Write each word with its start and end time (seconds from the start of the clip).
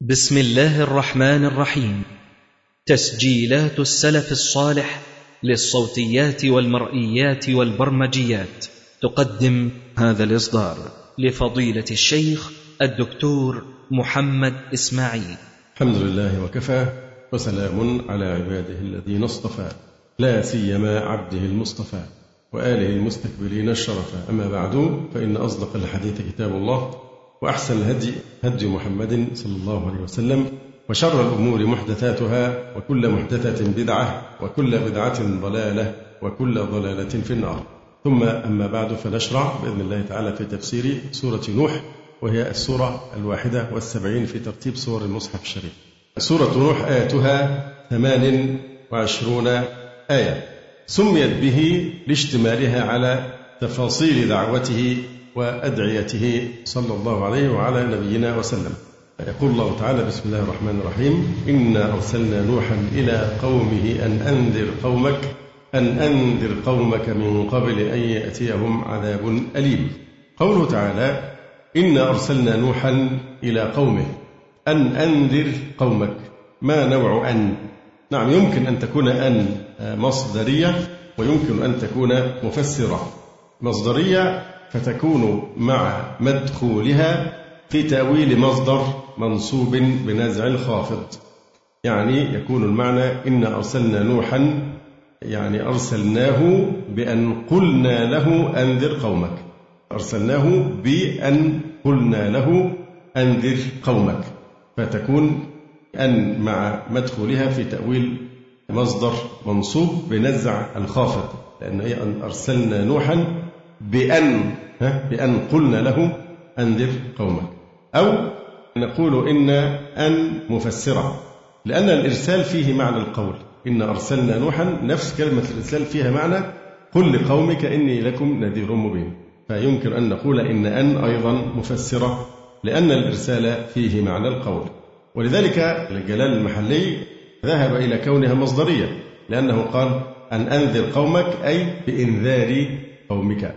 بسم 0.00 0.38
الله 0.38 0.82
الرحمن 0.82 1.44
الرحيم. 1.44 2.02
تسجيلات 2.86 3.80
السلف 3.80 4.32
الصالح 4.32 5.00
للصوتيات 5.42 6.44
والمرئيات 6.44 7.48
والبرمجيات. 7.48 8.66
تقدم 9.02 9.70
هذا 9.98 10.24
الإصدار 10.24 10.76
لفضيلة 11.18 11.84
الشيخ 11.90 12.50
الدكتور 12.82 13.64
محمد 13.90 14.54
إسماعيل. 14.74 15.36
الحمد 15.74 15.96
لله 15.96 16.44
وكفى 16.44 16.86
وسلام 17.32 18.10
على 18.10 18.24
عباده 18.24 18.78
الذين 18.78 19.24
اصطفى 19.24 19.68
لا 20.18 20.42
سيما 20.42 21.00
عبده 21.00 21.38
المصطفى 21.38 22.04
وآله 22.52 22.86
المستكبرين 22.86 23.68
الشرفا 23.68 24.30
أما 24.30 24.48
بعد 24.48 25.00
فإن 25.14 25.36
أصدق 25.36 25.76
الحديث 25.76 26.20
كتاب 26.20 26.52
الله. 26.52 27.05
وأحسن 27.42 27.76
الهدي 27.76 28.12
هدي 28.44 28.66
محمد 28.66 29.28
صلى 29.34 29.56
الله 29.56 29.90
عليه 29.90 30.00
وسلم 30.00 30.46
وشر 30.88 31.20
الأمور 31.20 31.66
محدثاتها 31.66 32.76
وكل 32.76 33.08
محدثة 33.08 33.66
بدعة 33.76 34.22
وكل 34.42 34.78
بدعة 34.78 35.40
ضلالة 35.40 35.94
وكل 36.22 36.54
ضلالة 36.60 37.08
في 37.08 37.30
النار. 37.30 37.62
ثم 38.04 38.22
أما 38.22 38.66
بعد 38.66 38.92
فنشرع 38.92 39.58
بإذن 39.62 39.80
الله 39.80 40.04
تعالى 40.08 40.36
في 40.36 40.44
تفسير 40.44 41.00
سورة 41.12 41.40
نوح 41.48 41.80
وهي 42.22 42.50
السورة 42.50 43.04
الواحدة 43.16 43.68
والسبعين 43.72 44.26
في 44.26 44.38
ترتيب 44.38 44.76
سور 44.76 45.02
المصحف 45.02 45.42
الشريف. 45.42 45.72
سورة 46.18 46.58
نوح 46.58 46.84
آياتها 46.84 47.72
ثمان 47.90 48.56
وعشرون 48.92 49.46
آية. 50.10 50.48
سميت 50.86 51.36
به 51.42 51.92
لاشتمالها 52.06 52.84
على 52.84 53.32
تفاصيل 53.60 54.28
دعوته 54.28 54.96
وأدعيته 55.36 56.48
صلى 56.64 56.94
الله 56.94 57.24
عليه 57.24 57.48
وعلى 57.48 57.82
نبينا 57.84 58.38
وسلم. 58.38 58.74
يقول 59.20 59.50
الله 59.50 59.76
تعالى 59.78 60.04
بسم 60.04 60.22
الله 60.26 60.42
الرحمن 60.42 60.80
الرحيم. 60.80 61.14
إنا 61.48 61.92
أرسلنا 61.94 62.42
نوحا 62.42 62.76
إلى 62.92 63.36
قومه 63.42 64.06
أن 64.06 64.12
أنذر 64.28 64.68
قومك 64.82 65.20
أن 65.74 65.86
أنذر 65.86 66.54
قومك 66.66 67.08
من 67.08 67.48
قبل 67.48 67.78
أن 67.80 67.98
يأتيهم 67.98 68.84
عذاب 68.84 69.42
أليم. 69.56 69.90
قوله 70.36 70.66
تعالى 70.66 71.32
إنا 71.76 72.08
أرسلنا 72.08 72.56
نوحا 72.56 73.18
إلى 73.44 73.60
قومه 73.60 74.06
أن 74.68 74.96
أنذر 74.96 75.52
قومك. 75.78 76.16
ما 76.62 76.86
نوع 76.86 77.30
أن؟ 77.30 77.54
نعم 78.10 78.30
يمكن 78.30 78.66
أن 78.66 78.78
تكون 78.78 79.08
أن 79.08 79.56
مصدرية 79.80 80.74
ويمكن 81.18 81.62
أن 81.62 81.78
تكون 81.78 82.12
مفسرة. 82.42 83.12
مصدرية 83.60 84.55
فتكون 84.70 85.42
مع 85.56 86.02
مدخولها 86.20 87.32
في 87.68 87.82
تأويل 87.82 88.38
مصدر 88.38 88.82
منصوب 89.18 89.76
بنزع 89.76 90.46
الخافض. 90.46 91.04
يعني 91.84 92.34
يكون 92.34 92.64
المعنى 92.64 93.28
إنا 93.28 93.56
أرسلنا 93.56 94.02
نوحا 94.02 94.62
يعني 95.22 95.62
أرسلناه 95.62 96.66
بأن 96.88 97.42
قلنا 97.50 98.04
له 98.10 98.52
أنذر 98.62 98.98
قومك. 99.02 99.38
أرسلناه 99.92 100.70
بأن 100.84 101.60
قلنا 101.84 102.30
له 102.30 102.72
أنذر 103.16 103.58
قومك. 103.82 104.24
فتكون 104.76 105.44
أن 105.96 106.40
مع 106.40 106.82
مدخولها 106.90 107.48
في 107.48 107.64
تأويل 107.64 108.16
مصدر 108.70 109.12
منصوب 109.46 110.08
بنزع 110.10 110.66
الخافض 110.76 111.28
لأن 111.60 111.80
هي 111.80 112.02
أن 112.02 112.22
أرسلنا 112.22 112.84
نوحا 112.84 113.24
بأن 113.80 114.54
بأن 114.80 115.38
قلنا 115.52 115.76
له 115.76 116.16
أنذر 116.58 116.88
قومك. 117.18 117.48
أو 117.94 118.12
نقول 118.76 119.28
إن 119.28 119.50
أن 119.96 120.40
مفسرة. 120.50 121.20
لأن 121.64 121.88
الإرسال 121.88 122.44
فيه 122.44 122.74
معنى 122.74 122.96
القول. 122.96 123.34
إن 123.66 123.82
أرسلنا 123.82 124.38
نوحا 124.38 124.78
نفس 124.82 125.18
كلمة 125.18 125.42
الإرسال 125.50 125.84
فيها 125.84 126.10
معنى. 126.10 126.44
قل 126.94 127.12
لقومك 127.12 127.64
إني 127.64 128.00
لكم 128.00 128.44
نذير 128.44 128.72
مبين. 128.72 129.14
فيمكن 129.48 129.92
أن 129.92 130.08
نقول 130.08 130.40
إن 130.40 130.66
أن 130.66 131.04
أيضا 131.04 131.32
مفسرة. 131.32 132.26
لأن 132.64 132.90
الإرسال 132.90 133.64
فيه 133.74 134.02
معنى 134.02 134.28
القول. 134.28 134.62
ولذلك 135.14 135.58
الجلال 135.90 136.32
المحلي 136.32 136.96
ذهب 137.46 137.76
إلى 137.76 137.98
كونها 137.98 138.34
مصدرية. 138.34 138.88
لأنه 139.28 139.62
قال 139.62 140.00
أن 140.32 140.40
أنذر 140.40 140.90
قومك 140.94 141.26
أي 141.44 141.66
بإنذار 141.86 142.66
قومك. 143.08 143.54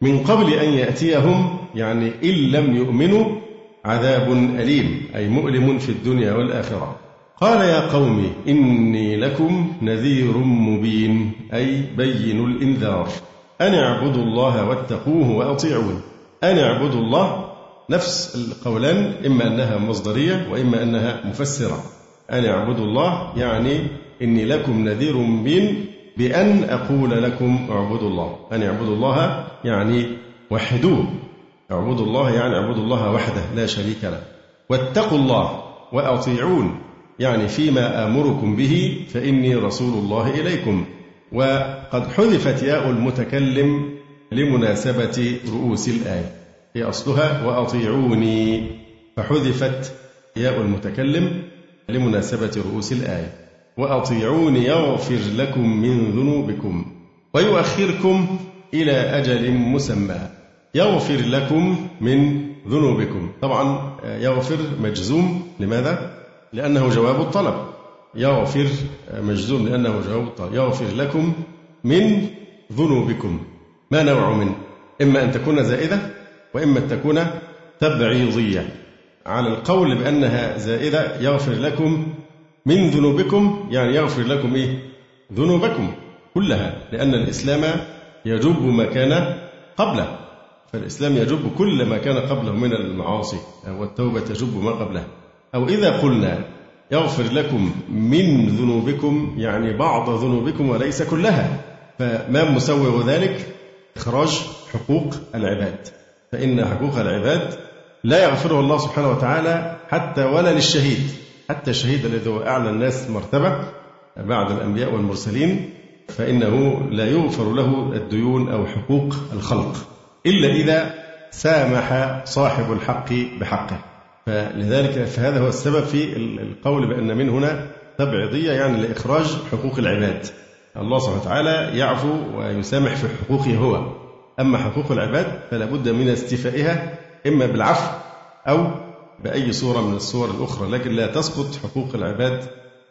من 0.00 0.18
قبل 0.18 0.52
أن 0.52 0.72
يأتيهم 0.72 1.56
يعني 1.74 2.12
إن 2.24 2.50
لم 2.50 2.76
يؤمنوا 2.76 3.24
عذاب 3.84 4.32
أليم 4.32 5.02
أي 5.16 5.28
مؤلم 5.28 5.78
في 5.78 5.88
الدنيا 5.88 6.32
والآخرة. 6.32 6.96
قال 7.40 7.60
يا 7.60 7.80
قوم 7.80 8.32
إني 8.48 9.16
لكم 9.16 9.72
نذير 9.82 10.38
مبين 10.38 11.32
أي 11.54 11.82
بين 11.96 12.44
الإنذار. 12.44 13.08
أن 13.60 13.74
اعبدوا 13.74 14.22
الله 14.22 14.68
واتقوه 14.68 15.30
وأطيعون. 15.30 16.00
أن 16.44 16.58
اعبدوا 16.58 17.00
الله 17.00 17.44
نفس 17.90 18.36
القولان 18.36 19.12
إما 19.26 19.46
أنها 19.46 19.78
مصدرية 19.78 20.46
وإما 20.50 20.82
أنها 20.82 21.20
مفسرة. 21.24 21.82
أن 22.30 22.44
اعبدوا 22.44 22.84
الله 22.84 23.38
يعني 23.38 23.80
إني 24.22 24.44
لكم 24.44 24.88
نذير 24.88 25.16
مبين 25.16 25.86
بأن 26.16 26.64
أقول 26.64 27.22
لكم 27.22 27.66
اعبدوا 27.70 28.08
الله. 28.08 28.36
أن 28.52 28.62
اعبدوا 28.62 28.94
الله 28.94 29.46
يعني 29.64 30.06
وحدوه. 30.50 31.06
اعبدوا 31.70 32.06
الله 32.06 32.30
يعني 32.30 32.54
اعبدوا 32.54 32.82
الله 32.82 33.12
وحده 33.12 33.42
لا 33.56 33.66
شريك 33.66 34.04
له. 34.04 34.22
واتقوا 34.68 35.18
الله 35.18 35.62
وأطيعون. 35.92 36.78
يعني 37.18 37.48
فيما 37.48 38.06
آمركم 38.06 38.56
به 38.56 39.04
فإني 39.08 39.56
رسول 39.56 39.98
الله 39.98 40.40
إليكم. 40.40 40.84
وقد 41.32 42.06
حذفت 42.16 42.62
ياء 42.62 42.90
المتكلم 42.90 43.98
لمناسبة 44.32 45.38
رؤوس 45.52 45.88
الآية. 45.88 46.34
هي 46.76 46.82
أصلها 46.82 47.46
وأطيعوني. 47.46 48.70
فحذفت 49.16 49.92
ياء 50.36 50.60
المتكلم 50.60 51.42
لمناسبة 51.88 52.62
رؤوس 52.70 52.92
الآية. 52.92 53.41
وأطيعوني 53.76 54.64
يغفر 54.64 55.18
لكم 55.36 55.82
من 55.82 56.10
ذنوبكم 56.10 56.84
ويؤخركم 57.34 58.38
إلى 58.74 58.92
أجل 58.92 59.52
مسمى 59.52 60.20
يغفر 60.74 61.16
لكم 61.26 61.86
من 62.00 62.42
ذنوبكم. 62.68 63.30
طبعا 63.42 63.92
يغفر 64.04 64.56
مجزوم. 64.82 65.42
لماذا؟ 65.60 66.14
لأنه 66.52 66.88
جواب 66.88 67.20
الطلب. 67.20 67.54
يغفر 68.14 68.66
مجزوم 69.22 69.68
لأنه 69.68 70.00
جواب 70.08 70.22
الطلب. 70.22 70.54
يغفر 70.54 70.96
لكم 70.96 71.32
من 71.84 72.26
ذنوبكم. 72.72 73.40
ما 73.90 74.02
نوع 74.02 74.32
من؟ 74.32 74.52
إما 75.02 75.24
أن 75.24 75.32
تكون 75.32 75.64
زائدة 75.64 75.98
وإما 76.54 76.78
أن 76.78 76.88
تكون 76.88 77.26
تبعيضية. 77.80 78.74
على 79.26 79.48
القول 79.48 79.98
بأنها 79.98 80.58
زائدة 80.58 81.20
يغفر 81.20 81.52
لكم 81.52 82.06
من 82.66 82.90
ذنوبكم 82.90 83.68
يعني 83.70 83.94
يغفر 83.94 84.22
لكم 84.22 84.54
إيه؟ 84.54 84.78
ذنوبكم 85.32 85.92
كلها 86.34 86.74
لأن 86.92 87.14
الإسلام 87.14 87.80
يجب 88.26 88.62
ما 88.62 88.84
كان 88.84 89.38
قبله. 89.76 90.18
فالإسلام 90.72 91.16
يجب 91.16 91.50
كل 91.58 91.86
ما 91.86 91.98
كان 91.98 92.18
قبله 92.18 92.52
من 92.52 92.72
المعاصي 92.72 93.36
والتوبة 93.68 94.20
تجب 94.20 94.64
ما 94.64 94.70
قبلها 94.70 95.06
أو 95.54 95.68
إذا 95.68 96.00
قلنا 96.00 96.44
يغفر 96.90 97.32
لكم 97.32 97.72
من 97.88 98.46
ذنوبكم 98.48 99.34
يعني 99.38 99.76
بعض 99.76 100.10
ذنوبكم 100.10 100.68
وليس 100.68 101.02
كلها 101.02 101.60
فما 101.98 102.50
مسوغ 102.50 103.08
ذلك؟ 103.10 103.46
إخراج 103.96 104.40
حقوق 104.72 105.14
العباد. 105.34 105.88
فإن 106.32 106.64
حقوق 106.64 106.98
العباد 106.98 107.54
لا 108.04 108.24
يغفره 108.24 108.60
الله 108.60 108.78
سبحانه 108.78 109.10
وتعالى 109.10 109.76
حتى 109.88 110.24
ولا 110.24 110.52
للشهيد. 110.52 111.21
حتى 111.52 111.70
الشهيد 111.70 112.04
الذي 112.04 112.30
هو 112.30 112.42
أعلى 112.42 112.70
الناس 112.70 113.10
مرتبة 113.10 113.64
بعد 114.16 114.50
الأنبياء 114.50 114.94
والمرسلين 114.94 115.70
فإنه 116.08 116.82
لا 116.90 117.06
يغفر 117.06 117.52
له 117.52 117.92
الديون 117.92 118.52
أو 118.52 118.66
حقوق 118.66 119.14
الخلق 119.32 119.76
إلا 120.26 120.48
إذا 120.48 120.94
سامح 121.30 122.20
صاحب 122.24 122.72
الحق 122.72 123.12
بحقه. 123.40 123.78
فلذلك 124.26 125.04
فهذا 125.04 125.40
هو 125.40 125.48
السبب 125.48 125.84
في 125.84 126.16
القول 126.16 126.88
بأن 126.88 127.16
من 127.16 127.28
هنا 127.28 127.66
تبعيضية 127.98 128.52
يعني 128.52 128.86
لإخراج 128.86 129.26
حقوق 129.52 129.78
العباد. 129.78 130.26
الله 130.76 130.98
سبحانه 130.98 131.20
وتعالى 131.20 131.78
يعفو 131.78 132.38
ويسامح 132.38 132.94
في 132.94 133.06
حقوقه 133.24 133.56
هو. 133.56 133.92
أما 134.40 134.58
حقوق 134.58 134.92
العباد 134.92 135.26
فلا 135.50 135.64
بد 135.64 135.88
من 135.88 136.08
استيفائها 136.08 136.98
إما 137.26 137.46
بالعفو 137.46 137.98
أو 138.48 138.66
بأي 139.24 139.52
صورة 139.52 139.80
من 139.80 139.94
الصور 139.94 140.30
الأخرى 140.30 140.70
لكن 140.70 140.90
لا 140.90 141.06
تسقط 141.06 141.58
حقوق 141.62 141.94
العباد 141.94 142.44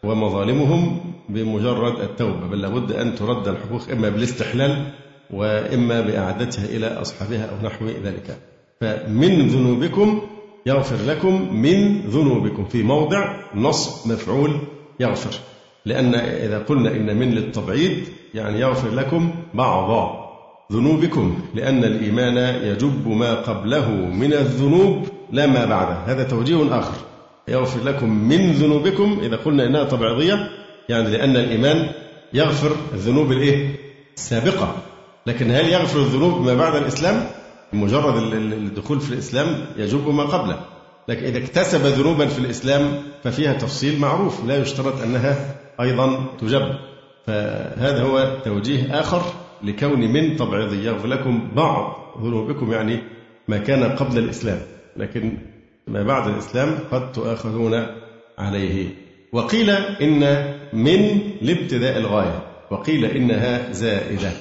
ومظالمهم 0.04 1.00
بمجرد 1.30 2.00
التوبة 2.00 2.48
بل 2.48 2.62
لابد 2.62 2.92
أن 2.92 3.16
ترد 3.16 3.48
الحقوق 3.48 3.90
إما 3.92 4.10
بالاستحلال 4.10 4.92
وإما 5.30 6.02
بإعادتها 6.02 6.66
إلى 6.66 6.88
أصحابها 6.88 7.46
أو 7.46 7.68
نحو 7.68 7.86
ذلك. 7.86 8.38
فمن 8.82 9.48
ذنوبكم 9.48 10.22
يغفر 10.66 11.12
لكم 11.12 11.56
من 11.56 12.02
ذنوبكم 12.02 12.66
في 12.66 12.84
موضع 12.84 13.36
نصب 13.56 14.12
مفعول 14.12 14.58
يغفر 15.00 15.40
لأن 15.86 16.16
إذا 16.16 16.60
قلنا 16.60 16.92
إن 16.92 17.18
من 17.18 17.32
للتبعيض 17.32 17.98
يعني 18.34 18.60
يغفر 18.60 18.90
لكم 18.90 19.32
بعض 19.54 20.21
ذنوبكم 20.72 21.40
لأن 21.56 21.84
الإيمان 21.84 22.38
يجب 22.64 23.08
ما 23.08 23.34
قبله 23.34 23.90
من 23.92 24.34
الذنوب 24.34 25.08
لا 25.32 25.48
ما 25.48 25.66
بعده. 25.66 25.94
هذا 25.94 26.24
توجيه 26.24 26.80
آخر. 26.80 26.94
يغفر 27.48 27.84
لكم 27.84 28.10
من 28.10 28.52
ذنوبكم 28.52 29.20
إذا 29.24 29.36
قلنا 29.36 29.66
إنها 29.66 29.84
تبعيضية 29.84 30.50
يعني 30.90 31.10
لأن 31.10 31.36
الإيمان 31.36 31.90
يغفر 32.34 32.76
الذنوب 32.94 33.32
الإيه؟ 33.32 33.76
السابقة. 34.18 34.76
لكن 35.28 35.52
هل 35.52 35.70
يغفر 35.70 36.00
الذنوب 36.00 36.42
ما 36.42 36.54
بعد 36.54 36.76
الإسلام؟ 36.76 37.26
مجرد 37.74 38.34
الدخول 38.34 39.02
في 39.02 39.14
الإسلام 39.14 39.66
يجب 39.78 40.10
ما 40.10 40.24
قبله. 40.24 40.60
لكن 41.08 41.26
إذا 41.26 41.38
اكتسب 41.38 41.86
ذنوبا 41.86 42.26
في 42.26 42.40
الإسلام 42.40 43.04
ففيها 43.24 43.54
تفصيل 43.54 44.00
معروف 44.00 44.46
لا 44.46 44.58
يشترط 44.58 45.02
أنها 45.02 45.56
أيضا 45.82 46.26
تجب 46.42 46.62
فهذا 47.28 48.04
هو 48.04 48.38
توجيه 48.46 49.00
آخر. 49.00 49.22
لكون 49.64 50.00
من 50.14 50.36
تبعيضي 50.36 50.86
يغفر 50.86 51.08
لكم 51.08 51.48
بعض 51.56 51.96
ذنوبكم 52.24 52.72
يعني 52.72 53.00
ما 53.48 53.58
كان 53.58 53.84
قبل 53.84 54.18
الإسلام. 54.18 54.60
لكن 54.98 55.38
ما 55.88 56.04
بعد 56.04 56.30
الإسلام 56.30 56.80
قد 56.92 57.12
تؤاخذون 57.12 57.86
عليه. 58.38 58.88
وقيل 59.32 59.70
إن 59.70 60.54
من 60.74 61.20
لابتداء 61.42 61.98
الغاية. 61.98 62.44
وقيل 62.72 63.06
إنها 63.06 63.72
زائدة. 63.72 64.32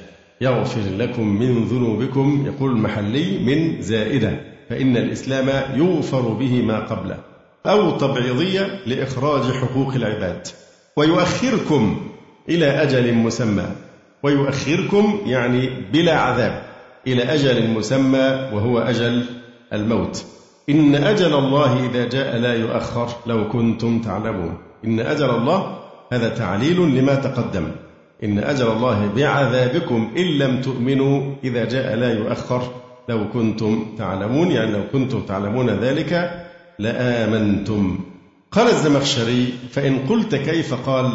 يغفر 0.41 0.81
لكم 0.97 1.27
من 1.27 1.63
ذنوبكم 1.63 2.43
يقول 2.47 2.71
المحلي 2.71 3.39
من 3.39 3.81
زائدة. 3.81 4.39
فإن 4.69 4.97
الإسلام 4.97 5.79
يغفر 5.79 6.21
به 6.21 6.61
ما 6.61 6.79
قبله. 6.79 7.17
أو 7.65 7.97
تبعيضية 7.97 8.79
لإخراج 8.85 9.51
حقوق 9.51 9.93
العباد. 9.93 10.47
ويؤخركم 10.95 12.11
إلى 12.49 12.65
أجل 12.65 13.13
مسمى. 13.13 13.65
ويؤخركم 14.23 15.21
يعني 15.25 15.69
بلا 15.93 16.17
عذاب 16.17 16.63
إلى 17.07 17.23
أجل 17.23 17.69
مسمى 17.69 18.49
وهو 18.53 18.79
أجل 18.79 19.25
الموت. 19.73 20.25
إن 20.69 20.95
أجل 20.95 21.33
الله 21.33 21.89
إذا 21.89 22.05
جاء 22.05 22.37
لا 22.37 22.53
يؤخر 22.53 23.07
لو 23.25 23.49
كنتم 23.49 24.01
تعلمون. 24.01 24.57
إن 24.85 24.99
أجل 24.99 25.29
الله 25.29 25.77
هذا 26.13 26.29
تعليل 26.29 26.77
لما 26.77 27.15
تقدم. 27.15 27.71
إن 28.23 28.39
أجل 28.39 28.67
الله 28.67 29.09
بعذابكم 29.15 30.11
إن 30.17 30.25
لم 30.25 30.61
تؤمنوا 30.61 31.33
إذا 31.43 31.65
جاء 31.65 31.95
لا 31.95 32.13
يؤخر 32.13 32.61
لو 33.09 33.29
كنتم 33.29 33.85
تعلمون. 33.97 34.51
يعني 34.51 34.71
لو 34.71 34.83
كنتم 34.93 35.21
تعلمون 35.21 35.69
ذلك 35.69 36.31
لآمنتم. 36.79 37.99
قال 38.51 38.67
الزمخشري 38.67 39.53
فإن 39.71 39.99
قلت 40.09 40.35
كيف 40.35 40.73
قال 40.73 41.11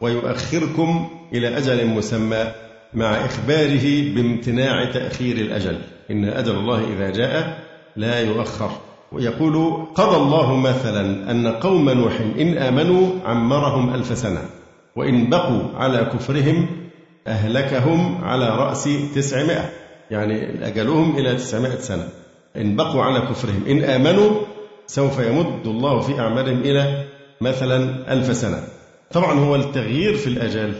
ويؤخركم 0.00 1.08
إلى 1.32 1.58
أجل 1.58 1.86
مسمى 1.86 2.44
مع 2.94 3.24
إخباره 3.24 4.14
بامتناع 4.14 4.92
تأخير 4.92 5.36
الأجل. 5.36 5.78
إن 6.10 6.24
أجل 6.24 6.54
الله 6.54 6.84
إذا 6.92 7.10
جاء 7.10 7.58
لا 7.96 8.20
يؤخر. 8.20 8.70
ويقول 9.12 9.86
قضى 9.94 10.16
الله 10.16 10.56
مثلا 10.56 11.30
أن 11.30 11.46
قوم 11.46 11.90
نوح 11.90 12.20
إن 12.40 12.58
آمنوا 12.58 13.10
عمرهم 13.24 13.94
ألف 13.94 14.18
سنة 14.18 14.40
وإن 14.96 15.30
بقوا 15.30 15.62
على 15.74 15.98
كفرهم 15.98 16.66
أهلكهم 17.26 18.24
على 18.24 18.48
رأس 18.48 18.88
تسعمائة. 19.14 19.70
يعني 20.10 20.66
أجلهم 20.66 21.16
إلى 21.18 21.34
تسعمائة 21.34 21.78
سنة. 21.78 22.08
إن 22.56 22.76
بقوا 22.76 23.02
على 23.02 23.20
كفرهم 23.20 23.64
إن 23.68 23.84
آمنوا 23.84 24.30
سوف 24.86 25.18
يمد 25.18 25.66
الله 25.66 26.00
في 26.00 26.20
أعمالهم 26.20 26.60
إلى 26.60 27.04
مثلا 27.40 28.12
ألف 28.12 28.36
سنة. 28.36 28.75
طبعا 29.12 29.38
هو 29.38 29.56
التغيير 29.56 30.16
في 30.16 30.26
الأجال 30.26 30.74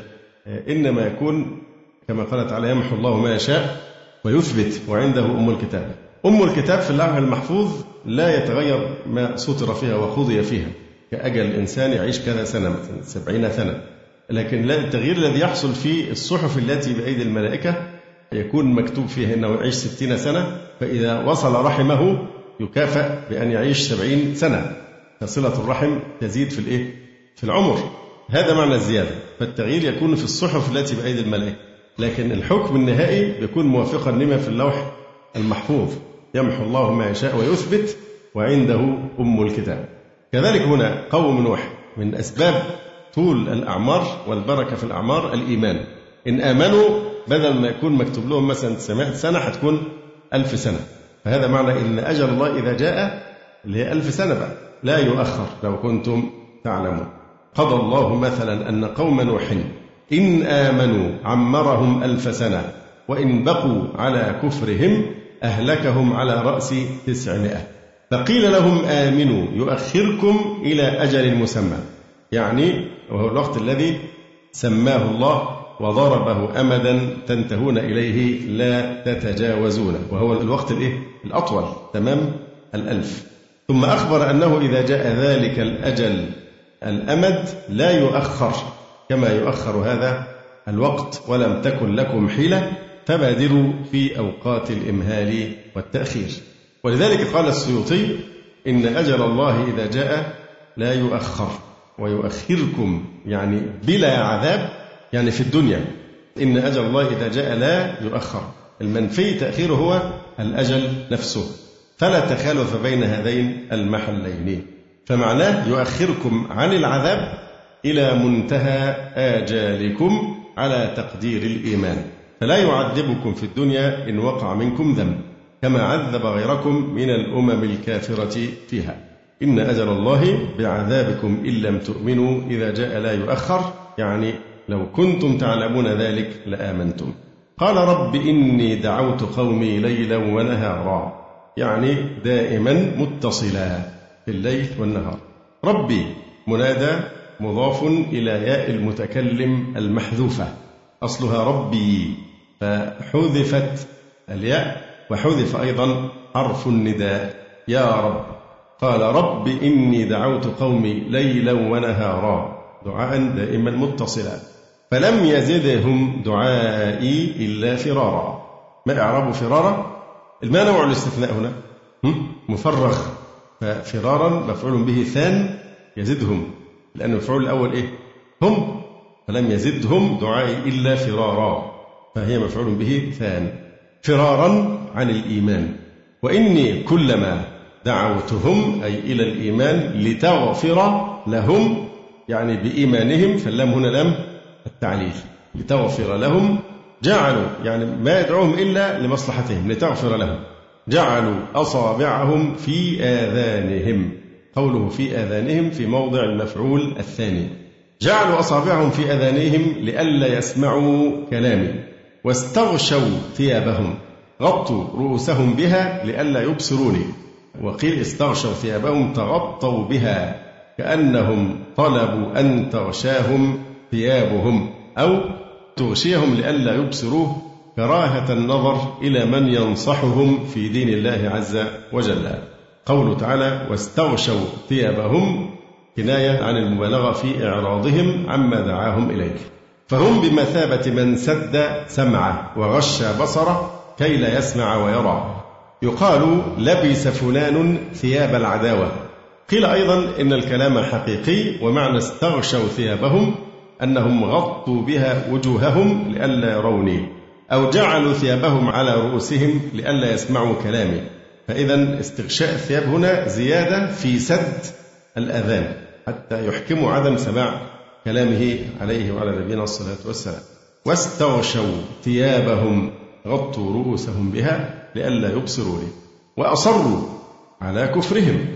إنما 0.69 1.07
يكون 1.07 1.63
كما 2.09 2.25
قال 2.25 2.47
تعالى 2.47 2.71
يمحو 2.71 2.97
الله 2.97 3.17
ما 3.17 3.35
يشاء 3.35 3.77
ويثبت 4.25 4.81
وعنده 4.89 5.25
أم 5.25 5.51
الكتاب. 5.51 5.95
أم 6.27 6.43
الكتاب 6.43 6.81
في 6.81 6.91
اللوح 6.91 7.15
المحفوظ 7.15 7.85
لا 8.07 8.37
يتغير 8.43 8.89
ما 9.07 9.37
سطر 9.37 9.75
فيها 9.75 9.97
وقضي 9.97 10.43
فيها. 10.43 10.69
كأجل 11.11 11.41
الإنسان 11.41 11.93
يعيش 11.93 12.21
كذا 12.21 12.45
سنة 12.45 12.69
مثلا 12.69 13.03
سبعين 13.03 13.51
سنة. 13.53 13.83
لكن 14.31 14.71
التغيير 14.71 15.17
الذي 15.17 15.41
يحصل 15.41 15.75
في 15.75 16.11
الصحف 16.11 16.59
التي 16.59 16.93
بأيدي 16.93 17.23
الملائكة 17.23 17.75
يكون 18.33 18.65
مكتوب 18.65 19.07
فيها 19.07 19.35
أنه 19.35 19.55
يعيش 19.55 19.75
ستين 19.75 20.17
سنة 20.17 20.59
فإذا 20.81 21.25
وصل 21.25 21.65
رحمه 21.65 22.27
يكافأ 22.61 23.29
بأن 23.31 23.51
يعيش 23.51 23.79
سبعين 23.79 24.35
سنة. 24.35 24.77
فصلة 25.21 25.61
الرحم 25.61 25.99
تزيد 26.21 26.51
في 26.51 26.59
الإيه؟ 26.59 26.95
في 27.37 27.45
العمر. 27.45 27.79
هذا 28.31 28.55
معنى 28.55 28.75
الزيادة. 28.75 29.11
فالتغيير 29.39 29.95
يكون 29.95 30.15
في 30.15 30.25
الصحف 30.25 30.77
التي 30.77 30.97
بأيدي 30.97 31.21
الملائكة 31.21 31.57
لكن 31.99 32.33
الحكم 32.33 32.77
النهائي 32.77 33.41
بيكون 33.41 33.67
موافقا 33.67 34.11
لما 34.11 34.37
في 34.37 34.49
اللوح 34.49 34.93
المحفوظ. 35.37 35.93
يمحو 36.35 36.63
الله 36.65 36.93
ما 36.93 37.11
يشاء 37.11 37.37
ويثبت 37.37 37.97
وعنده 38.35 38.81
أم 39.21 39.43
الكتاب. 39.43 39.89
كذلك 40.33 40.61
هنا 40.61 41.03
قوم 41.11 41.43
نوح. 41.43 41.73
من 41.97 42.15
أسباب 42.15 42.63
طول 43.15 43.49
الأعمار 43.49 44.25
والبركة 44.27 44.77
في 44.77 44.85
الأعمار 44.85 45.35
الإيمان. 45.35 45.85
إن 46.29 46.41
آمنوا 46.41 47.01
بدل 47.29 47.55
ما 47.55 47.69
يكون 47.69 47.93
مكتوب 47.93 48.29
لهم 48.29 48.49
مثلا 48.49 48.75
900 48.75 49.13
سنة 49.13 49.39
هتكون 49.39 49.83
ألف 50.35 50.59
سنة. 50.59 50.81
فهذا 51.25 51.47
معنى 51.47 51.73
إن 51.81 51.99
أجل 51.99 52.29
الله 52.29 52.59
إذا 52.59 52.73
جاء 52.73 53.23
اللي 53.65 53.79
هي 53.79 53.93
ألف 53.93 54.15
سنة 54.15 54.35
بقى 54.35 54.53
لا 54.83 54.99
يؤخر 54.99 55.47
لو 55.63 55.81
كنتم 55.81 56.31
تعلمون. 56.65 57.09
قضى 57.57 57.75
الله 57.75 58.15
مثلا 58.15 58.69
أن 58.69 58.85
قوم 58.85 59.21
نوح 59.21 59.43
إن 60.13 60.43
آمنوا 60.43 61.11
عمرهم 61.25 62.03
ألف 62.03 62.35
سنة 62.35 62.73
وإن 63.09 63.45
بقوا 63.45 63.83
على 63.99 64.41
كفرهم 64.43 65.03
أهلكهم 65.43 66.13
على 66.13 66.35
رأس 66.35 66.75
تسعمائة. 67.07 67.67
فقيل 68.11 68.53
لهم 68.53 68.85
آمنوا 68.85 69.47
يؤخركم 69.55 70.59
إلى 70.63 70.83
أجل 70.83 71.37
مسمى. 71.37 71.79
يعني 72.33 72.87
وهو 73.11 73.29
الوقت 73.29 73.57
الذي 73.57 73.97
سماه 74.53 75.11
الله 75.11 75.49
وضربه 75.81 76.61
أمدا 76.61 77.17
تنتهون 77.27 77.79
إليه 77.79 78.47
لا 78.47 79.03
تتجاوزونه 79.05 79.99
وهو 80.11 80.41
الوقت 80.41 80.71
الإيه؟ 80.71 80.99
الأطول. 81.25 81.65
تمام؟ 81.93 82.33
الألف. 82.75 83.27
ثم 83.69 83.85
أخبر 83.85 84.31
أنه 84.31 84.59
إذا 84.61 84.87
جاء 84.87 85.07
ذلك 85.07 85.59
الأجل 85.59 86.25
الأمد 86.83 87.49
لا 87.69 87.91
يؤخر 87.91 88.53
كما 89.09 89.29
يؤخر 89.29 89.77
هذا 89.77 90.27
الوقت 90.69 91.23
ولم 91.29 91.63
تكن 91.63 91.95
لكم 91.95 92.29
حيلة 92.29 92.73
فبادروا 93.07 93.73
في 93.93 94.19
أوقات 94.19 94.71
الإمهال 94.71 95.53
والتأخير. 95.77 96.29
ولذلك 96.85 97.27
قال 97.27 97.49
السيوطي 97.49 98.19
إن 98.67 98.87
أجل 98.87 99.23
الله 99.23 99.65
إذا 99.65 99.87
جاء 99.87 100.35
لا 100.77 100.95
يؤخر 100.95 101.51
ويؤخركم 101.99 103.05
يعني 103.27 103.63
بلا 103.83 104.19
عذاب 104.19 104.71
يعني 105.13 105.31
في 105.31 105.41
الدنيا. 105.41 105.85
إن 106.39 106.57
أجل 106.57 106.81
الله 106.81 107.09
إذا 107.09 107.29
جاء 107.29 107.55
لا 107.55 108.03
يؤخر. 108.03 108.43
المنفي 108.81 109.35
تأخيره 109.35 109.75
هو 109.75 110.13
الأجل 110.41 110.93
نفسه. 111.11 111.51
فلا 111.97 112.21
تخالف 112.21 112.77
بين 112.77 113.05
هذين 113.05 113.69
المحلين. 113.73 114.76
فمعناه 115.07 115.69
يؤخركم 115.69 116.47
عن 116.51 116.73
العذاب 116.73 117.39
إلى 117.85 118.15
منتهى 118.15 118.95
آجالكم 119.15 120.37
على 120.59 120.95
تقدير 120.97 121.43
الإيمان. 121.43 122.05
فلا 122.41 122.57
يعذبكم 122.57 123.35
في 123.35 123.43
الدنيا 123.43 124.09
إن 124.09 124.19
وقع 124.19 124.55
منكم 124.55 124.93
ذنب 124.93 125.21
كما 125.63 125.83
عذب 125.83 126.27
غيركم 126.27 126.95
من 126.95 127.11
الأمم 127.11 127.65
الكافرة 127.65 128.39
فيها. 128.69 128.97
إن 129.43 129.59
أجل 129.59 129.89
الله 129.89 130.39
بعذابكم 130.59 131.43
إن 131.47 131.53
لم 131.53 131.79
تؤمنوا 131.79 132.43
إذا 132.51 132.75
جاء 132.75 132.99
لا 132.99 133.13
يؤخر 133.13 133.61
يعني 133.99 134.35
لو 134.69 134.93
كنتم 134.93 135.39
تعلمون 135.39 135.87
ذلك 135.87 136.31
لآمنتم. 136.47 137.13
قال 137.59 137.77
رب 137.77 138.15
إني 138.15 138.75
دعوت 138.77 139.23
قومي 139.23 139.79
ليلا 139.79 140.17
ونهارا 140.17 141.27
يعني 141.57 141.97
دائما 142.25 142.73
متصلا. 142.99 143.96
في 144.27 144.33
الليل 144.33 144.69
والنهار. 144.79 145.19
ربي 145.65 146.07
منادى 146.47 146.93
مضاف 147.41 147.83
إلى 147.83 148.31
ياء 148.31 148.71
المتكلم 148.71 149.75
المحذوفة. 149.77 150.49
أصلها 151.03 151.45
ربي 151.45 152.15
فحذفت 152.61 153.89
الياء 154.31 154.83
وحذف 155.11 155.57
أيضا 155.57 156.09
حرف 156.35 156.67
النداء. 156.67 157.35
يا 157.69 157.91
رب. 157.91 158.25
قال 158.81 159.01
رب 159.01 159.49
إني 159.49 160.05
دعوت 160.05 160.47
قومي 160.47 160.95
ليلا 160.95 161.53
ونهارا 161.53 162.63
دعاء 162.87 163.19
دائما 163.19 163.71
متصلا. 163.71 164.39
فلم 164.91 165.25
يزدهم 165.25 166.23
دعائي 166.25 167.35
إلا 167.39 167.77
فرارا. 167.77 168.47
ما 168.87 169.01
إعراب 169.01 169.33
فرارا؟ 169.33 169.97
المانع 170.43 170.85
الاستثناء 170.85 171.33
هنا؟ 171.33 171.53
مفرغ 172.49 173.26
ففرارا 173.61 174.47
مفعول 174.47 174.85
به 174.85 175.03
ثان 175.03 175.59
يزدهم 175.97 176.51
لأن 176.95 177.11
المفعول 177.13 177.43
الأول 177.43 177.73
إيه؟ 177.73 177.85
هم 178.43 178.83
فلم 179.29 179.51
يزدهم 179.51 180.19
دعائي 180.21 180.57
إلا 180.67 180.97
فرارا 180.97 181.73
فهي 182.15 182.39
مفعول 182.39 182.75
به 182.75 183.13
ثان. 183.19 183.53
فرارا 184.03 184.79
عن 184.95 185.11
الإيمان. 185.11 185.77
وإني 186.23 186.83
كلما 186.83 187.45
دعوتهم 187.85 188.83
أي 188.83 188.99
إلى 188.99 189.23
الإيمان 189.23 190.01
لتغفر 190.01 191.07
لهم 191.27 191.89
يعني 192.29 192.57
بإيمانهم 192.57 193.37
فاللام 193.37 193.73
هنا 193.73 193.87
لام 193.87 194.15
التعليل. 194.67 195.15
لتغفر 195.55 196.17
لهم 196.17 196.59
جعلوا 197.03 197.47
يعني 197.65 197.85
ما 197.85 198.21
يدعوهم 198.21 198.55
إلا 198.55 198.99
لمصلحتهم 198.99 199.73
لتغفر 199.73 200.17
لهم. 200.17 200.39
جعلوا 200.89 201.37
أصابعهم 201.55 202.55
في 202.55 203.03
آذانهم. 203.03 204.11
قوله 204.57 204.89
في 204.89 205.17
آذانهم 205.17 205.71
في 205.71 205.87
موضع 205.87 206.25
المفعول 206.25 206.95
الثاني. 206.99 207.49
جعلوا 208.03 208.39
أصابعهم 208.39 208.91
في 208.91 209.13
آذانهم 209.13 209.75
لئلا 209.81 210.39
يسمعوا 210.39 211.11
كلامي. 211.31 211.75
واستغشوا 212.25 213.19
ثيابهم. 213.35 213.95
غطوا 214.43 214.85
رؤوسهم 214.85 215.53
بها 215.53 216.05
لئلا 216.05 216.43
يبصروني. 216.43 217.05
وقيل 217.63 218.01
استغشوا 218.01 218.53
ثيابهم 218.53 219.13
تغطوا 219.13 219.85
بها. 219.85 220.43
كأنهم 220.79 221.59
طلبوا 221.77 222.41
أن 222.41 222.71
تغشاهم 222.71 223.59
ثيابهم. 223.91 224.71
أو 224.99 225.19
تغشيهم 225.77 226.35
لئلا 226.35 226.75
يبصروه 226.75 227.46
كراهة 227.77 228.33
النظر 228.33 228.99
إلى 229.03 229.25
من 229.25 229.49
ينصحهم 229.49 230.47
في 230.47 230.69
دين 230.69 230.89
الله 230.89 231.31
عز 231.35 231.59
وجل. 231.93 232.29
قوله 232.87 233.17
تعالى 233.17 233.67
واستغشوا 233.71 234.45
ثيابهم 234.69 235.51
كناية 235.97 236.43
عن 236.43 236.57
المبالغة 236.57 237.13
في 237.13 237.49
إعراضهم 237.49 238.27
عما 238.29 238.61
دعاهم 238.61 239.11
إليه 239.11 239.37
فهم 239.89 240.21
بمثابة 240.21 240.91
من 240.91 241.17
سد 241.17 241.67
سمعه 241.87 242.53
وغش 242.57 243.03
بصره 243.03 243.71
كي 243.99 244.17
لا 244.17 244.39
يسمع 244.39 244.85
ويرى. 244.85 245.43
يقال 245.83 246.43
لبس 246.59 247.09
فلان 247.09 247.79
ثياب 247.95 248.35
العداوة 248.35 248.93
قيل 249.51 249.65
أيضا 249.65 250.21
إن 250.21 250.33
الكلام 250.33 250.79
حقيقي 250.79 251.65
ومعنى 251.65 251.99
استغشوا 251.99 252.69
ثيابهم 252.69 253.35
أنهم 253.83 254.25
غطوا 254.25 254.83
بها 254.83 255.33
وجوههم 255.33 256.13
لئلا 256.13 256.53
يروني 256.53 257.09
أو 257.53 257.71
جعلوا 257.71 258.13
ثيابهم 258.13 258.69
على 258.69 258.95
رؤوسهم 258.95 259.61
لئلا 259.75 260.13
يسمعوا 260.13 260.63
كلامي. 260.63 261.01
فإذا 261.49 262.01
استغشاء 262.01 262.55
الثياب 262.55 262.83
هنا 262.83 263.29
زيادة 263.29 263.93
في 263.93 264.19
سد 264.19 264.67
الأذان 265.17 265.75
حتى 266.07 266.49
يحكموا 266.49 266.93
عدم 266.93 267.17
سماع 267.17 267.61
كلامه 268.05 268.59
عليه 268.81 269.13
وعلى 269.13 269.39
نبينا 269.39 269.63
الصلاة 269.63 270.07
والسلام. 270.07 270.41
واستغشوا 270.85 271.83
ثيابهم 272.05 272.91
غطوا 273.27 273.73
رؤوسهم 273.73 274.31
بها 274.31 274.85
لئلا 274.95 275.33
يبصروا 275.33 275.79
لي. 275.79 275.89
وأصروا 276.37 277.03
على 277.61 277.89
كفرهم. 277.89 278.47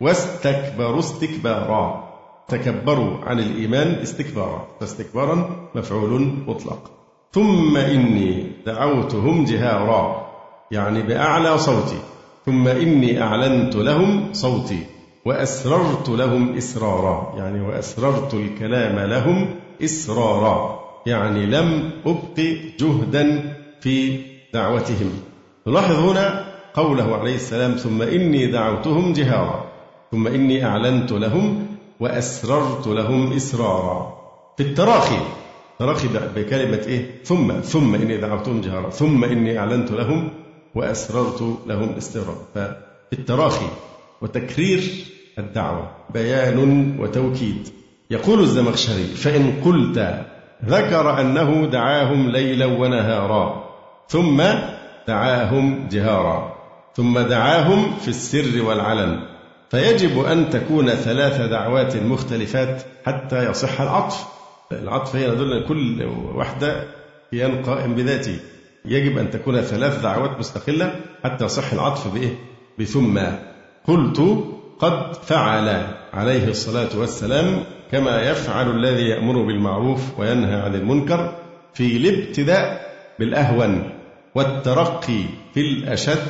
واستكبروا 0.00 0.98
استكبارا. 0.98 2.10
تكبروا 2.48 3.18
عن 3.24 3.38
الإيمان 3.38 3.88
استكبارا. 3.88 4.68
فاستكبارا 4.80 5.68
مفعول 5.74 6.20
مطلق. 6.46 6.99
ثم 7.32 7.76
إني 7.76 8.46
دعوتهم 8.66 9.44
جهارا 9.44 10.26
يعني 10.70 11.02
بأعلى 11.02 11.58
صوتي. 11.58 11.98
ثم 12.46 12.68
إني 12.68 13.22
أعلنت 13.22 13.76
لهم 13.76 14.32
صوتي 14.32 14.78
وأسررت 15.24 16.08
لهم 16.08 16.56
إسرارا 16.56 17.34
يعني 17.36 17.60
وأسررت 17.60 18.34
الكلام 18.34 18.98
لهم 18.98 19.46
إسرارا 19.84 20.80
يعني 21.06 21.46
لم 21.46 21.90
أبق 22.06 22.40
جهدا 22.80 23.54
في 23.80 24.20
دعوتهم. 24.54 25.10
نلاحظ 25.66 25.98
هنا 25.98 26.44
قوله 26.74 27.16
عليه 27.16 27.34
السلام 27.34 27.72
ثم 27.72 28.02
إني 28.02 28.46
دعوتهم 28.46 29.12
جهارا 29.12 29.64
ثم 30.12 30.26
إني 30.26 30.64
أعلنت 30.64 31.12
لهم 31.12 31.66
وأسررت 32.00 32.86
لهم 32.86 33.32
إسرارا. 33.32 34.14
في 34.56 34.62
التراخي 34.62 35.18
تراخي 35.80 36.08
بكلمة 36.36 36.82
إيه؟ 36.86 37.06
ثم 37.24 37.52
ثم 37.52 37.94
إني 37.94 38.16
دعوتهم 38.16 38.60
جهارا 38.60 38.90
ثم 38.90 39.24
إني 39.24 39.58
أعلنت 39.58 39.92
لهم 39.92 40.28
وأسررت 40.74 41.58
لهم 41.66 41.94
استرارا 41.98 42.36
ففي 42.54 43.12
التراخي 43.12 43.66
وتكرير 44.20 44.82
الدعوة 45.38 45.90
بيان 46.14 46.96
وتوكيد. 47.00 47.68
يقول 48.10 48.40
الزمخشري 48.40 49.04
فإن 49.04 49.52
قلت 49.64 50.24
ذكر 50.64 51.20
أنه 51.20 51.66
دعاهم 51.66 52.30
ليلا 52.30 52.66
ونهارا 52.66 53.64
ثم 54.08 54.42
دعاهم 55.08 55.88
جهارا 55.88 56.54
ثم 56.94 57.18
دعاهم 57.18 57.96
في 57.96 58.08
السر 58.08 58.62
والعلن 58.62 59.20
فيجب 59.70 60.24
أن 60.24 60.50
تكون 60.50 60.90
ثلاث 60.90 61.40
دعوات 61.40 61.96
مختلفات 61.96 62.82
حتى 63.06 63.50
يصح 63.50 63.80
العطف. 63.80 64.39
العطف 64.72 65.16
هي 65.16 65.28
يدل 65.28 65.64
كل 65.68 66.02
واحدة 66.34 66.84
كيان 67.30 67.62
قائم 67.62 67.94
بذاته 67.94 68.38
يجب 68.84 69.18
أن 69.18 69.30
تكون 69.30 69.60
ثلاث 69.60 70.00
دعوات 70.00 70.38
مستقلة 70.38 71.00
حتى 71.24 71.44
يصح 71.44 71.72
العطف 71.72 72.14
بإيه؟ 72.14 72.34
بثم. 72.78 73.20
قلت 73.84 74.44
قد 74.78 75.14
فعل 75.14 75.86
عليه 76.12 76.48
الصلاة 76.48 76.88
والسلام 76.98 77.64
كما 77.92 78.22
يفعل 78.22 78.70
الذي 78.70 79.02
يأمر 79.02 79.42
بالمعروف 79.42 80.18
وينهى 80.18 80.54
عن 80.54 80.74
المنكر 80.74 81.34
في 81.74 81.96
الابتداء 81.96 82.90
بالأهون 83.18 83.92
والترقي 84.34 85.22
في 85.54 85.60
الأشد 85.60 86.26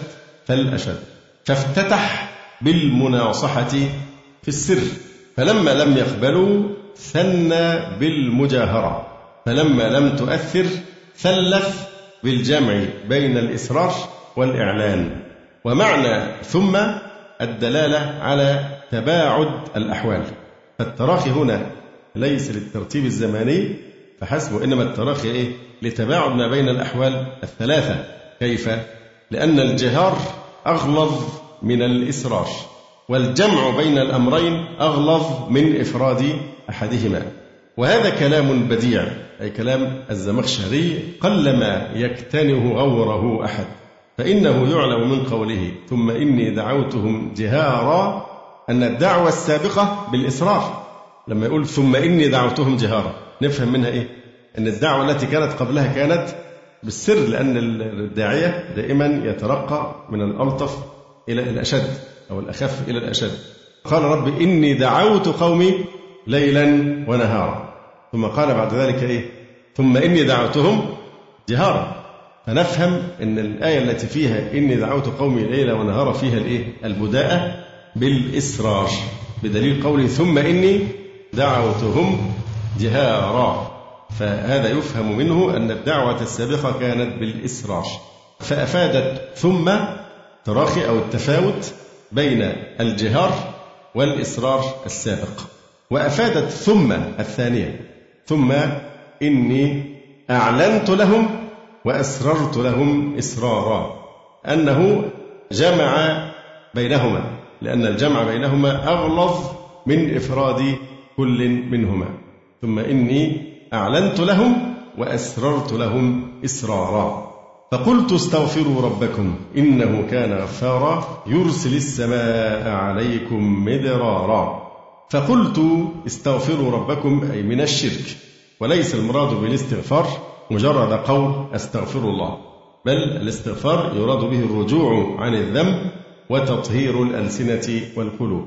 فالأشد. 0.46 0.98
فافتتح 1.44 2.30
بالمناصحة 2.62 3.70
في 4.42 4.48
السر. 4.48 4.82
فلما 5.36 5.70
لم 5.70 5.96
يقبلوا 5.96 6.79
ثنى 6.96 7.80
بالمجاهرة 8.00 9.06
فلما 9.46 9.82
لم 9.82 10.16
تؤثر 10.16 10.66
ثلث 11.16 11.88
بالجمع 12.24 12.84
بين 13.08 13.38
الإسرار 13.38 13.94
والإعلان 14.36 15.10
ومعنى 15.64 16.42
ثم 16.42 16.76
الدلالة 17.40 18.18
على 18.20 18.64
تباعد 18.90 19.48
الأحوال 19.76 20.22
فالتراخي 20.78 21.30
هنا 21.30 21.66
ليس 22.16 22.50
للترتيب 22.50 23.04
الزماني 23.04 23.76
فحسب 24.20 24.54
وإنما 24.54 24.82
التراخي 24.82 25.30
إيه؟ 25.30 25.52
لتباعد 25.82 26.30
ما 26.30 26.48
بين 26.48 26.68
الأحوال 26.68 27.26
الثلاثة 27.42 28.04
كيف؟ 28.40 28.70
لأن 29.30 29.60
الجهار 29.60 30.18
أغلظ 30.66 31.24
من 31.62 31.82
الإسرار 31.82 32.48
والجمع 33.08 33.76
بين 33.76 33.98
الأمرين 33.98 34.66
أغلظ 34.80 35.48
من 35.48 35.80
إفراد 35.80 36.36
أحدهما. 36.70 37.22
وهذا 37.76 38.10
كلام 38.10 38.68
بديع 38.68 39.04
أي 39.40 39.50
كلام 39.50 40.04
الزمخشري 40.10 41.02
قلما 41.20 41.90
يكتنه 41.94 42.72
غوره 42.72 43.44
أحد. 43.44 43.64
فإنه 44.18 44.70
يعلم 44.76 45.10
من 45.10 45.24
قوله 45.24 45.72
ثم 45.90 46.10
إني 46.10 46.50
دعوتهم 46.50 47.34
جهارا 47.36 48.26
أن 48.70 48.82
الدعوة 48.82 49.28
السابقة 49.28 50.06
بالإسرار 50.12 50.86
لما 51.28 51.46
يقول 51.46 51.66
ثم 51.66 51.96
إني 51.96 52.28
دعوتهم 52.28 52.76
جهارا 52.76 53.14
نفهم 53.42 53.72
منها 53.72 53.88
إيه؟ 53.88 54.08
أن 54.58 54.66
الدعوة 54.66 55.10
التي 55.10 55.26
كانت 55.26 55.52
قبلها 55.52 55.92
كانت 55.92 56.28
بالسر 56.82 57.14
لأن 57.14 57.56
الداعية 57.80 58.74
دائما 58.76 59.22
يترقى 59.24 59.94
من 60.10 60.22
الألطف 60.22 60.78
إلى 61.28 61.42
الأشد 61.42 61.88
أو 62.30 62.40
الأخف 62.40 62.88
إلى 62.88 62.98
الأشد. 62.98 63.32
قال 63.84 64.02
رب 64.02 64.40
إني 64.40 64.74
دعوت 64.74 65.28
قومي 65.28 65.84
ليلا 66.26 66.64
ونهارا. 67.08 67.74
ثم 68.12 68.26
قال 68.26 68.54
بعد 68.54 68.74
ذلك 68.74 69.02
إيه؟ 69.02 69.30
ثم 69.76 69.96
إني 69.96 70.24
دعوتهم 70.24 70.88
جهارا. 71.48 71.96
فنفهم 72.46 73.02
أن 73.22 73.38
الآية 73.38 73.78
التي 73.78 74.06
فيها 74.06 74.52
إني 74.52 74.74
دعوت 74.76 75.06
قومي 75.06 75.42
ليلا 75.42 75.74
ونهارا 75.74 76.12
فيها 76.12 76.36
الإيه؟ 76.36 76.64
البداءة 76.84 77.54
بالإسرار 77.96 78.90
بدليل 79.42 79.82
قوله 79.82 80.06
ثم 80.06 80.38
إني 80.38 80.80
دعوتهم 81.32 82.32
جهارا. 82.80 83.70
فهذا 84.18 84.70
يفهم 84.70 85.18
منه 85.18 85.56
أن 85.56 85.70
الدعوة 85.70 86.22
السابقة 86.22 86.78
كانت 86.80 87.18
بالإسرار 87.18 87.86
فأفادت 88.40 89.36
ثم 89.36 89.70
تراخي 90.44 90.88
أو 90.88 90.98
التفاوت 90.98 91.72
بين 92.12 92.52
الجهار 92.80 93.54
والإصرار 93.94 94.64
السابق. 94.86 95.40
وأفادت 95.90 96.50
ثم 96.50 96.92
الثانية 96.92 97.80
ثم 98.26 98.52
إني 99.22 99.82
أعلنت 100.30 100.90
لهم 100.90 101.28
وأسررت 101.84 102.56
لهم 102.56 103.16
إسرارا 103.18 103.94
أنه 104.46 105.04
جمع 105.52 106.18
بينهما 106.74 107.22
لأن 107.62 107.86
الجمع 107.86 108.22
بينهما 108.22 108.88
أغلظ 108.88 109.34
من 109.86 110.16
إفراد 110.16 110.76
كل 111.16 111.48
منهما 111.48 112.06
ثم 112.62 112.78
إني 112.78 113.52
أعلنت 113.72 114.20
لهم 114.20 114.74
وأسررت 114.98 115.72
لهم 115.72 116.32
إسرارا. 116.44 117.30
فقلت 117.72 118.12
استغفروا 118.12 118.82
ربكم 118.82 119.34
إنه 119.56 120.06
كان 120.10 120.32
غفارا 120.32 121.22
يرسل 121.26 121.76
السماء 121.76 122.68
عليكم 122.68 123.64
مدرارا. 123.64 124.69
فقلت 125.10 125.60
استغفروا 126.06 126.70
ربكم 126.70 127.30
أي 127.32 127.42
من 127.42 127.60
الشرك 127.60 128.16
وليس 128.60 128.94
المراد 128.94 129.34
بالاستغفار 129.34 130.06
مجرد 130.50 130.92
قول 130.92 131.54
أستغفر 131.54 131.98
الله 131.98 132.38
بل 132.86 132.92
الاستغفار 132.92 133.92
يراد 133.96 134.18
به 134.18 134.38
الرجوع 134.38 135.16
عن 135.18 135.34
الذنب 135.34 135.90
وتطهير 136.30 137.02
الألسنة 137.02 137.82
والقلوب. 137.96 138.46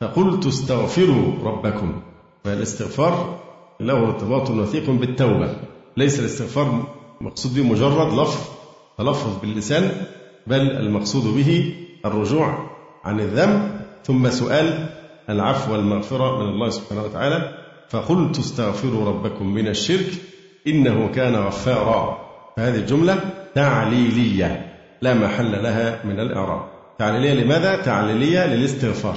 فقلت 0.00 0.46
استغفروا 0.46 1.32
ربكم 1.44 2.00
فالاستغفار 2.44 3.40
له 3.80 3.98
ارتباط 4.06 4.50
وثيق 4.50 4.90
بالتوبة. 4.90 5.56
ليس 5.96 6.20
الاستغفار 6.20 6.86
مقصود 7.20 7.54
به 7.54 7.62
مجرد 7.62 8.12
لفظ 8.12 8.40
تلفظ 8.98 9.38
باللسان 9.42 10.06
بل 10.46 10.60
المقصود 10.60 11.34
به 11.34 11.74
الرجوع 12.04 12.58
عن 13.04 13.20
الذنب. 13.20 13.80
ثم 14.04 14.30
سؤال 14.30 14.88
العفو 15.30 15.72
والمغفرة 15.72 16.42
من 16.42 16.48
الله 16.48 16.68
سبحانه 16.70 17.02
وتعالى. 17.02 17.54
فقلت 17.88 18.38
استغفروا 18.38 19.08
ربكم 19.08 19.54
من 19.54 19.68
الشرك 19.68 20.12
إنه 20.66 21.10
كان 21.14 21.34
غفارا. 21.34 22.18
فهذه 22.56 22.74
الجملة 22.74 23.20
تعليلية 23.54 24.72
لا 25.02 25.14
محل 25.14 25.62
لها 25.62 26.00
من 26.04 26.20
الإعراب. 26.20 26.60
تعليلية 26.98 27.44
لماذا؟ 27.44 27.76
تعليلية 27.76 28.46
للاستغفار. 28.46 29.16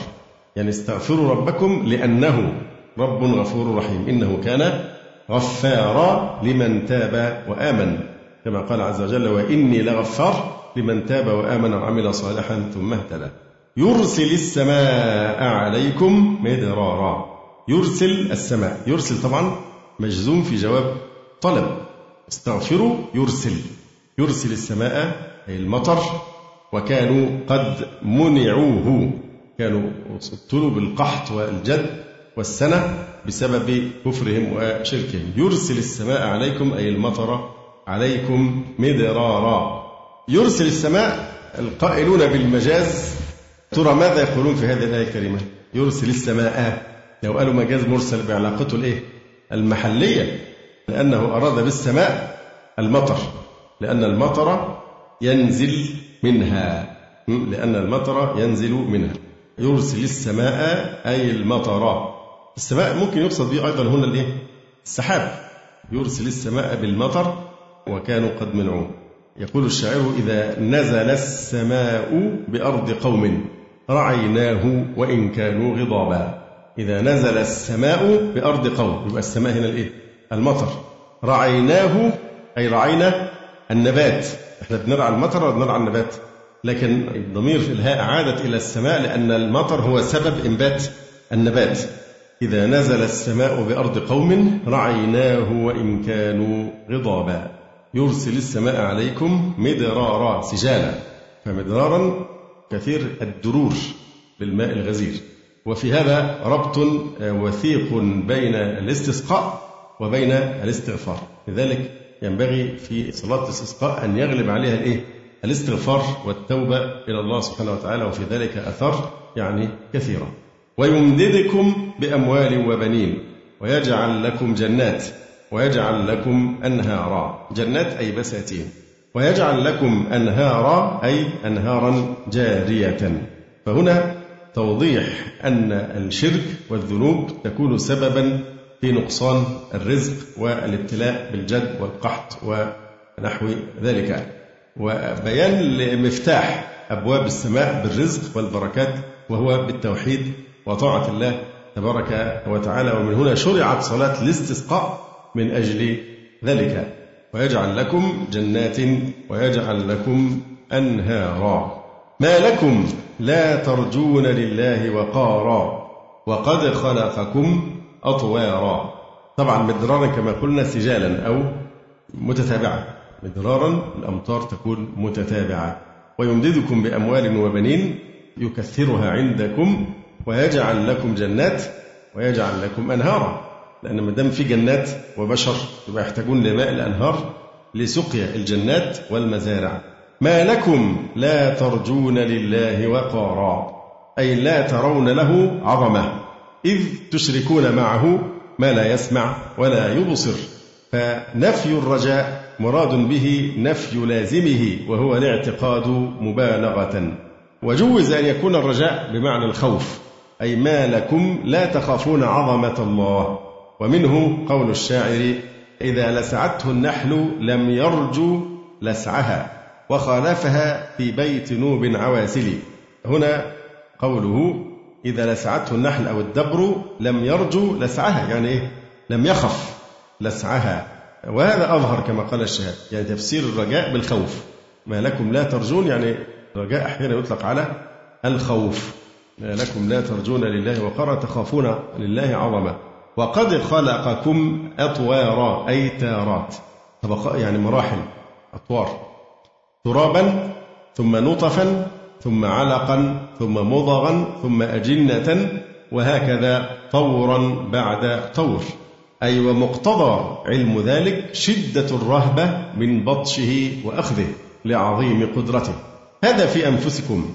يعني 0.56 0.70
استغفروا 0.70 1.30
ربكم 1.30 1.84
لأنه 1.88 2.54
رب 2.98 3.24
غفور 3.24 3.76
رحيم. 3.76 4.06
إنه 4.10 4.42
كان 4.46 4.84
غفارا 5.32 6.40
لمن 6.44 6.86
تاب 6.86 7.44
وآمن. 7.48 8.00
كما 8.46 8.62
قال 8.62 8.82
عز 8.82 9.02
وجل 9.02 9.28
وإني 9.28 9.82
لغفار 9.82 10.58
لمن 10.76 11.06
تاب 11.06 11.28
وآمن 11.28 11.74
وعمل 11.74 12.14
صالحا 12.14 12.72
ثم 12.74 12.94
اهتدى. 12.94 13.28
يرسل 13.78 14.32
السماء 14.34 15.44
عليكم 15.44 16.38
مدرارا. 16.42 17.26
يرسل 17.68 18.32
السماء. 18.32 18.82
يرسل 18.88 19.22
طبعا 19.22 19.56
مجزوم 20.00 20.44
في 20.44 20.56
جواب 20.56 20.98
طلب. 21.42 21.78
استغفروا 22.30 22.96
يرسل. 23.16 23.56
يرسل 24.18 24.52
السماء 24.52 24.96
أي 25.50 25.56
المطر. 25.56 26.00
وكانوا 26.74 27.40
قد 27.48 27.88
منعوه. 28.02 29.12
كانوا 29.60 29.90
ابتلوا 30.34 30.70
بالقحط 30.70 31.32
والجد 31.32 32.04
والسنة 32.38 33.06
بسبب 33.28 33.92
كفرهم 34.06 34.54
وشركهم. 34.54 35.34
يرسل 35.36 35.78
السماء 35.78 36.28
عليكم 36.28 36.74
أي 36.74 36.90
المطر 36.90 37.50
عليكم 37.88 38.64
مدرارا. 38.80 39.84
يرسل 40.30 40.66
السماء 40.66 41.38
القائلون 41.60 42.20
بالمجاز 42.20 43.18
ترى 43.72 43.94
ماذا 43.94 44.22
يقولون 44.22 44.56
في 44.56 44.66
هذه 44.66 44.84
الآية 44.84 45.08
الكريمة؟ 45.08 45.40
يرسل 45.74 46.10
السماء. 46.10 46.82
لو 47.24 47.38
قالوا 47.38 47.54
مجاز 47.54 47.86
مرسل 47.86 48.28
بعلاقته 48.28 48.76
الإيه؟ 48.76 49.04
المحلية. 49.52 50.40
لأنه 50.88 51.18
أراد 51.18 51.64
بالسماء 51.64 52.40
المطر. 52.80 53.18
لأن 53.82 54.04
المطر 54.04 54.78
ينزل 55.22 55.86
منها. 56.24 56.98
لأن 57.28 57.76
المطر 57.76 58.40
ينزل 58.40 58.72
منها. 58.72 59.14
يرسل 59.60 60.04
السماء 60.04 61.02
أي 61.06 61.32
المطر. 61.32 62.14
السماء 62.58 62.98
ممكن 62.98 63.22
يقصد 63.22 63.50
به 63.52 63.66
أيضا 63.66 63.84
هنا 63.84 64.06
الإيه؟ 64.06 64.38
السحاب. 64.86 65.32
يرسل 65.92 66.28
السماء 66.28 66.76
بالمطر 66.82 67.44
وكانوا 67.88 68.30
قد 68.40 68.56
منعوه. 68.56 68.90
يقول 69.38 69.66
الشاعر 69.66 70.14
إذا 70.18 70.60
نزل 70.60 71.10
السماء 71.10 72.36
بأرض 72.48 72.92
قوم 72.92 73.46
رعيناه 73.90 74.86
وإن 74.98 75.30
كانوا 75.30 75.78
غضابا. 75.78 76.44
إذا 76.80 77.02
نزل 77.02 77.38
السماء 77.38 78.32
بأرض 78.36 78.68
قوم. 78.68 79.06
يبقى 79.08 79.20
السماء 79.20 79.54
هنا 79.54 79.66
الإيه؟ 79.66 79.90
المطر. 80.32 80.68
رعيناه 81.24 82.14
أي 82.58 82.68
رعينا 82.68 83.30
النبات. 83.72 84.28
إحنا 84.62 84.78
بنرعى 84.78 85.10
المطر 85.10 85.44
ولا 85.44 85.56
بنرعى 85.56 85.78
النبات. 85.78 86.16
لكن 86.64 87.08
الضمير 87.16 87.60
في 87.60 87.72
الهاء 87.72 88.00
عادت 88.00 88.46
إلى 88.46 88.56
السماء 88.56 89.02
لأن 89.02 89.32
المطر 89.32 89.82
هو 89.82 90.02
سبب 90.02 90.46
إنبات 90.46 90.84
النبات. 91.32 91.80
إذا 92.42 92.66
نزل 92.66 93.04
السماء 93.04 93.62
بأرض 93.62 93.98
قوم 93.98 94.60
رعيناه 94.68 95.66
وإن 95.66 96.04
كانوا 96.04 96.70
غضابا. 96.92 97.52
يرسل 97.94 98.38
السماء 98.38 98.82
عليكم 98.82 99.54
مدرارا 99.58 100.42
سجالا. 100.42 100.92
فمدرارا 101.46 102.26
كثير 102.72 103.16
الدرور 103.22 103.74
بالماء 104.40 104.72
الغزير. 104.72 105.14
وفي 105.66 105.94
هذا 105.94 106.40
ربط 106.46 106.78
وثيق 107.22 107.94
بين 108.28 108.56
الاستسقاء 108.56 109.68
وبين 110.00 110.32
الاستغفار. 110.32 111.20
لذلك 111.48 111.92
ينبغي 112.22 112.78
في 112.78 113.12
صلاة 113.12 113.44
الاستسقاء 113.44 114.06
أن 114.06 114.18
يغلب 114.18 114.50
عليها 114.50 114.74
الإيه؟ 114.74 115.06
الاستغفار 115.46 116.04
والتوبة 116.26 116.78
إلى 116.78 117.20
الله 117.20 117.42
سبحانه 117.42 117.72
وتعالى 117.72 118.04
وفي 118.04 118.24
ذلك 118.24 118.58
أثر 118.58 119.10
يعني 119.36 119.70
كثيرة. 119.94 120.32
ويمددكم 120.78 121.92
بأموال 122.00 122.70
وبنين 122.70 123.24
ويجعل 123.60 124.24
لكم 124.24 124.54
جنات 124.54 125.04
ويجعل 125.52 126.08
لكم 126.08 126.60
أنهارا. 126.66 127.48
جنات 127.56 127.88
أي 127.88 128.12
بساتين. 128.12 128.70
ويجعل 129.14 129.66
لكم 129.66 130.08
أنهارا 130.14 131.02
أي 131.04 131.26
أنهارا 131.46 132.16
جارية. 132.32 133.22
فهنا 133.66 134.16
توضيح 134.54 135.04
أن 135.44 135.72
الشرك 135.72 136.44
والذنوب 136.70 137.30
تكون 137.44 137.78
سببا 137.78 138.40
في 138.82 138.92
نقصان 138.92 139.44
الرزق 139.74 140.14
والابتلاء 140.38 141.30
بالجد 141.32 141.76
والقحط 141.82 142.38
ونحو 142.44 143.48
ذلك. 143.84 144.34
وبيان 144.78 145.62
لمفتاح 145.62 146.72
أبواب 146.90 147.26
السماء 147.26 147.84
بالرزق 147.84 148.38
والبركات 148.38 148.96
وهو 149.30 149.66
بالتوحيد 149.66 150.32
وطاعة 150.66 151.10
الله 151.10 151.40
تبارك 151.76 152.42
وتعالى. 152.48 152.92
ومن 152.92 153.14
هنا 153.14 153.36
شرعت 153.36 153.84
صلاة 153.84 154.24
الاستسقاء 154.24 155.08
من 155.36 155.52
أجل 155.52 155.98
ذلك. 156.46 156.97
ويجعل 157.34 157.78
لكم 157.78 158.28
جنات 158.32 158.78
ويجعل 159.30 159.90
لكم 159.90 160.42
أنهارا. 160.74 161.84
ما 162.20 162.40
لكم 162.40 162.86
لا 163.20 163.56
ترجون 163.56 164.26
لله 164.26 164.90
وقارا 164.90 165.88
وقد 166.28 166.74
خلقكم 166.74 167.76
أطوارا. 168.04 168.94
طبعا 169.38 169.64
مدرارا 169.64 170.08
كما 170.08 170.32
قلنا 170.32 170.64
سجالا 170.64 171.28
أو 171.28 171.44
متتابعة. 172.14 172.88
مدرارا 173.24 173.82
الأمطار 174.00 174.42
تكون 174.42 174.94
متتابعة. 174.98 175.82
ويمددكم 176.20 176.84
بأموال 176.84 177.38
وبنين 177.38 178.00
يكثرها 178.38 179.10
عندكم 179.10 179.86
ويجعل 180.26 180.88
لكم 180.88 181.16
جنات 181.16 181.64
ويجعل 182.16 182.62
لكم 182.62 182.92
أنهارا. 182.92 183.47
لأن 183.84 184.02
ما 184.02 184.12
دام 184.12 184.30
في 184.30 184.44
جنات 184.44 184.90
وبشر 185.18 185.56
يبقى 185.90 186.04
يحتاجون 186.04 186.44
لماء 186.44 186.70
الأنهار 186.70 187.34
لسقيا 187.76 188.36
الجنات 188.36 188.98
والمزارع. 189.10 189.82
ما 190.22 190.44
لكم 190.44 191.08
لا 191.16 191.54
ترجون 191.54 192.18
لله 192.18 192.88
وقارا 192.88 193.78
أي 194.20 194.36
لا 194.36 194.62
ترون 194.62 195.10
له 195.10 195.62
عظمة. 195.64 196.14
إذ 196.66 196.86
تشركون 197.12 197.76
معه 197.76 198.20
ما 198.60 198.74
لا 198.74 198.94
يسمع 198.94 199.36
ولا 199.58 199.94
يبصر 199.94 200.36
فنفي 200.92 201.72
الرجاء 201.72 202.54
مراد 202.60 203.10
به 203.10 203.54
نفي 203.58 203.98
لازمه 203.98 204.78
وهو 204.88 205.18
الاعتقاد 205.18 205.88
مبالغة. 206.22 207.18
وجوز 207.64 208.12
أن 208.12 208.26
يكون 208.26 208.56
الرجاء 208.56 209.10
بمعنى 209.14 209.46
الخوف 209.46 210.00
أي 210.42 210.56
ما 210.56 210.88
لكم 210.88 211.40
لا 211.46 211.66
تخافون 211.66 212.24
عظمة 212.24 212.84
الله. 212.84 213.47
ومنه 213.80 214.46
قول 214.50 214.70
الشاعر 214.70 215.36
إذا 215.82 216.20
لسعته 216.20 216.72
النحل 216.72 217.32
لم 217.40 217.70
يرجو 217.70 218.42
لسعها 218.82 219.52
وخالفها 219.90 220.96
في 220.98 221.12
بيت 221.12 221.54
نوب 221.54 221.86
عواسل 221.86 222.54
هنا 223.06 223.46
قوله 224.00 224.66
إذا 225.06 225.34
لسعته 225.34 225.76
النحل 225.76 226.08
أو 226.08 226.20
الدبر 226.20 226.76
لم 227.00 227.26
يرجو 227.26 227.78
لسعها. 227.80 228.30
يعني 228.30 228.48
إيه؟ 228.48 228.72
لم 229.10 229.26
يخف 229.26 229.78
لسعها. 230.22 230.88
وهذا 231.28 231.76
أظهر 231.76 232.02
كما 232.08 232.24
قال 232.24 232.42
الشهاد 232.42 232.76
يعني 232.92 233.06
تفسير 233.06 233.44
الرجاء 233.44 233.94
بالخوف. 233.94 234.44
ما 234.86 235.02
لكم 235.02 235.32
لا 235.32 235.44
ترجون 235.44 235.88
يعني 235.88 236.16
الرجاء 236.56 236.86
أحيانا 236.86 237.16
يطلق 237.16 237.46
على 237.46 237.68
الخوف. 238.26 238.92
ما 239.40 239.56
لكم 239.56 239.90
لا 239.90 240.02
ترجون 240.02 240.42
لله 240.42 240.84
وقرا 240.84 241.16
تخافون 241.16 241.80
لله 242.00 242.36
عظما. 242.36 242.76
وقد 243.18 243.62
خلقكم 243.62 244.70
أطوارا 244.80 245.70
أي 245.70 245.90
تارات. 245.90 246.56
طبقاء 247.02 247.40
يعني 247.40 247.58
مراحل 247.58 247.98
أطوار. 248.54 249.00
ترابا 249.84 250.54
ثم 250.96 251.16
نطفا 251.16 251.88
ثم 252.22 252.46
علقا 252.46 253.28
ثم 253.40 253.54
مضغا 253.74 254.26
ثم 254.42 254.62
أجنة 254.62 255.50
وهكذا 255.92 256.70
طورا 256.92 257.70
بعد 257.72 258.32
طور. 258.34 258.64
أي 259.24 259.40
ومقتضى 259.40 260.38
علم 260.46 260.82
ذلك 260.82 261.30
شدة 261.34 261.96
الرهبة 261.96 262.58
من 262.78 263.06
بطشه 263.06 263.72
وأخذه 263.86 264.28
لعظيم 264.66 265.30
قدرته. 265.36 265.74
هذا 266.24 266.46
في 266.46 266.68
أنفسكم. 266.68 267.26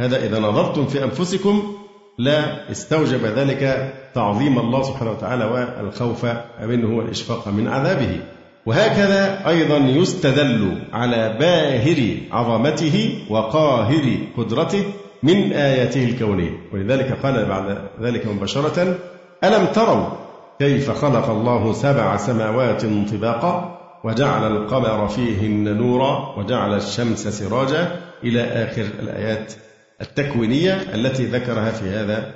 هذا 0.00 0.26
إذا 0.26 0.38
نظرتم 0.38 0.86
في 0.86 1.04
أنفسكم 1.04 1.81
لا 2.18 2.70
استوجب 2.70 3.24
ذلك 3.24 3.92
تعظيم 4.14 4.58
الله 4.58 4.82
سبحانه 4.82 5.10
وتعالى 5.10 5.44
والخوف 5.44 6.26
منه 6.62 6.96
والإشفاق 6.96 7.48
من 7.48 7.68
عذابه. 7.68 8.20
وهكذا 8.66 9.48
أيضا 9.48 9.76
يستدل 9.76 10.78
على 10.92 11.36
باهر 11.40 12.16
عظمته 12.32 13.18
وقاهر 13.30 14.18
قدرته 14.36 14.84
من 15.22 15.52
آياته 15.52 16.04
الكونية. 16.04 16.50
ولذلك 16.72 17.18
قال 17.22 17.44
بعد 17.44 17.78
ذلك 18.00 18.26
مباشرة 18.26 18.94
ألم 19.44 19.66
تروا 19.66 20.08
كيف 20.58 20.90
خلق 20.90 21.30
الله 21.30 21.72
سبع 21.72 22.16
سماوات 22.16 22.82
طباقا 23.12 23.78
وجعل 24.04 24.56
القمر 24.56 25.08
فيهن 25.08 25.76
نورا 25.76 26.34
وجعل 26.38 26.76
الشمس 26.76 27.28
سراجا 27.28 28.00
إلى 28.24 28.42
آخر 28.42 28.82
الآيات؟ 29.02 29.52
التكوينية 30.02 30.74
التي 30.74 31.26
ذكرها 31.26 31.70
في 31.70 31.90
هذا 31.90 32.34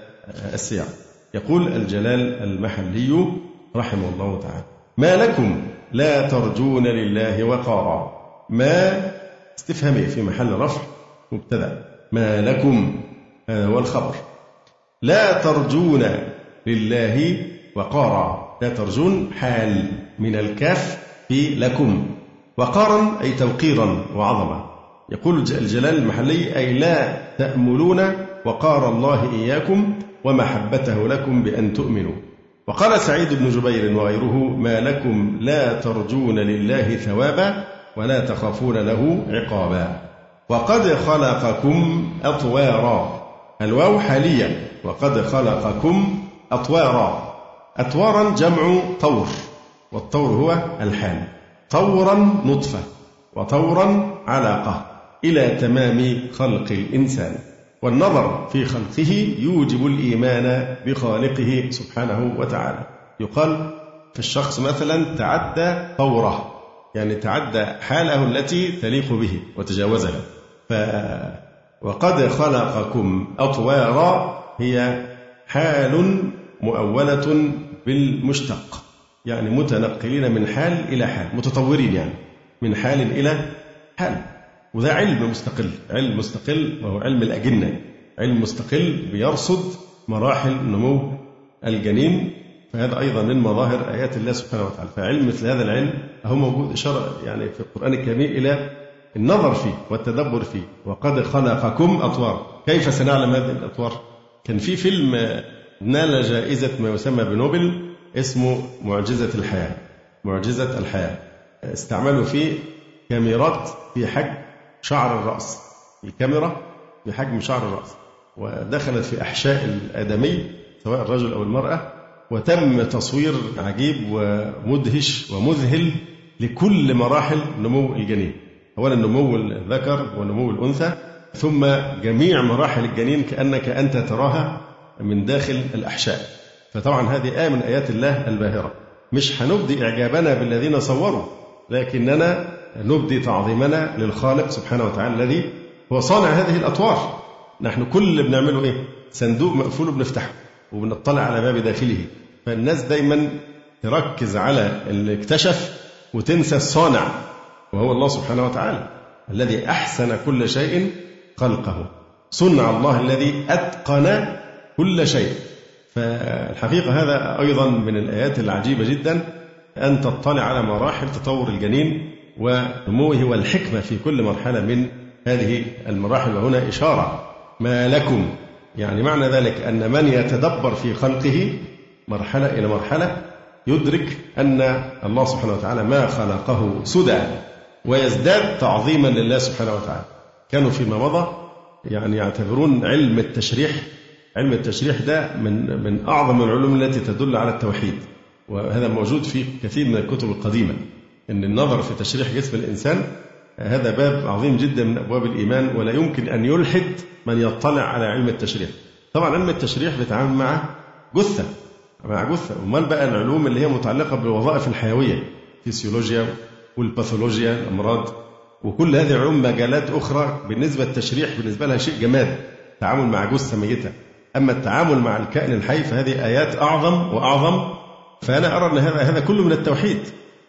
السياق. 0.54 0.88
يقول 1.34 1.68
الجلال 1.68 2.42
المحلي 2.42 3.26
رحمه 3.76 4.08
الله 4.08 4.40
تعالى 4.40 4.64
ما 4.98 5.16
لكم 5.16 5.62
لا 5.92 6.28
ترجون 6.28 6.86
لله 6.86 7.44
وقارا. 7.44 8.12
ما 8.50 9.02
استفهامي 9.58 10.06
في 10.06 10.22
محل 10.22 10.52
رفع 10.52 10.80
مبتدأ 11.32 11.84
ما 12.12 12.40
لكم 12.40 13.00
هذا 13.48 13.66
هو 13.66 13.78
الخبر. 13.78 14.14
لا 15.02 15.42
ترجون 15.42 16.04
لله 16.66 17.46
وقارا. 17.74 18.58
لا 18.62 18.68
ترجون 18.68 19.30
حال 19.38 19.88
من 20.18 20.36
الكاف 20.36 21.04
في 21.28 21.54
لكم. 21.54 22.06
وقارا 22.56 23.20
أي 23.20 23.32
توقيرا 23.32 24.06
وعظمة 24.14 24.75
يقول 25.12 25.38
الجلال 25.38 25.98
المحلي 25.98 26.56
أي 26.56 26.72
لا 26.72 27.16
تأملون 27.38 28.12
وقار 28.44 28.88
الله 28.88 29.32
إياكم 29.32 29.92
ومحبته 30.24 31.08
لكم 31.08 31.42
بأن 31.42 31.72
تؤمنوا. 31.72 32.14
وقال 32.66 33.00
سعيد 33.00 33.34
بن 33.34 33.50
جبير 33.50 33.96
وغيره 33.96 34.34
ما 34.56 34.80
لكم 34.80 35.36
لا 35.40 35.80
ترجون 35.80 36.38
لله 36.38 36.96
ثوابا 36.96 37.64
ولا 37.96 38.20
تخافون 38.20 38.76
له 38.76 39.22
عقابا. 39.30 40.00
وقد 40.48 40.94
خلقكم 40.94 42.08
أطوارا. 42.24 43.22
الواو 43.62 44.00
حاليا. 44.00 44.68
وقد 44.84 45.20
خلقكم 45.20 46.18
أطوارا. 46.52 47.34
أطوارا 47.76 48.30
جمع 48.30 48.78
طور. 49.00 49.26
والطور 49.92 50.30
هو 50.30 50.58
الحال. 50.80 51.22
طورا 51.70 52.14
نطفة. 52.44 52.78
وطورا 53.36 54.10
علاقة. 54.26 54.95
إلى 55.30 55.56
تمام 55.60 56.20
خلق 56.32 56.72
الإنسان. 56.72 57.36
والنظر 57.82 58.48
في 58.52 58.64
خلقه 58.64 59.36
يوجب 59.38 59.86
الإيمان 59.86 60.76
بخالقه 60.86 61.68
سبحانه 61.70 62.34
وتعالى. 62.38 62.86
يقال 63.20 63.70
في 64.12 64.18
الشخص 64.18 64.60
مثلا 64.60 65.16
تعدى 65.18 65.94
طوره 65.98 66.52
يعني 66.94 67.14
تعدى 67.14 67.64
حاله 67.64 68.24
التي 68.24 68.72
تليق 68.72 69.12
به 69.12 69.40
وتجاوزها. 69.56 70.20
ف 70.68 70.72
وقد 71.82 72.28
خلقكم 72.28 73.34
أطوارا 73.38 74.44
هي 74.58 75.04
حال 75.46 76.22
مؤولة 76.60 77.52
بالمشتق. 77.86 78.82
يعني 79.26 79.50
متنقلين 79.50 80.32
من 80.32 80.46
حال 80.46 80.84
إلى 80.88 81.06
حال 81.06 81.26
متطورين 81.34 81.94
يعني 81.94 82.12
من 82.62 82.76
حال 82.76 83.00
إلى 83.00 83.38
حال. 83.96 84.16
وده 84.76 84.94
علم 84.94 85.30
مستقل 85.30 85.70
علم 85.90 86.18
مستقل 86.18 86.78
وهو 86.82 86.98
علم 86.98 87.22
الأجنة. 87.22 87.80
علم 88.18 88.42
مستقل 88.42 89.08
بيرصد 89.12 89.74
مراحل 90.08 90.50
نمو 90.50 91.12
الجنين 91.66 92.30
فهذا 92.72 92.98
أيضا 92.98 93.22
من 93.22 93.40
مظاهر 93.40 93.94
آيات 93.94 94.16
الله 94.16 94.32
سبحانه 94.32 94.64
وتعالى. 94.64 94.90
فعلم 94.96 95.28
مثل 95.28 95.46
هذا 95.46 95.62
العلم 95.62 95.90
هو 96.24 96.34
موجود 96.34 96.72
إشارة 96.72 97.20
يعني 97.24 97.48
في 97.48 97.60
القرآن 97.60 97.92
الكريم 97.92 98.20
إلى 98.20 98.70
النظر 99.16 99.54
فيه 99.54 99.74
والتدبر 99.90 100.44
فيه. 100.44 100.68
وقد 100.84 101.22
خلقكم 101.22 101.96
أطوار. 102.02 102.62
كيف 102.66 102.94
سنعلم 102.94 103.30
هذه 103.30 103.50
الأطوار؟ 103.50 104.00
كان 104.44 104.58
في 104.58 104.76
فيلم 104.76 105.42
نال 105.80 106.22
جائزة 106.22 106.70
ما 106.80 106.90
يسمى 106.90 107.24
بنوبل 107.24 107.92
اسمه 108.16 108.62
معجزة 108.84 109.38
الحياة. 109.38 109.76
معجزة 110.24 110.78
الحياة. 110.78 111.18
استعملوا 111.64 112.24
فيه 112.24 112.52
كاميرات 113.10 113.68
في 113.94 114.06
حجم 114.06 114.45
شعر 114.86 115.18
الرأس 115.18 115.58
الكاميرا 116.04 116.56
بحجم 117.06 117.40
شعر 117.40 117.68
الرأس 117.68 117.94
ودخلت 118.36 119.04
في 119.04 119.22
أحشاء 119.22 119.64
الآدمي 119.64 120.50
سواء 120.84 121.02
الرجل 121.02 121.32
أو 121.32 121.42
المرأة 121.42 121.92
وتم 122.30 122.82
تصوير 122.82 123.34
عجيب 123.58 123.96
ومدهش 124.12 125.30
ومذهل 125.30 125.92
لكل 126.40 126.94
مراحل 126.94 127.40
نمو 127.60 127.94
الجنين. 127.94 128.32
أولا 128.78 128.94
نمو 128.94 129.36
الذكر 129.36 130.06
ونمو 130.18 130.50
الأنثى 130.50 130.92
ثم 131.34 131.66
جميع 132.02 132.42
مراحل 132.42 132.84
الجنين 132.84 133.22
كأنك 133.22 133.68
أنت 133.68 133.96
تراها 133.96 134.60
من 135.00 135.24
داخل 135.24 135.62
الأحشاء. 135.74 136.20
فطبعا 136.72 137.08
هذه 137.08 137.42
آية 137.42 137.48
من 137.48 137.62
آيات 137.62 137.90
الله 137.90 138.28
الباهرة. 138.28 138.72
مش 139.12 139.42
هنبدي 139.42 139.84
إعجابنا 139.84 140.34
بالذين 140.34 140.80
صوروا 140.80 141.24
لكننا 141.70 142.55
نبدي 142.84 143.20
تعظيمنا 143.20 143.96
للخالق 143.98 144.50
سبحانه 144.50 144.84
وتعالى 144.84 145.14
الذي 145.14 145.52
هو 145.92 146.00
صانع 146.00 146.28
هذه 146.28 146.56
الأطوار. 146.56 147.22
نحن 147.60 147.84
كل 147.84 148.02
اللي 148.02 148.22
بنعمله 148.22 148.64
إيه؟ 148.64 148.84
صندوق 149.12 149.52
مقفول 149.52 149.88
وبنفتحه 149.88 150.30
وبنطلع 150.72 151.22
على 151.22 151.40
باب 151.40 151.56
داخله. 151.56 151.98
فالناس 152.46 152.82
دايما 152.82 153.28
تركز 153.82 154.36
على 154.36 154.80
اللي 154.86 155.14
اكتشف 155.14 155.86
وتنسى 156.14 156.56
الصانع 156.56 157.08
وهو 157.72 157.92
الله 157.92 158.08
سبحانه 158.08 158.46
وتعالى 158.46 158.88
الذي 159.30 159.68
أحسن 159.70 160.18
كل 160.26 160.48
شيء 160.48 160.92
خلقه. 161.36 161.90
صنع 162.30 162.70
الله 162.70 163.00
الذي 163.00 163.44
أتقن 163.48 164.36
كل 164.76 165.08
شيء. 165.08 165.32
فالحقيقة 165.94 167.02
هذا 167.02 167.40
أيضا 167.40 167.70
من 167.70 167.96
الآيات 167.96 168.38
العجيبة 168.38 168.84
جدا 168.84 169.20
أن 169.76 170.00
تطلع 170.00 170.42
على 170.42 170.62
مراحل 170.62 171.12
تطور 171.12 171.48
الجنين 171.48 172.15
ونموه 172.40 173.24
والحكمة 173.24 173.80
في 173.80 173.98
كل 174.04 174.22
مرحلة 174.22 174.60
من 174.60 174.86
هذه 175.26 175.64
المراحل. 175.86 176.36
وهنا 176.36 176.68
إشارة 176.68 177.34
ما 177.60 177.88
لكم 177.88 178.28
يعني 178.78 179.02
معنى 179.02 179.28
ذلك 179.28 179.60
أن 179.60 179.90
من 179.90 180.08
يتدبر 180.08 180.74
في 180.74 180.94
خلقه 180.94 181.58
مرحلة 182.08 182.46
إلى 182.46 182.68
مرحلة 182.68 183.16
يدرك 183.66 184.16
أن 184.38 184.60
الله 185.04 185.24
سبحانه 185.24 185.52
وتعالى 185.52 185.82
ما 185.84 186.06
خلقه 186.06 186.80
سدى 186.84 187.18
ويزداد 187.84 188.58
تعظيما 188.58 189.08
لله 189.08 189.38
سبحانه 189.38 189.74
وتعالى. 189.74 190.04
كانوا 190.50 190.70
فيما 190.70 190.98
مضى 190.98 191.26
يعني 191.84 192.16
يعتبرون 192.16 192.86
علم 192.86 193.18
التشريح 193.18 193.70
علم 194.36 194.52
التشريح 194.52 194.96
ده 195.00 195.36
من 195.36 195.82
من 195.82 196.08
أعظم 196.08 196.42
العلوم 196.42 196.82
التي 196.82 197.00
تدل 197.00 197.36
على 197.36 197.50
التوحيد. 197.50 197.94
وهذا 198.48 198.88
موجود 198.88 199.22
في 199.22 199.44
كثير 199.62 199.86
من 199.86 199.96
الكتب 199.96 200.30
القديمة. 200.30 200.74
أن 201.30 201.44
النظر 201.44 201.82
في 201.82 201.94
تشريح 201.94 202.28
جسم 202.36 202.56
الإنسان 202.56 203.04
هذا 203.58 203.90
باب 203.90 204.26
عظيم 204.26 204.56
جدا 204.56 204.84
من 204.84 204.98
أبواب 204.98 205.24
الإيمان 205.24 205.76
ولا 205.76 205.92
يمكن 205.92 206.28
أن 206.28 206.44
يلحد 206.44 206.92
من 207.26 207.40
يطلع 207.40 207.82
على 207.82 208.06
علم 208.06 208.28
التشريح. 208.28 208.70
طبعا 209.12 209.30
علم 209.30 209.48
التشريح 209.48 209.94
بيتعامل 209.98 210.34
مع 210.36 210.62
جثة 211.16 211.44
مع 212.04 212.24
جثة 212.24 212.54
أمال 212.64 212.84
بقى 212.84 213.08
العلوم 213.08 213.46
اللي 213.46 213.60
هي 213.60 213.66
متعلقة 213.68 214.16
بالوظائف 214.16 214.68
الحيوية 214.68 215.22
فيسيولوجيا 215.64 216.26
والباثولوجيا 216.76 217.52
الأمراض. 217.52 218.08
وكل 218.64 218.96
هذه 218.96 219.14
العلوم 219.14 219.42
مجالات 219.42 219.90
أخرى 219.90 220.40
بالنسبة 220.48 220.84
للتشريح 220.84 221.28
بالنسبة 221.38 221.66
لها 221.66 221.76
شيء 221.76 221.94
جماد 222.00 222.36
تعامل 222.80 223.06
مع 223.06 223.24
جثة 223.24 223.56
ميتة. 223.56 223.92
أما 224.36 224.52
التعامل 224.52 224.98
مع 224.98 225.16
الكائن 225.16 225.52
الحي 225.52 225.84
فهذه 225.84 226.26
آيات 226.26 226.56
أعظم 226.56 227.14
وأعظم 227.14 227.74
فأنا 228.22 228.56
أرى 228.56 228.72
أن 228.72 228.78
هذا 228.78 228.96
هذا 228.96 229.20
كله 229.20 229.44
من 229.44 229.52
التوحيد. 229.52 229.98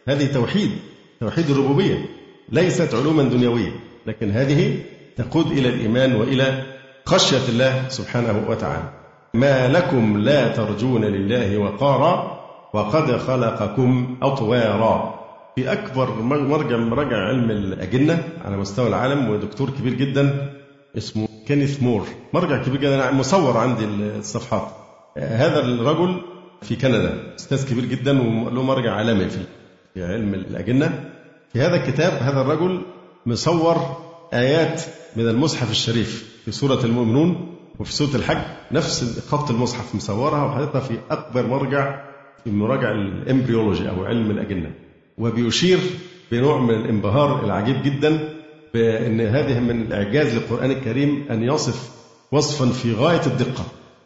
هذه 0.08 0.34
توحيد 0.34 0.72
توحيد 1.20 1.50
الربوبية 1.50 2.06
ليست 2.50 2.96
علوما 2.96 3.24
دنيوية 3.24 3.72
لكن 4.06 4.32
هذه 4.32 4.80
تقود 5.18 5.52
إلى 5.52 5.70
الإيمان 5.70 6.16
وإلى 6.16 6.64
خشية 7.06 7.50
الله 7.50 7.90
سبحانه 7.90 8.46
وتعالى. 8.50 8.90
ما 9.34 9.68
لكم 9.68 10.18
لا 10.18 10.48
ترجون 10.48 11.06
لله 11.06 11.58
وقارا 11.58 12.40
وقد 12.74 13.18
خلقكم 13.18 14.18
أطوارا. 14.22 15.18
في 15.56 15.72
أكبر 15.72 16.22
مرجع 16.22 16.78
مراجع 16.78 17.18
علم 17.18 17.52
الأجنة 17.52 18.24
على 18.46 18.58
مستوى 18.58 18.88
العالم 18.88 19.30
ودكتور 19.30 19.70
كبير 19.70 19.94
جدا 19.94 20.54
اسمه 20.98 21.28
كينيث 21.48 21.84
مور. 21.84 22.08
مرجع 22.34 22.64
كبير 22.64 22.82
جدا 22.82 23.12
مصور 23.12 23.58
عندي 23.58 23.86
الصفحات. 23.86 24.68
هذا 25.18 25.60
الرجل 25.60 26.22
في 26.62 26.76
كندا 26.76 27.36
أستاذ 27.36 27.70
كبير 27.70 27.86
جدا 27.86 28.22
وله 28.22 28.64
مرجع 28.64 28.94
عالمي 28.94 29.30
في 29.30 29.40
علم 30.04 30.34
الأجنة. 30.34 31.10
في 31.54 31.62
هذا 31.62 31.76
الكتاب 31.76 32.14
هذا 32.14 32.42
الرجل 32.42 32.82
مصور 33.26 33.98
آيات 34.34 34.82
من 35.16 35.30
المصحف 35.30 35.72
الشريف 35.72 36.42
في 36.46 36.52
سورة 36.52 36.86
المؤمنون 36.86 37.56
وفي 37.80 37.94
سورة 37.94 38.16
الحج. 38.16 38.42
نفس 38.72 39.20
خط 39.30 39.52
المصحف 39.52 39.96
مصورها 39.96 40.46
وحاططها 40.46 40.82
في 40.82 41.00
أكبر 41.12 41.48
مرجع 41.48 42.02
في 42.44 42.52
مراجع 42.52 42.92
الإمبريولوجي 42.92 43.90
أو 43.90 44.06
علم 44.06 44.32
الأجنة. 44.32 44.72
وبيشير 45.18 45.80
بنوع 46.32 46.62
من 46.62 46.74
الانبهار 46.74 47.46
العجيب 47.46 47.84
جدا 47.84 48.30
بأن 48.74 49.22
هذه 49.22 49.60
من 49.60 49.82
الإعجاز 49.82 50.34
للقرآن 50.34 50.72
الكريم 50.72 51.26
أن 51.32 51.44
يصف 51.44 51.90
وصفا 52.32 52.66
في 52.66 52.94
غاية 52.94 53.22
الدقة 53.26 53.66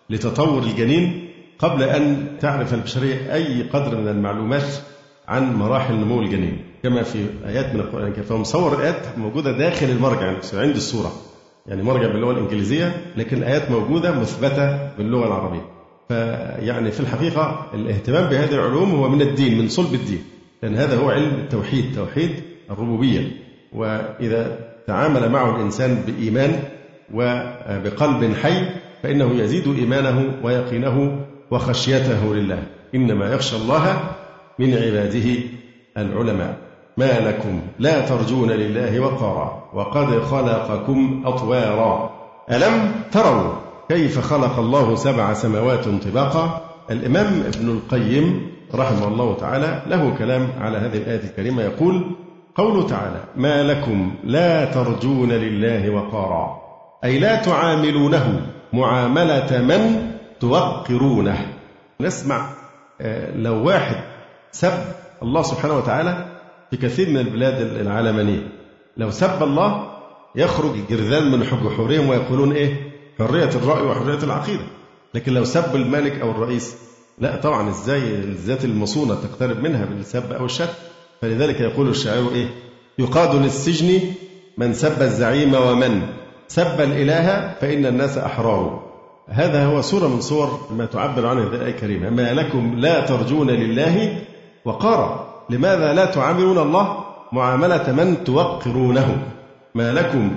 لتطور 0.09 0.63
الجنين 0.63 1.29
قبل 1.59 1.83
أن 1.83 2.27
تعرف 2.39 2.73
البشرية 2.73 3.33
أي 3.33 3.63
قدر 3.63 3.97
من 3.97 4.07
المعلومات 4.07 4.67
عن 5.27 5.55
مراحل 5.55 5.93
نمو 5.93 6.21
الجنين. 6.21 6.57
كما 6.83 7.03
في 7.03 7.25
آيات 7.45 7.73
من 7.73 7.79
القرآن 7.79 8.07
الكريم. 8.07 8.25
فهو 8.25 8.37
مصور 8.37 8.75
الآيات 8.75 9.17
موجودة 9.17 9.51
داخل 9.51 9.85
المرجع 9.85 10.31
نفسه 10.31 10.61
عند 10.61 10.75
السورة 10.75 11.11
يعني 11.67 11.83
مرجع 11.83 12.07
باللغة 12.07 12.31
الإنجليزية 12.31 13.05
لكن 13.17 13.37
الآيات 13.37 13.71
موجودة 13.71 14.19
مثبتة 14.19 14.95
باللغة 14.97 15.27
العربية. 15.27 15.65
فيعني 16.09 16.91
في 16.91 16.99
الحقيقة 16.99 17.67
الاهتمام 17.73 18.29
بهذه 18.29 18.53
العلوم 18.53 18.91
هو 18.91 19.09
من 19.09 19.21
الدين 19.21 19.57
من 19.57 19.69
صلب 19.69 19.93
الدين. 19.93 20.23
لأن 20.63 20.75
هذا 20.75 20.97
هو 20.97 21.09
علم 21.09 21.33
التوحيد 21.39 21.95
توحيد 21.95 22.31
الربوبية. 22.71 23.27
وإذا 23.73 24.59
تعامل 24.87 25.29
معه 25.29 25.55
الإنسان 25.55 26.03
بإيمان 26.07 26.59
وبقلب 27.13 28.33
حي 28.43 28.65
فإنه 29.03 29.33
يزيد 29.33 29.67
إيمانه 29.67 30.33
ويقينه 30.43 31.25
وخشيته 31.51 32.35
لله. 32.35 32.63
إنما 32.95 33.33
يخشى 33.33 33.55
الله 33.55 34.11
من 34.61 34.73
عباده 34.73 35.39
العلماء. 35.97 36.57
ما 36.97 37.19
لكم 37.19 37.61
لا 37.79 38.01
ترجون 38.01 38.51
لله 38.51 38.99
وقارا 38.99 39.63
وقد 39.73 40.19
خلقكم 40.23 41.23
أطوارا. 41.25 42.11
ألم 42.51 42.91
تروا 43.11 43.53
كيف 43.89 44.19
خلق 44.19 44.59
الله 44.59 44.95
سبع 44.95 45.33
سماوات 45.33 45.87
طباقا؟ 45.87 46.61
الإمام 46.91 47.43
ابن 47.55 47.69
القيم 47.69 48.51
رحمه 48.75 49.07
الله 49.07 49.35
تعالى 49.35 49.81
له 49.87 50.15
كلام 50.17 50.47
على 50.59 50.77
هذه 50.77 50.97
الآية 50.97 51.23
الكريمة 51.23 51.63
يقول 51.63 52.15
قوله 52.55 52.87
تعالى 52.87 53.23
ما 53.35 53.63
لكم 53.63 54.11
لا 54.23 54.65
ترجون 54.65 55.31
لله 55.31 55.89
وقارا. 55.89 56.61
أي 57.03 57.19
لا 57.19 57.35
تعاملونه 57.35 58.41
معاملة 58.73 59.61
من 59.61 60.11
توقرونه. 60.39 61.45
نسمع 62.01 62.49
آه، 63.01 63.37
لو 63.37 63.67
واحد 63.67 64.10
سب 64.51 64.73
الله 65.23 65.41
سبحانه 65.41 65.77
وتعالى 65.77 66.25
في 66.71 66.77
كثير 66.77 67.09
من 67.09 67.17
البلاد 67.17 67.61
العالمانية 67.61 68.47
لو 68.97 69.11
سب 69.11 69.43
الله 69.43 69.91
يخرج 70.35 70.71
الجرذان 70.77 71.31
من 71.31 71.43
حجورهم 71.43 72.09
ويقولون 72.09 72.51
إيه؟ 72.51 72.91
حرية 73.19 73.49
الرأي 73.49 73.81
وحرية 73.81 74.23
العقيدة. 74.23 74.63
لكن 75.13 75.33
لو 75.33 75.43
سب 75.43 75.75
الملك 75.75 76.21
أو 76.21 76.31
الرئيس 76.31 76.75
لا 77.19 77.35
طبعا 77.35 77.69
إزاي 77.69 77.99
الذات 77.99 78.65
المصونة 78.65 79.15
تقترب 79.15 79.59
منها 79.59 79.85
بالسب 79.85 80.31
أو 80.31 80.45
الشتم 80.45 80.73
فلذلك 81.21 81.59
يقول 81.59 81.89
الشاعر 81.89 82.29
إيه؟ 82.33 82.47
يقاد 82.99 83.35
للسجن 83.35 83.99
من 84.57 84.73
سب 84.73 85.01
الزعيم 85.01 85.53
ومن 85.53 86.01
سب 86.47 86.81
الإله 86.81 87.55
فإن 87.61 87.85
الناس 87.85 88.17
أحرار. 88.17 88.91
هذا 89.27 89.65
هو 89.65 89.81
صورة 89.81 90.07
من 90.07 90.21
صور 90.21 90.67
ما 90.77 90.85
تعبر 90.85 91.27
عنه 91.27 91.43
الآية 91.43 91.71
الكريمة 91.71 92.09
ما 92.09 92.33
لكم 92.33 92.75
لا 92.79 93.05
ترجون 93.05 93.49
لله 93.49 94.21
وقارا 94.65 95.27
لماذا 95.49 95.93
لا 95.93 96.05
تعاملون 96.05 96.57
الله 96.57 96.97
معاملة 97.31 97.91
من 97.91 98.23
توقرونه؟ 98.23 99.17
ما 99.75 99.93
لكم 99.93 100.31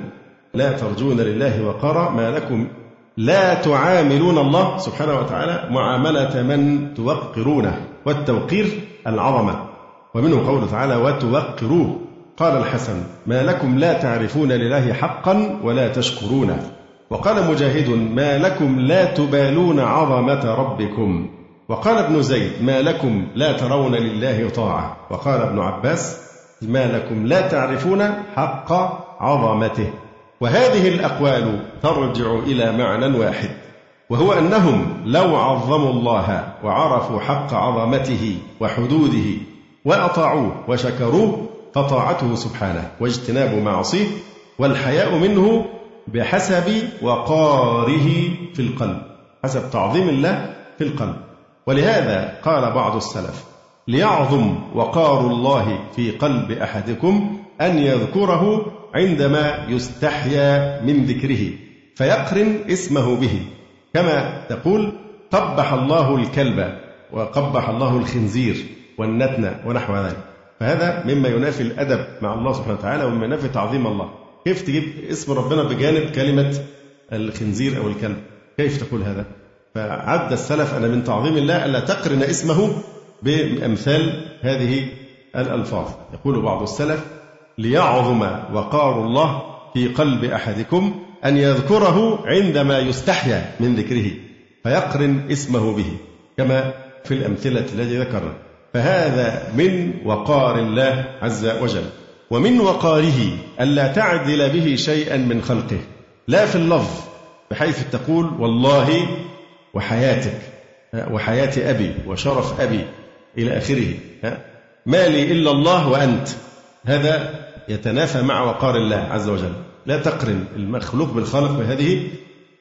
لا 0.55 0.73
ترجون 0.73 1.17
لله 1.17 1.67
وقارا 1.67 2.11
ما 2.11 2.31
لكم 2.31 2.67
لا 3.17 3.55
تعاملون 3.55 4.39
الله 4.39 4.79
سبحانه 4.79 5.19
وتعالى 5.19 5.69
معاملة 5.71 6.43
من 6.43 6.95
توقرونه. 6.95 7.81
والتوقير 8.07 8.81
العظمة. 9.07 9.55
ومنه 10.15 10.47
قوله 10.47 10.67
تعالى 10.67 10.97
وتوقروه. 10.97 12.01
قال 12.37 12.57
الحسن 12.57 13.03
ما 13.27 13.43
لكم 13.43 13.79
لا 13.79 13.93
تعرفون 13.93 14.53
لله 14.53 14.93
حقا 14.93 15.61
ولا 15.63 15.89
تشكرونه. 15.89 16.71
وقال 17.11 17.51
مجاهد 17.51 17.89
ما 17.91 18.39
لكم 18.39 18.81
لا 18.81 19.05
تبالون 19.05 19.81
عظمة 19.81 20.55
ربكم. 20.55 21.31
وقال 21.69 21.99
ابن 21.99 22.23
زيد 22.23 22.53
ما 22.63 22.83
لكم 22.83 23.27
لا 23.35 23.53
ترون 23.53 23.95
لله 23.95 24.49
طاعة. 24.49 24.97
وقال 25.11 25.43
ابن 25.43 25.59
عباس 25.59 26.21
ما 26.63 26.87
لكم 26.87 27.27
لا 27.27 27.49
تعرفون 27.49 28.03
حق 28.37 28.73
عظمته. 29.23 29.93
وهذه 30.41 30.89
الأقوال 30.89 31.61
ترجع 31.83 32.35
إلى 32.39 32.73
معنى 32.73 33.19
واحد 33.19 33.51
وهو 34.11 34.33
أنهم 34.33 35.03
لو 35.07 35.37
عظموا 35.37 35.91
الله 35.91 36.53
وعرفوا 36.65 37.21
حق 37.21 37.55
عظمته 37.55 38.37
وحدوده 38.61 39.29
وأطاعوه 39.85 40.65
وشكروه 40.69 41.49
فطاعته 41.75 42.35
سبحانه 42.35 42.91
واجتناب 43.01 43.63
معصيه 43.63 44.07
والحياء 44.59 45.15
منه 45.15 45.65
بحسب 46.09 46.89
وقاره 47.03 48.09
في 48.55 48.59
القلب 48.59 49.03
حسب 49.45 49.71
تعظيم 49.71 50.09
الله 50.09 50.55
في 50.79 50.85
القلب. 50.85 51.17
ولهذا 51.67 52.39
قال 52.43 52.73
بعض 52.73 52.97
السلف 52.97 53.45
ليعظم 53.89 54.55
وقار 54.75 55.21
الله 55.21 55.79
في 55.97 56.11
قلب 56.11 56.51
أحدكم 56.51 57.39
أن 57.61 57.79
يذكره 57.79 58.73
عندما 58.95 59.67
يستحيا 59.69 60.81
من 60.83 61.05
ذكره 61.05 61.51
فيقرن 61.97 62.59
اسمه 62.71 63.17
به. 63.17 63.43
كما 63.95 64.47
تقول 64.49 64.93
قبح 65.31 65.73
الله 65.73 66.17
الكلب 66.17 66.79
وقبح 67.13 67.69
الله 67.69 67.97
الخنزير 67.99 68.65
والنتن 68.99 69.55
ونحو 69.67 69.97
ذلك. 69.97 70.25
فهذا 70.61 71.03
مما 71.07 71.29
ينافي 71.29 71.63
الأدب 71.63 72.07
مع 72.23 72.35
الله 72.35 72.53
سبحانه 72.53 72.75
وتعالى 72.75 73.05
ومما 73.05 73.25
ينافي 73.25 73.49
تعظيم 73.49 73.87
الله. 73.87 74.11
كيف 74.45 74.63
تجيب 74.63 74.85
اسم 75.11 75.33
ربنا 75.33 75.63
بجانب 75.63 76.11
كلمة 76.11 76.55
الخنزير 77.13 77.79
أو 77.79 77.89
الكلب؟ 77.89 78.17
كيف 78.57 78.83
تقول 78.85 79.03
هذا؟ 79.03 79.25
فعد 79.75 80.33
السلف 80.33 80.75
أن 80.75 80.83
من 80.83 81.05
تعظيم 81.05 81.37
الله 81.37 81.65
ألا 81.65 81.81
تقرن 81.81 82.23
اسمه 82.23 82.71
بأمثال 83.23 84.29
هذه 84.43 84.89
الألفاظ. 85.37 85.89
يقول 86.13 86.43
بعض 86.43 86.63
السلف 86.63 87.05
ليعظم 87.59 88.21
وقار 88.55 89.07
الله 89.07 89.43
في 89.75 89.89
قلب 89.89 90.25
أحدكم 90.25 90.95
أن 91.25 91.37
يذكره 91.37 92.23
عندما 92.27 92.79
يستحيا 92.79 93.51
من 93.61 93.75
ذكره 93.75 94.11
فيقرن 94.63 95.31
اسمه 95.31 95.77
به 95.77 95.97
كما 96.37 96.73
في 97.05 97.15
الأمثلة 97.15 97.61
التي 97.61 97.99
ذكرنا. 97.99 98.33
فهذا 98.75 99.53
من 99.57 99.95
وقار 100.05 100.59
الله 100.59 101.05
عز 101.23 101.47
وجل. 101.63 101.85
ومن 102.31 102.61
وقاره 102.61 103.39
ألا 103.61 103.93
تعدل 103.93 104.51
به 104.51 104.75
شيئا 104.75 105.17
من 105.17 105.43
خلقه. 105.43 105.79
لا 106.29 106.47
في 106.47 106.57
اللفظ 106.57 107.01
بحيث 107.51 107.91
تقول 107.91 108.31
والله 108.39 109.09
وحياتك 109.75 110.39
وحياة 111.11 111.71
أبي 111.71 111.95
وشرف 112.07 112.61
أبي 112.61 112.85
إلى 113.39 113.59
آخره 113.59 113.87
ما 114.87 115.09
لي 115.09 115.33
إلا 115.33 115.51
الله 115.51 115.89
وأنت. 115.89 116.29
هذا 116.85 117.31
يتنافى 117.69 118.23
مع 118.23 118.43
وقار 118.43 118.77
الله 118.77 118.97
عز 118.97 119.29
وجل. 119.29 119.53
لا 119.87 119.99
تقرن 119.99 120.45
المخلوق 120.57 121.11
بالخالق 121.11 121.51
بهذه 121.51 122.03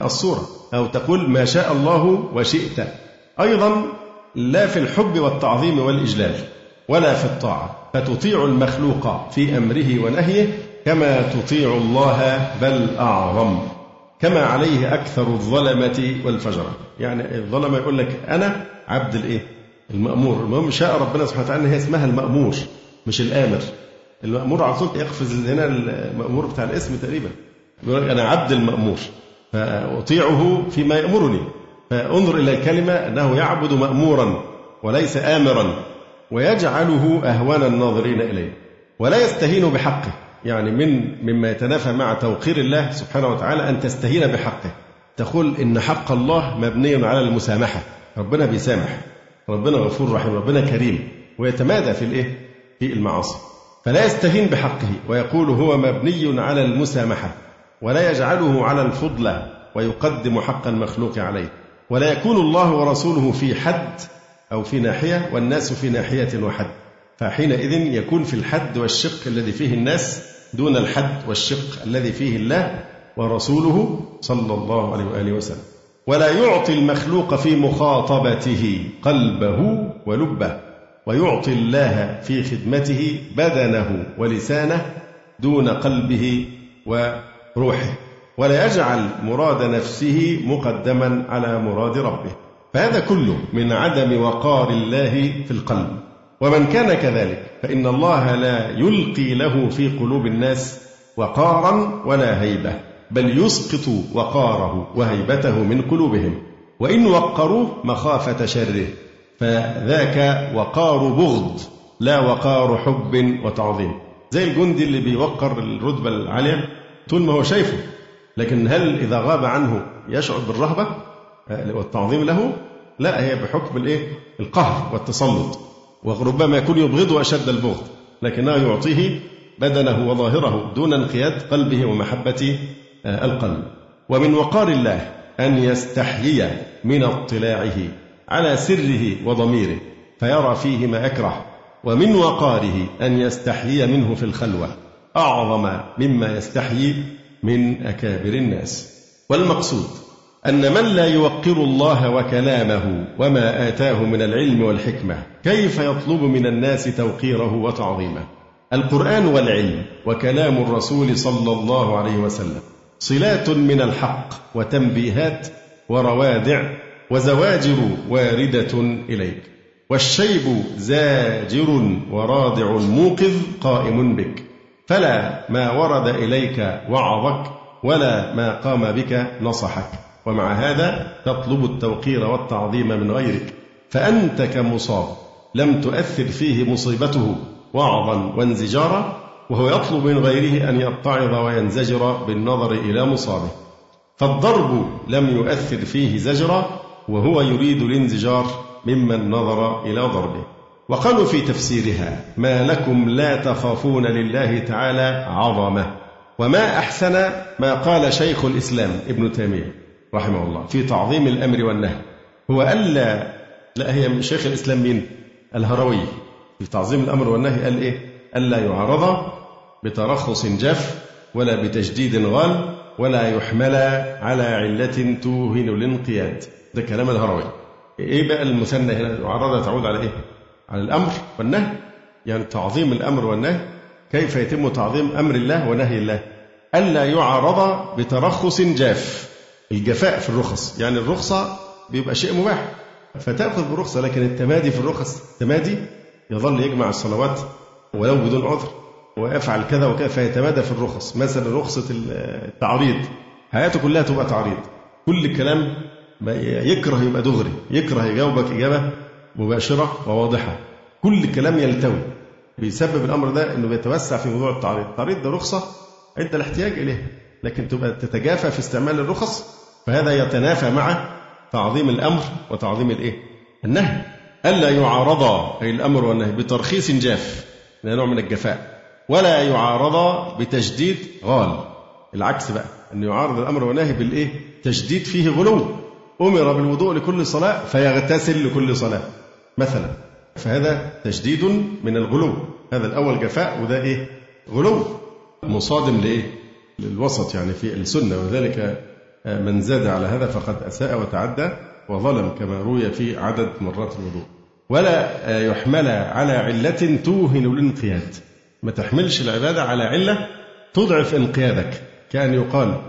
الصورة 0.02 0.47
أو 0.73 0.86
تقول 0.86 1.30
ما 1.30 1.45
شاء 1.45 1.71
الله 1.71 2.04
وشئت. 2.34 2.88
أيضا 3.39 3.84
لا 4.36 4.67
في 4.67 4.80
الحب 4.80 5.19
والتعظيم 5.19 5.80
والإجلال 5.80 6.36
ولا 6.89 7.13
في 7.13 7.26
الطاعة. 7.26 7.89
فتطيع 7.93 8.43
المخلوق 8.45 9.30
في 9.32 9.58
أمره 9.58 9.99
ونهيه 10.04 10.58
كما 10.86 11.21
تطيع 11.21 11.73
الله 11.73 12.52
بل 12.62 12.95
أعظم. 12.99 13.60
كما 14.23 14.41
عليه 14.45 14.93
أكثر 14.93 15.27
الظلمة 15.27 16.15
والفجرة 16.25 16.75
يعني 16.99 17.38
الظلمة 17.38 17.77
يقول 17.77 17.97
لك 17.97 18.19
أنا 18.27 18.65
عبد 18.88 19.15
الإيه؟ 19.15 19.39
المأمور. 19.91 20.43
المهم 20.43 20.71
شاء 20.71 21.01
ربنا 21.01 21.25
سبحانه 21.25 21.45
وتعالى 21.45 21.69
هي 21.69 21.77
اسمها 21.77 22.05
المأمور 22.05 22.55
مش 23.07 23.21
الآمر. 23.21 23.59
المأمور 24.23 24.63
على 24.63 24.73
طول 24.73 24.89
يقفز 24.95 25.49
هنا 25.49 25.65
المأمور 25.65 26.45
بتاع 26.45 26.63
الاسم 26.63 26.97
تقريبا. 26.97 27.29
يقول 27.88 28.03
لك 28.03 28.09
أنا 28.09 28.21
عبد 28.21 28.51
المأمور. 28.51 28.97
فأطيعه 29.53 30.63
فيما 30.69 30.95
يأمرني. 30.95 31.41
فانظر 31.89 32.36
إلى 32.36 32.59
الكلمة 32.59 32.93
أنه 32.93 33.38
يعبد 33.38 33.73
مأمورا 33.73 34.43
وليس 34.83 35.17
آمرا 35.17 35.73
ويجعله 36.31 37.21
أهون 37.25 37.63
الناظرين 37.63 38.21
إليه 38.21 38.53
ولا 38.99 39.17
يستهين 39.17 39.69
بحقه. 39.69 40.13
يعني 40.45 40.71
من 40.71 41.15
مما 41.25 41.51
يتنافى 41.51 41.91
مع 41.91 42.13
توقير 42.13 42.58
الله 42.58 42.91
سبحانه 42.91 43.27
وتعالى 43.27 43.69
أن 43.69 43.79
تستهين 43.79 44.27
بحقه. 44.27 44.71
تقول 45.17 45.56
إن 45.62 45.79
حق 45.79 46.12
الله 46.12 46.58
مبني 46.58 47.06
على 47.06 47.19
المسامحة. 47.19 47.82
ربنا 48.17 48.45
بيسامح. 48.45 48.97
ربنا 49.49 49.77
غفور 49.77 50.12
رحيم. 50.12 50.36
ربنا 50.36 50.62
كريم. 50.62 51.08
ويتمادى 51.39 51.93
في 51.93 52.06
الإيه؟ 52.06 52.38
في 52.79 52.93
المعاصي. 52.93 53.38
فلا 53.86 54.06
يستهين 54.06 54.47
بحقه. 54.47 54.89
ويقول 55.10 55.49
هو 55.49 55.77
مبني 55.77 56.41
على 56.41 56.65
المسامحة. 56.65 57.36
ولا 57.82 58.12
يجعله 58.12 58.65
على 58.65 58.82
الفضلة 58.82 59.47
ويقدم 59.75 60.39
حق 60.39 60.67
المخلوق 60.67 61.19
عليه. 61.19 61.51
ولا 61.89 62.12
يكون 62.12 62.36
الله 62.36 62.71
ورسوله 62.71 63.32
في 63.32 63.56
حد 63.56 64.01
أو 64.51 64.63
في 64.63 64.79
ناحية 64.79 65.29
والناس 65.34 65.73
في 65.73 65.89
ناحية 65.89 66.43
وحد. 66.43 66.67
فحينئذ 67.17 67.71
يكون 67.71 68.23
في 68.23 68.34
الحد 68.34 68.77
والشق 68.77 69.27
الذي 69.27 69.51
فيه 69.51 69.73
الناس 69.73 70.32
دون 70.53 70.77
الحد 70.77 71.27
والشق 71.27 71.83
الذي 71.85 72.11
فيه 72.11 72.35
الله 72.35 72.79
ورسوله 73.17 73.99
صلى 74.21 74.53
الله 74.53 74.93
عليه 74.93 75.05
وآله 75.05 75.33
وسلم. 75.33 75.63
ولا 76.07 76.31
يعطي 76.31 76.73
المخلوق 76.73 77.35
في 77.35 77.55
مخاطبته 77.55 78.89
قلبه 79.01 79.89
ولبه 80.05 80.59
ويعطي 81.05 81.53
الله 81.53 82.19
في 82.23 82.43
خدمته 82.43 83.19
بدنه 83.37 84.05
ولسانه 84.17 84.85
دون 85.39 85.69
قلبه 85.69 86.45
وروحه. 86.85 87.93
ولا 88.37 88.65
يجعل 88.65 89.09
مراد 89.23 89.63
نفسه 89.63 90.41
مقدما 90.45 91.25
على 91.29 91.59
مراد 91.59 91.97
ربه. 91.97 92.31
فهذا 92.73 92.99
كله 92.99 93.37
من 93.53 93.71
عدم 93.71 94.21
وقار 94.21 94.69
الله 94.69 95.33
في 95.47 95.51
القلب. 95.51 96.02
ومن 96.43 96.65
كان 96.65 96.93
كذلك 96.93 97.43
فإن 97.62 97.88
الله 97.88 98.36
لا 98.36 98.69
يلقي 98.69 99.34
له 99.34 99.69
في 99.69 99.89
قلوب 99.99 100.25
الناس 100.25 100.82
وقارا 101.17 102.03
ولا 102.06 102.41
هيبة 102.41 102.73
بل 103.12 103.38
يسقط 103.45 103.93
وقاره 104.13 104.88
وهيبته 104.95 105.63
من 105.63 105.82
قلوبهم. 105.82 106.43
وإن 106.79 107.06
وقروه 107.06 107.75
مخافة 107.84 108.45
شره 108.45 108.88
فذاك 109.39 110.49
وقار 110.56 110.97
بغض 110.97 111.60
لا 111.99 112.19
وقار 112.19 112.77
حب 112.77 113.39
وتعظيم. 113.43 113.93
زي 114.32 114.43
الجندي 114.43 114.84
اللي 114.84 114.99
بيوقر 114.99 115.60
الرتبة 115.60 116.10
العالية 116.10 116.69
طول 117.10 117.21
ما 117.21 117.34
هو 117.34 117.43
شايفه 117.43 117.77
لكن 118.38 118.67
هل 118.67 118.99
إذا 118.99 119.19
غاب 119.19 119.45
عنه 119.45 119.86
يشعر 120.10 120.39
بالرهبة؟ 120.47 120.88
والتعظيم 121.49 122.23
له؟ 122.23 122.53
لا 122.99 123.23
هي 123.23 123.36
بحكم 123.36 123.77
الإيه؟ 123.77 124.08
القهر 124.39 124.93
والتسلط. 124.93 125.72
وربما 126.03 126.57
يكون 126.57 126.77
يبغضه 126.77 127.21
أشد 127.21 127.49
البغض 127.49 127.83
لكنه 128.21 128.51
يعطيه 128.51 129.19
بدنه 129.59 130.09
وظاهره 130.09 130.71
دون 130.75 130.93
انقياد 130.93 131.41
قلبه 131.51 131.85
ومحبة 131.85 132.59
آه، 133.05 133.25
القلب. 133.25 133.63
ومن 134.09 134.33
وقار 134.33 134.67
الله 134.67 135.11
أن 135.39 135.57
يستحيي 135.57 136.49
من 136.83 137.03
اطلاعه 137.03 137.77
على 138.29 138.57
سره 138.57 139.15
وضميره 139.25 139.77
فيرى 140.19 140.55
فيه 140.55 140.87
ما 140.87 141.05
يكره 141.05 141.45
ومن 141.83 142.15
وقاره 142.15 142.87
أن 143.01 143.19
يستحيي 143.19 143.85
منه 143.85 144.15
في 144.15 144.23
الخلوة 144.23 144.67
أعظم 145.17 145.79
مما 145.97 146.37
يستحيي 146.37 146.95
من 147.43 147.85
أكابر 147.85 148.33
الناس. 148.33 148.93
والمقصود 149.29 150.02
أن 150.47 150.73
من 150.73 150.86
لا 150.86 151.06
يوقر 151.06 151.51
الله 151.51 152.10
وكلامه 152.10 153.08
وما 153.19 153.67
آتاه 153.67 154.03
من 154.03 154.21
العلم 154.21 154.63
والحكمة 154.63 155.23
كيف 155.43 155.79
يطلب 155.79 156.23
من 156.23 156.45
الناس 156.45 156.97
توقيره 156.97 157.53
وتعظيمه؟ 157.53 158.21
القرآن 158.73 159.25
والعلم 159.25 159.86
وكلام 160.06 160.58
الرسول 160.58 161.17
صلى 161.17 161.51
الله 161.51 161.97
عليه 161.97 162.17
وسلم 162.17 162.62
صلات 162.99 163.49
من 163.49 163.82
الحق 163.82 164.29
وتنبيهات 164.56 165.47
وروادع 165.89 166.63
وزواجر 167.12 167.77
واردة 168.10 168.79
إليك 169.10 169.43
والشيب 169.89 170.63
زاجر 170.77 171.97
ورادع 172.12 172.71
موقظ 172.71 173.34
قائم 173.62 174.15
بك. 174.15 174.43
فلا 174.88 175.45
ما 175.49 175.71
ورد 175.71 176.08
إليك 176.08 176.82
وعظك 176.89 177.51
ولا 177.84 178.36
ما 178.36 178.60
قام 178.60 178.91
بك 178.91 179.27
نصحك. 179.41 180.02
ومع 180.25 180.53
هذا 180.53 181.13
تطلب 181.25 181.65
التوقير 181.65 182.25
والتعظيم 182.25 182.88
من 182.88 183.12
غيرك. 183.12 183.53
فأنت 183.89 184.41
كمصاب 184.41 185.05
لم 185.55 185.81
تؤثر 185.81 186.25
فيه 186.25 186.71
مصيبته 186.71 187.36
وعظا 187.73 188.33
وانزجارا 188.38 189.17
وهو 189.49 189.67
يطلب 189.67 190.05
من 190.05 190.17
غيره 190.17 190.69
أن 190.69 190.81
يتعظ 190.81 191.33
وينزجر 191.33 192.12
بالنظر 192.27 192.71
إلى 192.71 193.05
مصابه. 193.05 193.49
فالضرب 194.17 194.88
لم 195.07 195.29
يؤثر 195.29 195.77
فيه 195.77 196.17
زجرا 196.17 196.65
وهو 197.09 197.41
يريد 197.41 197.81
الانزجار 197.81 198.45
ممن 198.86 199.29
نظر 199.29 199.86
إلى 199.86 200.01
ضربه. 200.01 200.43
وقالوا 200.89 201.25
في 201.25 201.41
تفسيرها 201.41 202.25
ما 202.38 202.67
لكم 202.67 203.09
لا 203.09 203.36
تخافون 203.36 204.05
لله 204.05 204.59
تعالى 204.59 205.25
عظمة 205.29 205.86
وما 206.39 206.79
أحسن 206.79 207.31
ما 207.59 207.73
قال 207.73 208.13
شيخ 208.13 208.45
الإسلام 208.45 208.99
ابن 209.09 209.31
تيمية. 209.31 209.82
رحمه 210.13 210.43
الله 210.43 210.65
في 210.67 210.84
تعظيم 210.84 211.28
الأمر 211.28 211.63
والنهي. 211.63 211.95
هو 212.52 212.62
ألا 212.62 213.34
لا 213.76 213.93
هي 213.93 214.10
من 214.10 214.21
شيخ 214.21 214.45
الإسلام 214.45 214.84
مين؟ 214.84 215.06
الهروي. 215.56 215.99
في 216.60 216.69
تعظيم 216.69 217.04
الأمر 217.04 217.30
والنهي 217.30 217.63
قال 217.63 217.82
إيه؟ 217.82 217.99
ألا 218.36 218.58
يعرض 218.58 219.32
بترخص 219.84 220.45
جاف 220.45 221.04
ولا 221.36 221.56
بتجديد 221.56 222.26
غال 222.26 222.76
ولا 222.99 223.36
يحمل 223.36 223.76
على 224.21 224.43
علة 224.43 225.15
توهن 225.21 225.69
الانقياد. 225.69 226.43
ده 226.73 226.82
كلام 226.82 227.10
الهروي. 227.10 227.43
إيه 227.99 228.28
بقى 228.28 228.41
المثنى 228.43 228.93
هنا؟ 228.93 229.19
يعرض 229.19 229.65
تعود 229.65 229.86
على 229.86 229.99
إيه؟ 229.99 230.12
على 230.69 230.82
الأمر 230.82 231.12
والنهي. 231.39 231.67
يعني 232.26 232.43
تعظيم 232.43 232.91
الأمر 232.91 233.26
والنهي. 233.26 233.60
كيف 234.12 234.36
يتم 234.36 234.69
تعظيم 234.69 235.12
أمر 235.12 235.36
الله 235.36 235.69
ونهي 235.69 235.97
الله؟ 235.97 236.19
ألا 236.76 237.06
يعرض 237.06 237.88
بترخص 237.97 238.62
جاف. 238.62 239.32
الجفاء 239.73 240.19
في 240.19 240.29
الرخص. 240.29 240.79
يعني 240.79 240.97
الرخصة 240.97 241.57
بيبقى 241.89 242.15
شيء 242.15 242.33
مباح. 242.41 242.71
فتأخذ 243.19 243.69
بالرخصة 243.69 244.01
لكن 244.01 244.21
التمادي 244.23 244.71
في 244.71 244.79
الرخص 244.79 245.21
التمادي 245.33 245.77
يظل 246.31 246.59
يجمع 246.59 246.89
الصلوات 246.89 247.39
ولو 247.93 248.15
بدون 248.15 248.45
عذر. 248.47 248.69
ويفعل 249.17 249.63
كذا 249.63 249.88
وكذا 249.88 250.07
فيتمادى 250.07 250.62
في 250.62 250.71
الرخص. 250.71 251.17
مثلا 251.17 251.59
رخصة 251.59 251.83
التعريض. 251.89 253.05
حياته 253.51 253.79
كلها 253.79 254.01
تبقى 254.01 254.25
تعريض. 254.25 254.57
كل 255.05 255.38
كلام 255.38 255.73
يكره 256.21 257.03
يبقى 257.03 257.21
دغري 257.21 257.51
يكره 257.71 258.05
يجاوبك 258.05 258.51
إجابة 258.51 258.89
مباشرة 259.36 260.09
وواضحة. 260.09 260.57
كل 261.03 261.31
كلام 261.31 261.59
يلتوي. 261.59 262.01
بيسبب 262.57 263.05
الأمر 263.05 263.29
ده 263.29 263.55
أنه 263.55 263.67
بيتوسع 263.67 264.17
في 264.17 264.29
موضوع 264.29 264.49
التعريض. 264.55 264.86
التعريض 264.88 265.21
ده 265.21 265.29
رخصة 265.29 265.63
عند 266.17 266.36
الاحتياج 266.36 266.71
إليها. 266.71 267.07
لكن 267.43 267.67
تبقى 267.67 267.91
تتجافى 267.91 268.51
في 268.51 268.59
استعمال 268.59 268.99
الرخص 268.99 269.62
فهذا 269.87 270.23
يتنافى 270.23 270.69
مع 270.71 271.09
تعظيم 271.51 271.89
الأمر 271.89 272.21
وتعظيم 272.51 272.91
الإيه؟ 272.91 273.13
النهي 273.65 274.01
ألا 274.45 274.69
يعارضا 274.69 275.59
أي 275.61 275.69
الأمر 275.69 276.05
والنهي 276.05 276.31
بترخيص 276.31 276.91
جاف 276.91 277.45
هذا 277.85 277.95
نوع 277.95 278.05
من 278.05 278.19
الجفاء 278.19 278.81
ولا 279.09 279.41
يعارض 279.43 280.27
بتجديد 280.41 280.97
غال 281.25 281.59
العكس 282.15 282.51
بقى 282.51 282.65
أن 282.93 283.03
يعارض 283.03 283.39
الأمر 283.39 283.63
والنهي 283.63 283.93
بالإيه؟ 283.93 284.27
تجديد 284.63 285.03
فيه 285.05 285.29
غلو 285.29 285.65
أمر 286.21 286.53
بالوضوء 286.53 286.93
لكل 286.93 287.25
صلاة 287.25 287.65
فيغتسل 287.65 288.47
لكل 288.47 288.75
صلاة 288.75 289.01
مثلا 289.57 289.91
فهذا 290.36 290.91
تجديد 291.03 291.43
من 291.84 291.97
الغلو 291.97 292.34
هذا 292.73 292.88
الأول 292.88 293.19
جفاء 293.19 293.61
وده 293.63 293.81
إيه؟ 293.81 294.09
غلو 294.53 294.86
مصادم 295.43 296.01
لإيه؟ 296.01 296.31
للوسط 296.79 297.36
يعني 297.36 297.53
في 297.53 297.73
السنة 297.73 298.15
وذلك 298.17 298.84
من 299.26 299.61
زاد 299.61 299.88
على 299.88 300.05
هذا 300.07 300.28
فقد 300.28 300.63
أساء 300.63 300.99
وتعدى 301.01 301.49
وظلم 301.89 302.30
كما 302.39 302.61
روي 302.61 302.91
في 302.91 303.17
عدد 303.17 303.49
مرات 303.61 303.95
الوضوء. 303.99 304.24
ولا 304.69 305.39
يحمل 305.47 305.88
على 305.88 306.32
علة 306.32 306.99
توهن 307.03 307.45
الانقياد. 307.45 308.15
ما 308.63 308.71
تحملش 308.71 309.21
العبادة 309.21 309.63
على 309.63 309.84
علة 309.84 310.28
تضعف 310.74 311.15
انقيادك. 311.15 311.82
كان 312.11 312.34
يقال 312.34 312.82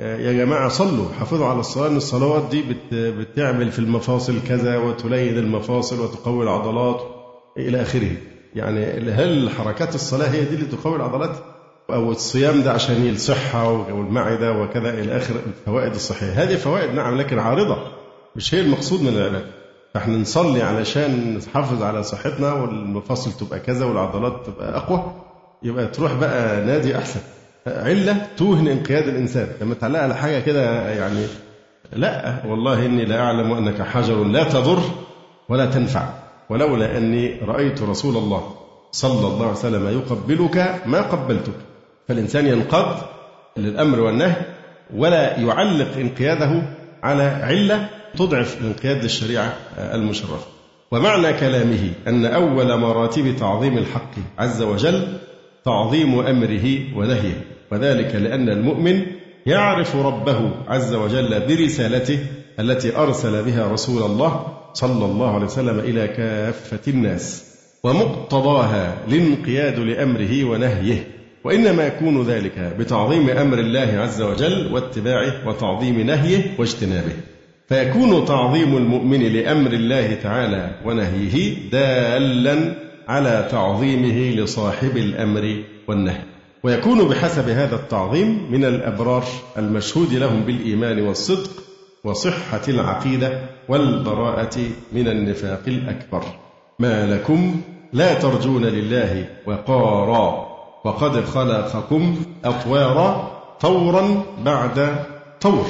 يا 0.00 0.32
جماعة 0.32 0.68
صلوا 0.68 1.12
حافظوا 1.18 1.46
على 1.46 1.60
الصلاة 1.60 1.88
أن 1.88 1.96
الصلوات 1.96 2.50
دي 2.50 2.64
بتعمل 2.92 3.72
في 3.72 3.78
المفاصل 3.78 4.34
كذا 4.48 4.76
وتلين 4.78 5.38
المفاصل 5.38 6.00
وتقوي 6.00 6.44
العضلات 6.44 7.00
إلى 7.58 7.82
آخره. 7.82 8.10
يعني 8.54 9.10
هل 9.10 9.50
حركات 9.50 9.94
الصلاة 9.94 10.28
هي 10.28 10.44
دي 10.44 10.54
اللي 10.54 10.66
تقوي 10.66 10.96
العضلات؟ 10.96 11.36
أو 11.94 12.10
الصيام 12.10 12.62
ده 12.62 12.72
عشان 12.72 13.08
الصحة 13.08 13.72
والمعدة 13.72 14.52
وكذا 14.52 14.90
إلى 14.90 15.16
آخر 15.16 15.34
الفوائد 15.46 15.94
الصحية. 15.94 16.42
هذه 16.42 16.56
فوائد 16.56 16.94
نعم 16.94 17.16
لكن 17.18 17.38
عارضة. 17.38 17.76
مش 18.36 18.54
هي 18.54 18.60
المقصود 18.60 19.02
من 19.02 19.08
العلاج. 19.08 19.42
فإحنا 19.94 20.16
نصلي 20.18 20.62
علشان 20.62 21.38
نحافظ 21.38 21.82
على 21.82 22.02
صحتنا 22.02 22.52
والمفاصل 22.52 23.32
تبقى 23.46 23.60
كذا 23.60 23.84
والعضلات 23.84 24.46
تبقى 24.46 24.76
أقوى. 24.76 25.12
يبقى 25.62 25.86
تروح 25.86 26.12
بقى 26.14 26.64
نادي 26.66 26.98
أحسن. 26.98 27.20
علة 27.66 28.26
توهن 28.36 28.68
انقياد 28.68 29.08
الإنسان. 29.08 29.48
لما 29.60 29.74
تعلق 29.74 29.98
على 30.00 30.14
حاجة 30.16 30.40
كده 30.40 30.90
يعني 30.90 31.26
لا 31.92 32.42
والله 32.46 32.86
إني 32.86 33.04
لا 33.04 33.20
أعلم 33.20 33.52
أنك 33.52 33.82
حجر 33.82 34.24
لا 34.24 34.44
تضر 34.44 34.80
ولا 35.48 35.66
تنفع. 35.66 36.08
ولولا 36.50 36.98
أني 36.98 37.40
رأيت 37.40 37.82
رسول 37.82 38.16
الله 38.16 38.54
صلى 38.92 39.26
الله 39.26 39.42
عليه 39.42 39.52
وسلم 39.58 39.88
يقبلك 39.98 40.82
ما 40.86 41.00
قبلتك. 41.00 41.52
فالإنسان 42.10 42.46
ينقض 42.46 42.96
للأمر 43.56 44.00
والنهي 44.00 44.36
ولا 44.96 45.38
يعلق 45.38 45.96
انقياده 45.96 46.62
على 47.02 47.22
علة 47.22 47.88
تضعف 48.16 48.60
الانقياد 48.60 49.02
للشريعة 49.02 49.54
المشرفة. 49.78 50.46
ومعنى 50.90 51.32
كلامه 51.32 51.90
أن 52.06 52.26
أول 52.26 52.78
مراتب 52.78 53.36
تعظيم 53.36 53.78
الحق 53.78 54.10
عز 54.38 54.62
وجل 54.62 55.18
تعظيم 55.64 56.18
أمره 56.18 56.96
ونهيه 56.96 57.44
وذلك 57.72 58.14
لأن 58.14 58.48
المؤمن 58.48 59.02
يعرف 59.46 59.96
ربه 59.96 60.50
عز 60.68 60.94
وجل 60.94 61.40
برسالته 61.48 62.18
التي 62.60 62.96
أرسل 62.96 63.42
بها 63.42 63.72
رسول 63.72 64.02
الله 64.02 64.46
صلى 64.72 65.04
الله 65.04 65.34
عليه 65.34 65.46
وسلم 65.46 65.78
إلى 65.78 66.08
كافة 66.08 66.92
الناس 66.92 67.44
ومقتضاها 67.84 68.96
الانقياد 69.08 69.78
لأمره 69.78 70.44
ونهيه. 70.44 71.19
وإنما 71.44 71.86
يكون 71.86 72.22
ذلك 72.22 72.74
بتعظيم 72.78 73.30
أمر 73.30 73.58
الله 73.58 73.98
عز 73.98 74.22
وجل 74.22 74.72
واتباعه 74.72 75.48
وتعظيم 75.48 76.00
نهيه 76.00 76.54
واجتنابه. 76.58 77.12
فيكون 77.68 78.24
تعظيم 78.24 78.76
المؤمن 78.76 79.22
لأمر 79.22 79.72
الله 79.72 80.14
تعالى 80.14 80.70
ونهيه 80.84 81.70
دالا 81.72 82.74
على 83.08 83.48
تعظيمه 83.50 84.42
لصاحب 84.42 84.96
الأمر 84.96 85.62
والنهي. 85.88 86.22
ويكون 86.62 87.08
بحسب 87.08 87.48
هذا 87.48 87.76
التعظيم 87.76 88.52
من 88.52 88.64
الأبرار 88.64 89.24
المشهود 89.58 90.14
لهم 90.14 90.40
بالإيمان 90.42 91.00
والصدق 91.00 91.50
وصحة 92.04 92.62
العقيدة 92.68 93.40
والبراءة 93.68 94.58
من 94.92 95.08
النفاق 95.08 95.62
الأكبر. 95.68 96.22
ما 96.78 97.14
لكم 97.14 97.60
لا 97.92 98.14
ترجون 98.14 98.64
لله 98.64 99.24
وقارا. 99.46 100.49
وقد 100.84 101.24
خلقكم 101.24 102.16
أطوارا 102.44 103.30
طورا 103.60 104.24
بعد 104.44 105.04
طور. 105.40 105.66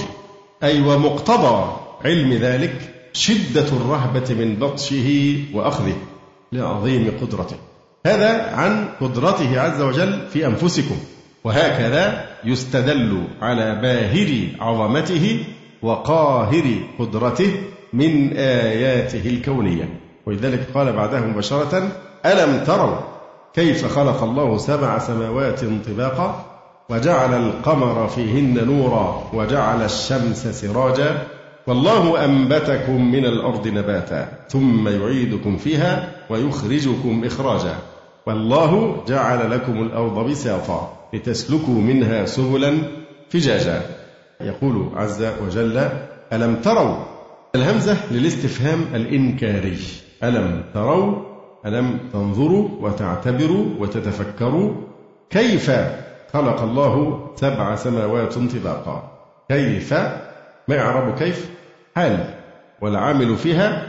أي 0.63 0.83
ومقتضى 0.83 1.73
علم 2.05 2.33
ذلك 2.33 2.95
شدة 3.13 3.69
الرهبة 3.69 4.35
من 4.35 4.57
بطشه 4.57 5.39
وأخذه 5.55 5.97
لعظيم 6.53 7.13
قدرته. 7.21 7.57
هذا 8.07 8.55
عن 8.55 8.89
قدرته 9.01 9.61
عز 9.61 9.81
وجل 9.81 10.29
في 10.33 10.47
أنفسكم. 10.47 10.97
وهكذا 11.45 12.27
يستدل 12.45 13.23
على 13.43 13.75
باهر 13.83 14.47
عظمته 14.61 15.45
وقاهر 15.83 16.65
قدرته 16.99 17.53
من 17.93 18.33
آياته 18.37 19.31
الكونية. 19.31 20.01
ولذلك 20.27 20.67
قال 20.75 20.93
بعدها 20.93 21.21
مباشرة 21.21 21.89
ألم 22.27 22.65
تروا 22.65 23.10
كيف 23.55 23.87
خلق 23.87 24.23
الله 24.23 24.59
سبع 24.59 24.99
سماوات 24.99 25.61
طباقا 25.65 26.47
وجعل 26.91 27.35
القمر 27.35 28.09
فيهن 28.09 28.67
نورا 28.67 29.23
وجعل 29.33 29.83
الشمس 29.83 30.47
سراجا 30.47 31.23
والله 31.67 32.25
أنبتكم 32.25 33.13
من 33.13 33.25
الأرض 33.27 33.69
نباتا 33.69 34.29
ثم 34.49 34.89
يعيدكم 34.89 35.57
فيها 35.57 36.13
ويخرجكم 36.31 37.25
إخراجا 37.25 37.75
والله 38.27 39.03
جعل 39.09 39.51
لكم 39.51 39.83
الأرض 39.83 40.31
بساطا 40.31 40.97
لتسلكوا 41.13 41.75
منها 41.75 42.25
سبلا 42.25 42.79
فجاجا. 43.31 43.83
يقول 44.41 44.89
عز 44.95 45.27
وجل 45.47 45.89
ألم 46.33 46.57
تروا 46.57 46.97
الهمزة 47.55 48.13
للاستفهام 48.13 48.85
الإنكاري؟ 48.95 49.79
ألم 50.25 50.65
تروا 50.75 51.30
ألم 51.67 51.99
تنظروا 52.13 52.69
وتعتبروا 52.81 53.65
وتتفكروا 53.79 54.73
كيف 55.31 55.71
خلق 56.33 56.63
الله 56.63 57.27
سبع 57.37 57.75
سماوات 57.75 58.35
طباقا؟ 58.35 59.11
كيف؟ 59.49 59.93
ما 60.69 60.75
يعرب 60.75 61.15
كيف؟ 61.15 61.51
حال 61.97 62.25
والعامل 62.81 63.37
فيها 63.37 63.83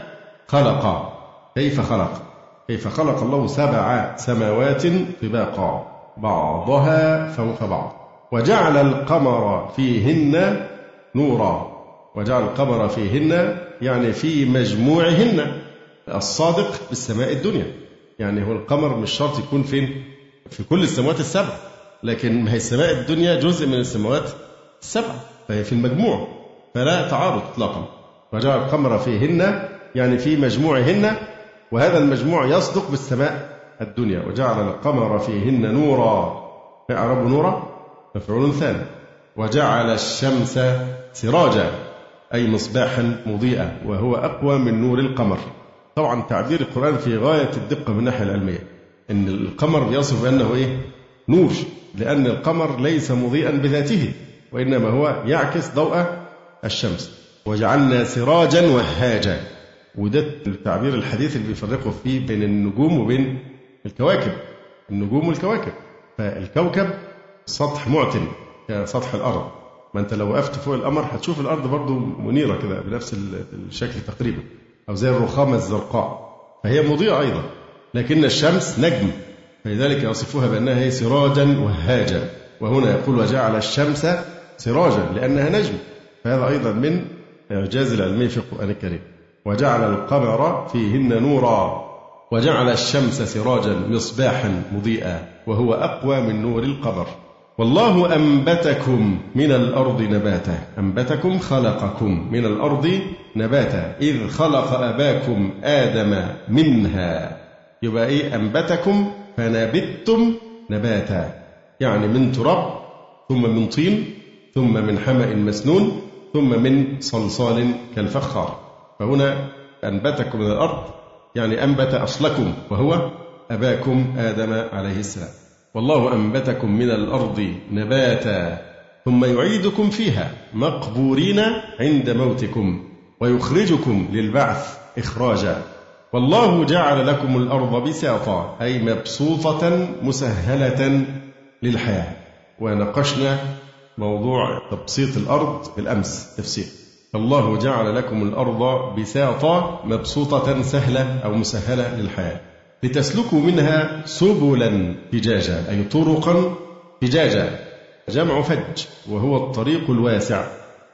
خلق. 0.48 1.12
كيف 1.54 1.80
خلق؟ 1.80 2.22
كيف 2.68 2.88
خلق 2.88 3.22
الله 3.22 3.46
سبع 3.46 4.16
سماوات 4.16 4.82
طباقا؟ 5.22 5.86
بعضها 6.16 7.28
فوق 7.28 7.64
بعض. 7.64 7.92
وجعل 8.32 8.76
القمر 8.76 9.68
فيهن 9.76 10.56
نورا. 11.14 11.72
وجعل 12.14 12.42
القمر 12.42 12.88
فيهن 12.88 13.56
يعني 13.82 14.12
في 14.12 14.44
مجموعهن. 14.44 15.61
الصادق 16.08 16.88
بالسماء 16.88 17.32
الدنيا. 17.32 17.66
يعني 18.18 18.46
هو 18.46 18.52
القمر 18.52 18.96
مش 18.96 19.10
شرط 19.10 19.38
يكون 19.38 19.62
فين؟ 19.62 20.04
في 20.50 20.64
كل 20.64 20.82
السماوات 20.82 21.20
السبع. 21.20 21.56
لكن 22.02 22.44
ما 22.44 22.52
هي 22.52 22.56
السماء 22.56 22.90
الدنيا 22.90 23.40
جزء 23.40 23.66
من 23.66 23.74
السماوات 23.74 24.30
السبع. 24.82 25.14
فهي 25.48 25.64
في 25.64 25.72
المجموع. 25.72 26.28
فلا 26.74 27.08
تعارض 27.08 27.42
اطلاقا. 27.52 27.88
وجعل 28.32 28.58
القمر 28.58 28.98
فيهن 28.98 29.68
يعني 29.94 30.18
في 30.18 30.36
مجموعهن 30.36 31.16
وهذا 31.72 31.98
المجموع 31.98 32.46
يصدق 32.46 32.90
بالسماء 32.90 33.58
الدنيا. 33.80 34.22
وجعل 34.26 34.68
القمر 34.68 35.18
فيهن 35.18 35.74
نورا. 35.74 36.42
إعراب 36.90 37.26
نورا. 37.26 37.68
مفعول 38.14 38.52
ثاني. 38.52 38.82
وجعل 39.36 39.90
الشمس 39.90 40.60
سراجا 41.12 41.70
أي 42.34 42.50
مصباحا 42.50 43.16
مضيئا 43.26 43.76
وهو 43.86 44.14
أقوى 44.14 44.58
من 44.58 44.80
نور 44.80 44.98
القمر. 44.98 45.38
طبعا 45.96 46.22
تعبير 46.22 46.60
القرآن 46.60 46.96
في 46.98 47.16
غاية 47.16 47.50
الدقة 47.56 47.92
من 47.92 47.98
الناحية 47.98 48.22
العلمية. 48.24 48.66
إن 49.10 49.28
القمر 49.28 49.92
يصف 49.98 50.22
بأنه 50.22 50.54
إيه؟ 50.54 50.78
نور 51.28 51.52
لأن 51.98 52.26
القمر 52.26 52.80
ليس 52.80 53.10
مضيئا 53.10 53.50
بذاته 53.50 54.12
وإنما 54.52 54.88
هو 54.88 55.22
يعكس 55.26 55.74
ضوء 55.74 56.06
الشمس. 56.64 57.18
وجعلنا 57.46 58.04
سراجا 58.04 58.70
وهاجا. 58.70 59.40
وده 59.98 60.26
التعبير 60.46 60.94
الحديث 60.94 61.36
اللي 61.36 61.48
بيفرقوا 61.48 61.92
فيه 62.04 62.26
بين 62.26 62.42
النجوم 62.42 62.98
وبين 62.98 63.38
الكواكب. 63.86 64.32
النجوم 64.90 65.28
والكواكب. 65.28 65.72
فالكوكب 66.18 66.90
سطح 67.46 67.88
معتم 67.88 68.28
كسطح 68.68 69.14
الأرض. 69.14 69.50
ما 69.94 70.00
أنت 70.00 70.14
لو 70.14 70.30
وقفت 70.30 70.54
فوق 70.54 70.74
القمر 70.74 71.06
هتشوف 71.12 71.40
الأرض 71.40 71.66
برضو 71.70 71.98
منيرة 71.98 72.58
كده 72.62 72.80
بنفس 72.80 73.14
الشكل 73.68 74.00
تقريبا. 74.06 74.42
أو 74.88 74.94
زي 74.94 75.10
الرخامة 75.10 75.54
الزرقاء 75.54 76.32
فهي 76.64 76.82
مضيئة 76.88 77.20
أيضا 77.20 77.42
لكن 77.94 78.24
الشمس 78.24 78.78
نجم 78.78 79.10
فلذلك 79.64 80.04
يصفوها 80.04 80.46
بأنها 80.46 80.78
هي 80.78 80.90
سراجا 80.90 81.58
وهاجا 81.58 82.30
وهنا 82.60 82.90
يقول 82.90 83.18
وجعل 83.18 83.56
الشمس 83.56 84.06
سراجا 84.58 85.12
لأنها 85.14 85.48
نجم. 85.48 85.74
فهذا 86.24 86.48
أيضا 86.48 86.72
من 86.72 87.04
الإعجاز 87.50 87.92
العلمي 87.92 88.28
في 88.28 88.36
القرآن 88.36 88.70
الكريم. 88.70 89.00
وجعل 89.44 89.94
القمر 89.94 90.68
فيهن 90.68 91.22
نورا 91.22 91.92
وجعل 92.32 92.68
الشمس 92.70 93.22
سراجا 93.22 93.72
مصباحا 93.88 94.62
مضيئا 94.72 95.28
وهو 95.46 95.74
أقوى 95.74 96.20
من 96.20 96.42
نور 96.42 96.62
القمر. 96.62 97.06
والله 97.62 98.16
أنبتكم 98.16 99.18
من 99.34 99.52
الأرض 99.52 100.02
نباتا. 100.02 100.58
أنبتكم 100.78 101.38
خلقكم 101.38 102.28
من 102.32 102.44
الأرض 102.46 103.00
نباتا. 103.36 103.96
إذ 104.00 104.28
خلق 104.28 104.72
أباكم 104.72 105.50
آدم 105.64 106.26
منها. 106.48 107.36
يبقى 107.82 108.06
إيه؟ 108.06 108.34
أنبتكم 108.34 109.10
فنبتم 109.36 110.34
نباتا. 110.70 111.34
يعني 111.80 112.06
من 112.08 112.32
تراب 112.32 112.72
ثم 113.28 113.42
من 113.42 113.66
طين 113.66 114.14
ثم 114.54 114.74
من 114.74 114.98
حمأ 114.98 115.34
مسنون 115.34 116.00
ثم 116.32 116.62
من 116.62 117.00
صلصال 117.00 117.70
كالفخار. 117.96 118.58
فهنا 118.98 119.48
أنبتكم 119.84 120.38
من 120.38 120.46
الأرض 120.46 120.84
يعني 121.34 121.64
أنبت 121.64 121.94
أصلكم 121.94 122.52
وهو 122.70 123.10
أباكم 123.50 124.14
آدم 124.18 124.52
عليه 124.72 124.98
السلام. 125.00 125.41
والله 125.74 126.14
أنبتكم 126.14 126.70
من 126.70 126.90
الأرض 126.90 127.54
نباتا 127.72 128.58
ثم 129.04 129.24
يعيدكم 129.24 129.90
فيها 129.90 130.30
مقبورين 130.54 131.40
عند 131.80 132.10
موتكم 132.10 132.84
ويخرجكم 133.20 134.08
للبعث 134.12 134.78
إخراجا. 134.98 135.62
والله 136.12 136.64
جعل 136.64 137.06
لكم 137.06 137.36
الأرض 137.36 137.88
بساطا 137.88 138.56
أي 138.62 138.82
مبسوطة 138.82 139.88
مسهلة 140.02 141.04
للحياة. 141.62 142.12
وناقشنا 142.60 143.38
موضوع 143.98 144.62
تبسيط 144.70 145.16
الأرض 145.16 145.66
بالأمس 145.76 146.36
تفسير. 146.36 146.66
الله 147.14 147.58
جعل 147.58 147.96
لكم 147.96 148.22
الأرض 148.22 148.94
بساطة 149.00 149.80
مبسوطة 149.84 150.62
سهلة 150.62 151.20
أو 151.24 151.34
مسهلة 151.34 151.96
للحياة. 151.96 152.40
لتسلكوا 152.82 153.40
منها 153.40 154.02
سبلا 154.06 154.94
فجاجا 155.12 155.64
أي 155.70 155.84
طرقا 155.84 156.54
فجاجا 157.02 157.58
جمع 158.08 158.42
فج 158.42 158.86
وهو 159.10 159.36
الطريق 159.36 159.90
الواسع. 159.90 160.46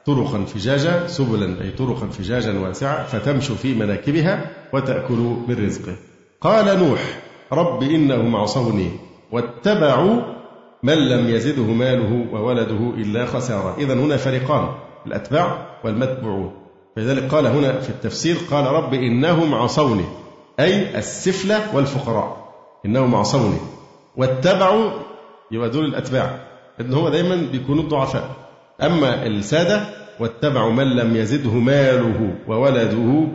طرقا 0.05 0.43
فجاجا 0.43 1.07
سبلا 1.07 1.61
أي 1.61 1.69
طرقا 1.69 2.07
فجاجا 2.07 2.59
واسعة 2.59 3.05
فتمشوا 3.05 3.55
في 3.55 3.73
مناكبها 3.73 4.51
وتأكلوا 4.73 5.35
من 5.47 5.65
رزقه. 5.65 5.95
قال 6.41 6.79
نوح 6.79 7.19
رب 7.51 7.83
إنهم 7.83 8.35
عصوني 8.35 8.91
واتبعوا 9.31 10.21
من 10.83 10.93
لم 10.93 11.29
يزده 11.29 11.63
ماله 11.63 12.27
وولده 12.33 12.93
إلا 12.97 13.25
خسارة. 13.25 13.75
إذا 13.77 13.93
هنا 13.93 14.17
فريقان 14.17 14.69
الأتباع 15.07 15.79
والمتبوعون. 15.83 16.51
فلذلك 16.95 17.23
قال 17.23 17.47
هنا 17.47 17.79
في 17.79 17.89
التفسير 17.89 18.37
قال 18.51 18.65
رب 18.65 18.93
إنهم 18.93 19.53
عصوني. 19.53 20.05
أي 20.59 20.97
السفلة 20.97 21.75
والفقراء. 21.75 22.49
إنهم 22.85 23.15
عصوني. 23.15 23.57
واتبعوا 24.17 24.91
يبقى 25.51 25.69
دول 25.69 25.85
الأتباع. 25.85 26.39
إن 26.81 26.93
هو 26.93 27.09
دايما 27.09 27.47
بيكونوا 27.51 27.83
الضعفاء. 27.83 28.29
أما 28.83 29.25
السادة 29.25 29.81
واتبعوا 30.19 30.71
من 30.71 30.95
لم 30.95 31.15
يزده 31.15 31.51
ماله 31.51 32.35
وولده 32.47 33.27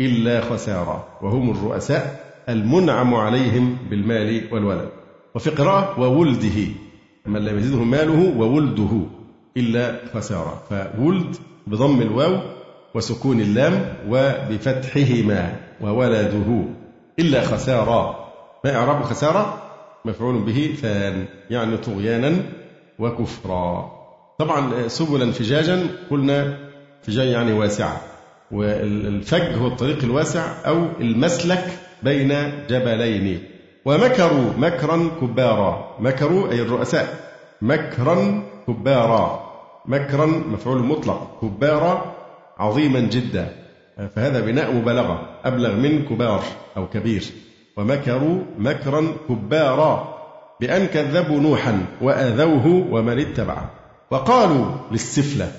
إلا 0.00 0.40
خسارة. 0.40 1.06
وهم 1.22 1.50
الرؤساء 1.50 2.20
المنعم 2.48 3.14
عليهم 3.14 3.78
بالمال 3.90 4.48
والولد. 4.52 4.88
وفي 5.34 5.50
قراءة 5.50 6.00
وولده. 6.00 6.66
من 7.26 7.44
لم 7.44 7.58
يزده 7.58 7.82
ماله 7.82 8.38
وولده 8.38 9.00
إلا 9.56 10.00
خسارة. 10.14 10.62
فولد 10.96 11.36
بضم 11.66 12.02
الواو 12.02 12.40
وسكون 12.94 13.40
اللام 13.40 13.94
وبفتحهما. 14.08 15.67
وولده 15.80 16.64
إلا 17.18 17.40
خسارة. 17.42 18.28
ما 18.64 18.74
إعراب 18.76 19.02
خسارة 19.02 19.62
مفعول 20.04 20.42
به 20.42 20.74
ثان 20.80 21.24
يعني 21.50 21.76
طغيانا 21.76 22.36
وكفرا. 22.98 23.92
طبعا 24.38 24.88
سبلا 24.88 25.32
فجاجا 25.32 25.86
قلنا 26.10 26.56
فجاج 27.02 27.26
يعني 27.28 27.52
واسعة 27.52 28.00
والفج 28.50 29.58
هو 29.58 29.66
الطريق 29.66 30.04
الواسع 30.04 30.52
أو 30.66 30.86
المسلك 31.00 31.64
بين 32.02 32.34
جبلين. 32.70 33.42
ومكروا 33.84 34.52
مكرا 34.58 35.10
كبارا. 35.20 35.96
مكروا 36.00 36.50
أي 36.50 36.62
الرؤساء. 36.62 37.18
مكرا 37.62 38.42
كبارا. 38.66 39.48
مكرا 39.86 40.26
مفعول 40.26 40.78
مطلق. 40.78 41.38
كبارا 41.42 42.14
عظيما 42.58 43.00
جدا. 43.00 43.48
فهذا 44.14 44.40
بناء 44.40 44.74
مبالغة. 44.74 45.27
أبلغ 45.44 45.74
من 45.74 46.04
كبار 46.04 46.42
أو 46.76 46.88
كبير. 46.88 47.24
ومكروا 47.76 48.38
مكرا 48.58 49.06
كبارا 49.28 50.18
بأن 50.60 50.86
كذبوا 50.86 51.40
نوحا 51.40 51.86
وآذوه 52.02 52.66
ومن 52.90 53.18
اتبعه 53.18 53.70
وقالوا 54.10 54.66
للسفلة 54.92 55.52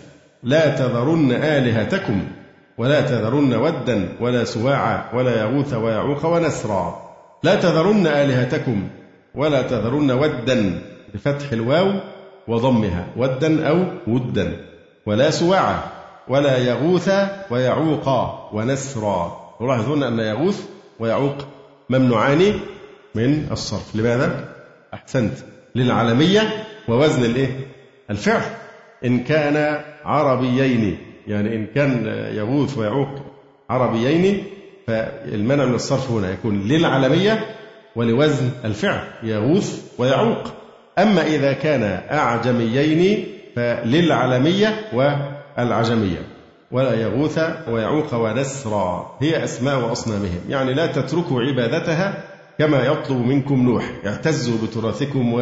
لا 0.43 0.75
تذرن 0.75 1.31
آلهتكم 1.31 2.23
ولا 2.77 3.01
تذرن 3.01 3.53
ودا 3.53 4.09
ولا 4.21 4.43
سواعا 4.43 5.03
ولا 5.13 5.41
يغوث 5.41 5.73
ويعوق 5.73 6.25
ونسرا. 6.25 7.09
لا 7.43 7.55
تذرن 7.55 8.07
آلهتكم 8.07 8.87
ولا 9.35 9.61
تذرن 9.61 10.11
ودا 10.11 10.81
بفتح 11.13 11.51
الواو 11.51 11.93
وضمها 12.47 13.05
ودا 13.17 13.69
أو 13.69 13.85
ودا 14.07 14.57
ولا 15.05 15.29
سواعا 15.29 15.79
ولا 16.27 16.57
يغوث 16.57 17.11
ويعوق 17.51 18.09
ونسرا. 18.53 19.38
تلاحظون 19.59 20.03
أن 20.03 20.19
يغوث 20.19 20.65
ويعوق 20.99 21.35
ممنوعان 21.89 22.53
من 23.15 23.47
الصرف. 23.51 23.95
لماذا؟ 23.95 24.49
أحسنت. 24.93 25.33
للعالمية 25.75 26.41
ووزن 26.87 27.25
الإيه؟ 27.25 27.67
الفعل. 28.09 28.41
إن 29.05 29.19
كان 29.19 29.81
عربيين 30.05 30.97
يعني 31.27 31.55
إن 31.55 31.65
كان 31.75 32.07
يغوث 32.33 32.77
ويعوق 32.77 33.09
عربيين 33.69 34.43
فالمنع 34.87 35.65
من 35.65 35.75
الصرف 35.75 36.11
هنا 36.11 36.31
يكون 36.31 36.61
للعلمية 36.67 37.45
ولوزن 37.95 38.49
الفعل 38.65 39.03
يغوث 39.23 39.91
ويعوق. 39.97 40.53
أما 40.99 41.27
إذا 41.27 41.53
كان 41.53 41.83
أعجميين 42.11 43.27
فللعلمية 43.55 44.89
والعجمية. 44.93 46.38
ولا 46.71 46.93
يغوث 46.93 47.39
ويعوق 47.69 48.13
ونسرا. 48.13 49.17
هي 49.19 49.43
أسماء 49.43 49.79
وأصنامهم. 49.79 50.41
يعني 50.49 50.73
لا 50.73 50.85
تتركوا 50.85 51.41
عبادتها 51.41 52.23
كما 52.59 52.85
يطلب 52.85 53.17
منكم 53.17 53.61
نوح. 53.61 53.91
اعتزوا 54.05 54.57
بتراثكم 54.67 55.33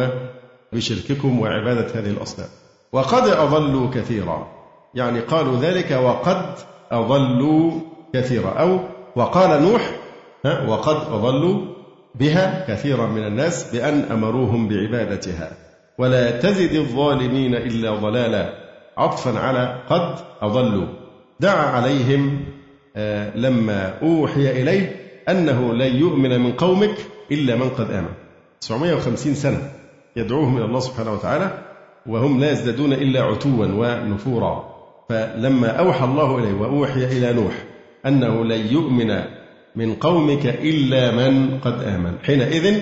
وبشرككم 0.72 1.40
وعبادة 1.40 2.00
هذه 2.00 2.10
الأصنام. 2.10 2.48
وقد 2.92 3.28
أضلوا 3.28 3.90
كثيرا. 3.90 4.46
يعني 4.94 5.20
قالوا 5.20 5.56
ذلك 5.60 5.90
وقد 5.90 6.54
أضلوا 6.92 7.72
كثيرا. 8.14 8.50
أو 8.50 8.80
وقال 9.16 9.62
نوح 9.62 9.90
وقد 10.68 10.96
أضلوا 11.12 11.60
بها 12.14 12.64
كثيرا 12.68 13.06
من 13.06 13.26
الناس 13.26 13.72
بأن 13.72 14.04
أمروهم 14.10 14.68
بعبادتها. 14.68 15.50
ولا 15.98 16.30
تزد 16.40 16.72
الظالمين 16.72 17.54
إلا 17.54 17.90
ضلالا. 17.90 18.52
عطفا 18.96 19.38
على 19.38 19.82
قد 19.90 20.14
أضلوا. 20.42 20.97
دعا 21.40 21.66
عليهم 21.66 22.44
آه، 22.96 23.36
لما 23.36 23.98
أوحي 24.02 24.62
إليه 24.62 24.96
أنه 25.28 25.74
لن 25.74 25.96
يؤمن 25.96 26.40
من 26.40 26.52
قومك 26.52 26.94
إلا 27.32 27.56
من 27.56 27.68
قد 27.68 27.90
آمن. 27.90 28.08
950 28.60 29.34
سنة 29.34 29.70
يدعوهم 30.16 30.56
إلى 30.56 30.64
الله 30.64 30.80
سبحانه 30.80 31.12
وتعالى 31.12 31.58
وهم 32.06 32.40
لا 32.40 32.50
يزدادون 32.50 32.92
إلا 32.92 33.22
عتوا 33.22 33.66
ونفورا. 33.66 34.78
فلما 35.08 35.68
أوحى 35.68 36.04
الله 36.04 36.38
إليه 36.38 36.54
وأوحي 36.54 37.04
إلى 37.04 37.32
نوح 37.32 37.52
أنه 38.06 38.44
لن 38.44 38.66
يؤمن 38.66 39.22
من 39.76 39.94
قومك 39.94 40.46
إلا 40.46 41.10
من 41.10 41.58
قد 41.60 41.82
آمن 41.82 42.12
حينئذ 42.22 42.80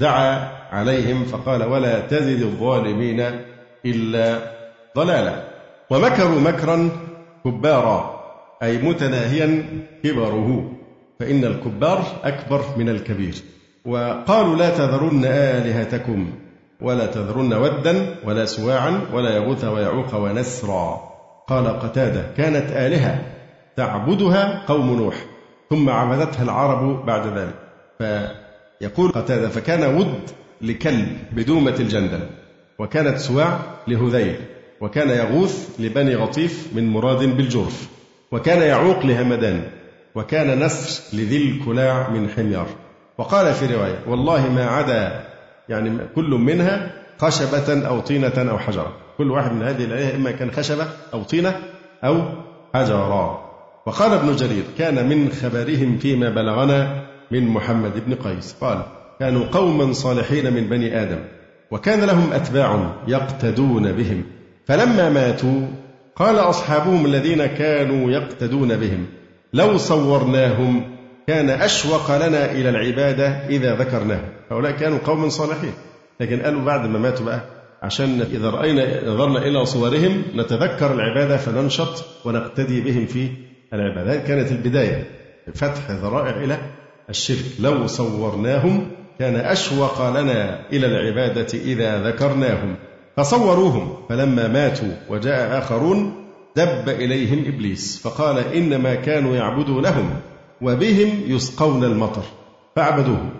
دعا 0.00 0.48
عليهم 0.70 1.24
فقال 1.24 1.64
ولا 1.64 2.00
تزد 2.00 2.42
الظالمين 2.42 3.24
إلا 3.86 4.38
ضلالا. 4.96 5.44
ومكروا 5.90 6.40
مكرا 6.40 6.90
كبارا 7.44 8.24
أي 8.62 8.78
متناهيا 8.78 9.64
كبره 10.04 10.70
فإن 11.20 11.44
الكبار 11.44 12.04
أكبر 12.24 12.64
من 12.76 12.88
الكبير. 12.88 13.34
وقالوا 13.84 14.56
لا 14.56 14.70
تذرن 14.70 15.24
آلهتكم 15.24 16.30
ولا 16.80 17.06
تذرن 17.06 17.52
ودا 17.54 18.14
ولا 18.24 18.44
سواعا 18.44 19.00
ولا 19.12 19.36
يغوث 19.36 19.64
ويعوق 19.64 20.14
ونسرا. 20.14 21.14
قال 21.48 21.80
قتادة 21.80 22.22
كانت 22.36 22.72
آلهة 22.72 23.22
تعبدها 23.76 24.64
قوم 24.66 24.96
نوح 24.96 25.14
ثم 25.70 25.90
عبدتها 25.90 26.42
العرب 26.42 27.06
بعد 27.06 27.26
ذلك. 27.38 27.54
فيقول 27.98 29.12
قتادة 29.12 29.48
فكان 29.48 29.96
ود 29.96 30.20
لكلب 30.62 31.08
بدومة 31.32 31.74
الجندل 31.80 32.20
وكانت 32.78 33.18
سواع 33.18 33.58
لهذيل. 33.88 34.36
وكان 34.84 35.10
يغوث 35.10 35.80
لبني 35.80 36.14
غطيف 36.14 36.68
من 36.74 36.88
مراد 36.88 37.36
بالجرف 37.36 37.88
وكان 38.32 38.62
يعوق 38.62 39.06
لهمدان 39.06 39.62
وكان 40.14 40.64
نسر 40.64 41.16
لذي 41.16 41.36
الكلاع 41.36 42.10
من 42.10 42.28
حمير. 42.28 42.64
وقال 43.18 43.54
في 43.54 43.74
رواية 43.74 43.98
والله 44.08 44.52
ما 44.52 44.66
عدا 44.66 45.24
يعني 45.68 45.98
كل 46.14 46.30
منها 46.30 46.92
خشبة 47.18 47.86
أو 47.88 48.00
طينة 48.00 48.50
أو 48.50 48.58
حجرة. 48.58 48.92
كل 49.18 49.30
واحد 49.30 49.52
من 49.52 49.62
هذه 49.62 49.84
الآية 49.84 50.16
إما 50.16 50.30
كان 50.30 50.50
خشبة 50.50 50.86
أو 51.14 51.22
طينة 51.22 51.56
أو 52.04 52.22
حجرا 52.74 53.44
وقال 53.86 54.12
ابن 54.12 54.36
جرير 54.36 54.64
كان 54.78 55.08
من 55.08 55.32
خبرهم 55.32 55.98
فيما 55.98 56.30
بلغنا 56.30 57.06
من 57.30 57.48
محمد 57.48 57.92
بن 58.06 58.14
قيس 58.14 58.56
قال 58.60 58.82
كانوا 59.20 59.46
قوما 59.52 59.92
صالحين 59.92 60.52
من 60.52 60.66
بني 60.68 61.02
آدم 61.02 61.18
وكان 61.70 62.04
لهم 62.04 62.32
أتباع 62.32 62.92
يقتدون 63.08 63.92
بهم 63.92 64.24
فلما 64.66 65.10
ماتوا 65.10 65.66
قال 66.16 66.36
أصحابهم 66.38 67.06
الذين 67.06 67.46
كانوا 67.46 68.10
يقتدون 68.10 68.76
بهم 68.76 69.06
لو 69.52 69.76
صورناهم 69.76 70.94
كان 71.26 71.50
أشوق 71.50 72.16
لنا 72.16 72.52
إلى 72.52 72.68
العبادة 72.68 73.28
إذا 73.28 73.76
ذكرناه. 73.76 74.20
هؤلاء 74.50 74.72
كانوا 74.72 74.98
قوما 74.98 75.28
صالحين. 75.28 75.72
لكن 76.20 76.40
قالوا 76.40 76.64
بعد 76.64 76.88
ما 76.88 76.98
ماتوا 76.98 77.26
بقى 77.26 77.40
عشان 77.82 78.20
إذا 78.20 78.50
رأينا 78.50 79.10
نظرنا 79.10 79.38
إلى 79.38 79.64
صورهم 79.64 80.22
نتذكر 80.36 80.92
العبادة 80.94 81.36
فننشط 81.36 82.04
ونقتدي 82.24 82.80
بهم 82.80 83.06
في 83.06 83.28
العبادة. 83.72 84.12
هذه 84.12 84.26
كانت 84.26 84.52
البداية 84.52 85.06
فتح 85.54 85.90
ذرائع 85.90 86.44
إلى 86.44 86.58
الشرك. 87.10 87.44
لو 87.60 87.86
صورناهم 87.86 88.90
كان 89.18 89.36
أشوق 89.36 90.10
لنا 90.10 90.70
إلى 90.72 90.86
العبادة 90.86 91.58
إذا 91.58 92.02
ذكرناهم. 92.10 92.76
فصوروهم 93.16 93.96
فلما 94.08 94.48
ماتوا 94.48 94.92
وجاء 95.08 95.58
آخرون 95.58 96.24
دب 96.56 96.88
إليهم 96.88 97.54
إبليس 97.54 98.00
فقال 98.02 98.38
إنما 98.38 98.94
كانوا 98.94 99.36
يعبدونهم 99.36 100.10
وبهم 100.60 101.22
يسقون 101.26 101.84
المطر 101.84 102.22
فعبدوه 102.76 103.30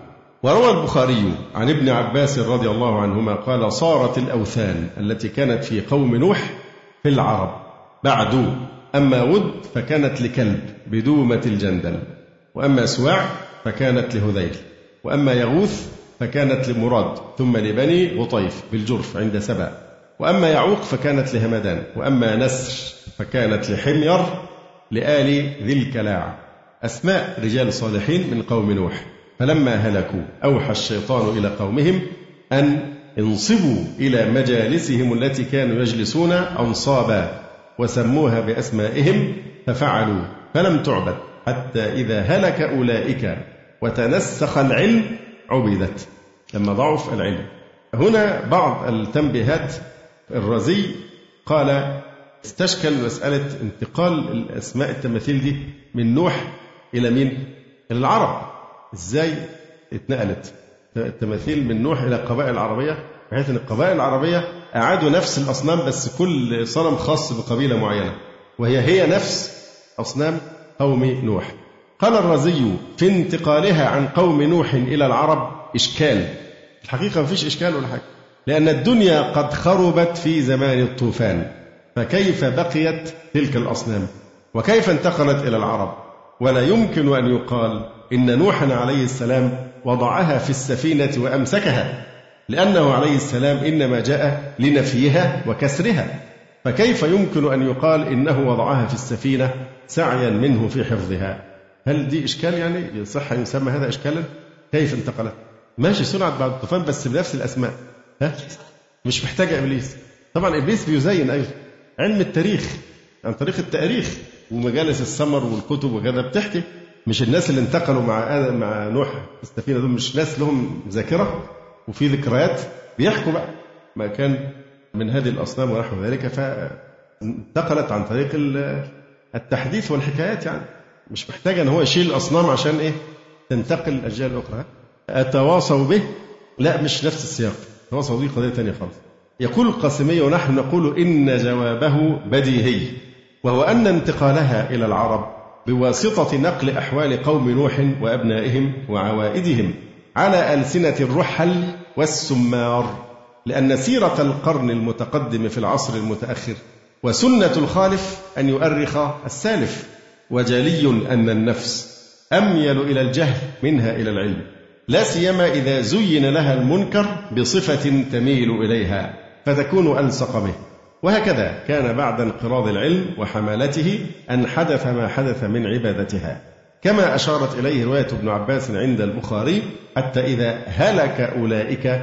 وروى 0.43 0.69
البخاري 0.69 1.33
عن 1.55 1.69
ابن 1.69 1.89
عباس 1.89 2.39
رضي 2.39 2.69
الله 2.69 3.01
عنهما 3.01 3.35
قال 3.35 3.73
صارت 3.73 4.17
الأوثان 4.17 4.89
التي 4.97 5.29
كانت 5.29 5.63
في 5.63 5.81
قوم 5.81 6.15
نوح 6.15 6.53
في 7.03 7.09
العرب 7.09 7.61
بعد 8.03 8.55
أما 8.95 9.23
ود 9.23 9.51
فكانت 9.75 10.21
لكلب 10.21 10.59
بدومة 10.87 11.41
الجندل 11.45 11.99
وأما 12.55 12.85
سواع 12.85 13.25
فكانت 13.63 14.15
لهذيل 14.15 14.55
وأما 15.03 15.33
يغوث 15.33 15.94
فكانت 16.19 16.69
لمراد 16.69 17.17
ثم 17.37 17.57
لبني 17.57 18.19
غطيف 18.19 18.63
بالجرف 18.71 19.17
عند 19.17 19.39
سبأ. 19.39 19.71
وأما 20.19 20.49
يعوق 20.49 20.81
فكانت 20.81 21.33
لهمدان 21.33 21.83
وأما 21.95 22.35
نسر 22.35 22.95
فكانت 23.17 23.69
لحمير 23.69 24.25
لآل 24.91 25.51
ذي 25.63 25.73
الكلاع. 25.73 26.35
أسماء 26.83 27.39
رجال 27.43 27.73
صالحين 27.73 28.27
من 28.31 28.41
قوم 28.41 28.71
نوح. 28.71 29.05
فلما 29.39 29.75
هلكوا 29.75 30.21
أوحى 30.43 30.71
الشيطان 30.71 31.37
إلى 31.37 31.47
قومهم 31.47 32.01
أن 32.51 32.93
انصبوا 33.19 33.83
إلى 33.99 34.31
مجالسهم 34.31 35.13
التي 35.13 35.43
كانوا 35.43 35.81
يجلسون 35.81 36.31
أنصابا 36.31 37.41
وسموها 37.79 38.39
بأسمائهم 38.39 39.33
ففعلوا 39.67 40.21
فلم 40.53 40.83
تعبد 40.83 41.15
حتى 41.47 41.93
إذا 41.93 42.21
هلك 42.21 42.61
أولئك 42.61 43.37
وتنسخ 43.81 44.57
العلم 44.57 45.03
عبدت 45.49 46.07
لما 46.53 46.73
ضعف 46.73 47.13
العلم. 47.13 47.45
هنا 47.93 48.45
بعض 48.45 48.93
التنبيهات 48.93 49.73
الرزي 50.31 50.85
قال 51.45 52.01
استشكل 52.45 53.05
مسألة 53.05 53.61
انتقال 53.61 54.31
الأسماء 54.31 54.89
التماثيل 54.89 55.41
دي 55.41 55.55
من 55.95 56.15
نوح 56.15 56.53
إلى 56.93 57.09
مين؟ 57.09 57.53
إلى 57.91 57.99
العرب. 57.99 58.41
إزاي 58.93 59.33
اتنقلت 59.93 60.53
التماثيل 60.97 61.67
من 61.67 61.83
نوح 61.83 62.01
إلى 62.01 62.15
القبائل 62.15 62.49
العربية؟ 62.53 63.03
بحيث 63.31 63.49
أن 63.49 63.55
القبائل 63.55 63.95
العربية 63.95 64.47
أعادوا 64.75 65.09
نفس 65.09 65.37
الأصنام 65.39 65.85
بس 65.85 66.17
كل 66.17 66.67
صنم 66.67 66.95
خاص 66.95 67.33
بقبيلة 67.33 67.77
معينة 67.77 68.15
وهي 68.59 68.79
هي 68.81 69.07
نفس 69.07 69.65
أصنام 69.99 70.37
قوم 70.79 71.05
نوح. 71.05 71.51
قال 71.99 72.13
الرزي 72.13 72.61
في 72.97 73.07
انتقالها 73.07 73.87
عن 73.87 74.07
قوم 74.07 74.41
نوح 74.41 74.73
إلى 74.73 75.05
العرب 75.05 75.51
إشكال. 75.75 76.27
الحقيقة 76.83 77.21
ما 77.21 77.27
فيش 77.27 77.45
إشكال 77.45 77.75
ولا 77.75 77.87
حاجة. 77.87 78.01
لأن 78.47 78.69
الدنيا 78.69 79.21
قد 79.21 79.53
خربت 79.53 80.17
في 80.17 80.41
زمان 80.41 80.81
الطوفان. 80.81 81.51
فكيف 81.95 82.45
بقيت 82.45 83.09
تلك 83.33 83.55
الأصنام؟ 83.55 84.07
وكيف 84.53 84.89
انتقلت 84.89 85.47
إلى 85.47 85.57
العرب؟ 85.57 85.93
ولا 86.41 86.61
يمكن 86.61 87.15
أن 87.15 87.25
يقال 87.35 87.89
إن 88.13 88.37
نوحا 88.39 88.73
عليه 88.73 89.03
السلام 89.03 89.67
وضعها 89.85 90.37
في 90.37 90.49
السفينة 90.49 91.11
وأمسكها. 91.17 92.05
لأنه 92.49 92.93
عليه 92.93 93.15
السلام 93.15 93.57
إنما 93.57 93.99
جاء 93.99 94.53
لنفيها 94.59 95.43
وكسرها. 95.47 96.19
فكيف 96.65 97.03
يمكن 97.03 97.53
أن 97.53 97.61
يقال 97.61 98.07
إنه 98.07 98.49
وضعها 98.49 98.85
في 98.87 98.93
السفينة 98.93 99.53
سعيا 99.87 100.29
منه 100.29 100.67
في 100.67 100.83
حفظها؟ 100.83 101.54
هل 101.87 102.07
دي 102.07 102.25
إشكال 102.25 102.53
يعني؟ 102.53 102.99
يصح 102.99 103.31
أن 103.31 103.41
يسمى 103.41 103.71
هذا 103.71 103.89
إشكالا؟ 103.89 104.23
كيف 104.71 104.93
انتقلت؟ 104.93 105.33
ماشي 105.77 106.03
صنعت 106.03 106.33
بعد 106.39 106.51
الطوفان 106.51 106.83
بس 106.85 107.07
بنفس 107.07 107.35
الأسماء. 107.35 107.73
ها؟ 108.21 108.35
مش 109.05 109.23
محتاجة 109.23 109.59
إبليس. 109.59 109.95
طبعا 110.33 110.57
إبليس 110.57 110.89
بيزين 110.89 111.29
أيضا 111.29 111.51
علم 111.99 112.21
التاريخ 112.21 112.75
عن 113.25 113.33
طريق 113.33 113.57
التاريخ 113.57 114.17
ومجالس 114.51 115.01
السمر 115.01 115.43
والكتب 115.45 115.91
وكذا 115.93 116.21
بتحكي. 116.21 116.61
مش 117.07 117.21
الناس 117.23 117.49
اللي 117.49 117.61
انتقلوا 117.61 118.01
مع 118.01 118.49
مع 118.49 118.87
نوح 118.87 119.09
في 119.09 119.43
السفينه 119.43 119.79
دول 119.79 119.89
مش 119.89 120.15
ناس 120.15 120.39
لهم 120.39 120.83
ذاكرة 120.89 121.49
وفي 121.87 122.07
ذكريات 122.07 122.61
بيحكوا 122.97 123.31
بقى. 123.31 123.49
ما 123.95 124.07
كان 124.07 124.49
من 124.93 125.09
هذه 125.09 125.29
الأصنام 125.29 125.71
ونحو 125.71 126.03
ذلك 126.03 126.27
فانتقلت 126.27 127.91
عن 127.91 128.03
طريق 128.05 128.29
التحديث 129.35 129.91
والحكايات 129.91 130.45
يعني. 130.45 130.61
مش 131.11 131.29
محتاج 131.29 131.59
ان 131.59 131.67
هو 131.67 131.81
يشيل 131.81 132.07
الأصنام 132.09 132.45
عشان 132.45 132.79
إيه؟ 132.79 132.91
تنتقل 133.49 133.93
الأجيال 133.93 134.31
الأخرى. 134.31 134.65
أتواصوا 135.09 135.85
به؟ 135.87 136.01
لا 136.59 136.81
مش 136.81 137.05
نفس 137.05 137.23
السياق. 137.23 137.53
تواصوا 137.91 138.19
به 138.19 138.29
قضية 138.35 138.49
ثانية 138.49 138.71
خالص. 138.79 138.95
يقول 139.39 139.67
القاسمي 139.67 140.21
ونحن 140.21 140.55
نقول 140.55 140.97
إن 140.99 141.37
جوابه 141.37 142.15
بديهي 142.25 142.87
وهو 143.43 143.61
أن 143.63 143.87
انتقالها 143.87 144.69
إلى 144.69 144.85
العرب 144.85 145.35
بواسطة 145.67 146.37
نقل 146.37 146.69
أحوال 146.77 147.23
قوم 147.23 147.49
نوح 147.51 147.79
وأبنائهم 148.01 148.73
وعوائدهم 148.89 149.73
على 150.15 150.53
ألسنة 150.53 150.95
الرحل 150.99 151.63
والسمار 151.97 153.05
لأن 153.45 153.77
سيرة 153.77 154.21
القرن 154.21 154.69
المتقدم 154.69 155.49
في 155.49 155.57
العصر 155.57 155.93
المتأخر 155.95 156.53
وسنة 157.03 157.51
الخالف 157.57 158.19
أن 158.37 158.49
يؤرخ 158.49 158.97
السالف. 159.25 159.94
وجلي 160.31 160.89
أن 160.89 161.29
النفس 161.29 161.95
أميل 162.33 162.81
إلى 162.81 163.01
الجهل 163.01 163.37
منها 163.63 163.95
إلى 163.95 164.09
العلم. 164.09 164.41
لا 164.87 165.03
سيما 165.03 165.51
إذا 165.53 165.81
زين 165.81 166.25
لها 166.33 166.53
المنكر 166.53 167.05
بصفة 167.37 168.03
تميل 168.11 168.51
إليها 168.51 169.13
فتكون 169.45 169.97
ألصق 169.97 170.39
به. 170.39 170.53
وهكذا 171.03 171.63
كان 171.67 171.93
بعد 171.93 172.21
انقراض 172.21 172.67
العلم 172.67 173.05
وحمالته 173.17 173.99
أن 174.29 174.47
حدث 174.47 174.87
ما 174.87 175.07
حدث 175.07 175.43
من 175.43 175.67
عبادتها. 175.67 176.41
كما 176.81 177.15
أشارت 177.15 177.59
إليه 177.59 177.85
رواية 177.85 178.07
ابن 178.07 178.29
عباس 178.29 178.71
عند 178.71 179.01
البخاري 179.01 179.61
حتى 179.97 180.19
إذا 180.19 180.63
هلك 180.67 181.21
أولئك 181.21 182.01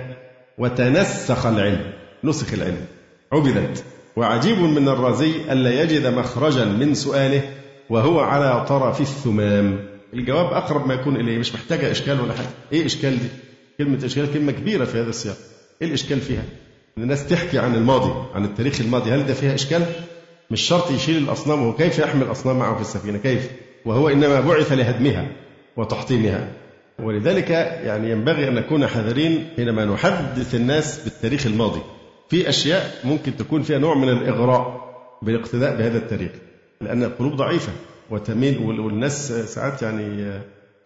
وتنسخ 0.59 1.47
العلم 1.47 1.93
نسخ 2.25 2.53
العلم. 2.53 2.87
عبدت. 3.33 3.85
وعجيب 4.17 4.59
من 4.59 4.89
الرازي 4.89 5.33
ألا 5.51 5.83
يجد 5.83 6.07
مخرجا 6.07 6.65
من 6.65 6.95
سؤاله 6.95 7.43
وهو 7.93 8.21
على 8.21 8.67
طرف 8.69 9.01
الثمام. 9.01 9.79
الجواب 10.15 10.47
أقرب 10.47 10.87
ما 10.87 10.95
يكون 10.95 11.17
إليه 11.17 11.39
مش 11.39 11.55
محتاجة 11.55 11.91
إشكال 11.91 12.21
ولا 12.21 12.33
حاجة. 12.33 12.49
إيه 12.73 12.87
إشكال 12.87 13.19
دي؟ 13.19 13.29
كلمة 13.79 14.05
إشكال 14.05 14.33
كلمة 14.33 14.53
كبيرة 14.53 14.85
في 14.85 15.01
هذا 15.01 15.11
السياق. 15.11 15.37
إيه 15.83 15.89
الإشكال 15.89 16.21
فيها؟ 16.21 16.43
الناس 16.99 17.27
تحكي 17.27 17.59
عن 17.59 17.75
الماضي 17.75 18.13
عن 18.35 18.45
التاريخ 18.45 18.81
الماضي. 18.81 19.11
هل 19.11 19.27
ده 19.27 19.35
فيها 19.35 19.55
إشكال؟ 19.55 19.83
مش 20.51 20.61
شرط 20.61 20.91
يشيل 20.91 21.17
الأصنام. 21.23 21.67
وكيف 21.67 21.97
كيف 21.97 21.99
يحمل 21.99 22.23
الأصنام 22.23 22.59
معه 22.59 22.75
في 22.75 22.81
السفينة؟ 22.81 23.19
كيف؟ 23.19 23.51
وهو 23.85 24.09
إنما 24.09 24.41
بعث 24.41 24.73
لهدمها 24.73 25.33
وتحطيمها. 25.77 26.53
ولذلك 26.99 27.51
يعني 27.85 28.11
ينبغي 28.11 28.49
أن 28.49 28.55
نكون 28.55 28.87
حذرين 28.87 29.49
حينما 29.57 29.85
نحدث 29.85 30.55
الناس 30.55 31.05
بالتاريخ 31.05 31.47
الماضي. 31.47 31.81
في 32.29 32.49
أشياء 32.49 33.01
ممكن 33.05 33.37
تكون 33.37 33.63
فيها 33.63 33.79
نوع 33.79 33.95
من 33.95 34.09
الإغراء 34.09 34.93
بالاقتداء 35.23 35.77
بهذا 35.77 35.99
التاريخ. 35.99 36.31
لأن 36.83 37.03
القلوب 37.05 37.33
ضعيفة. 37.37 37.73
وتميل 38.11 38.59
والناس 38.59 39.33
ساعات 39.33 39.83
يعني 39.83 40.33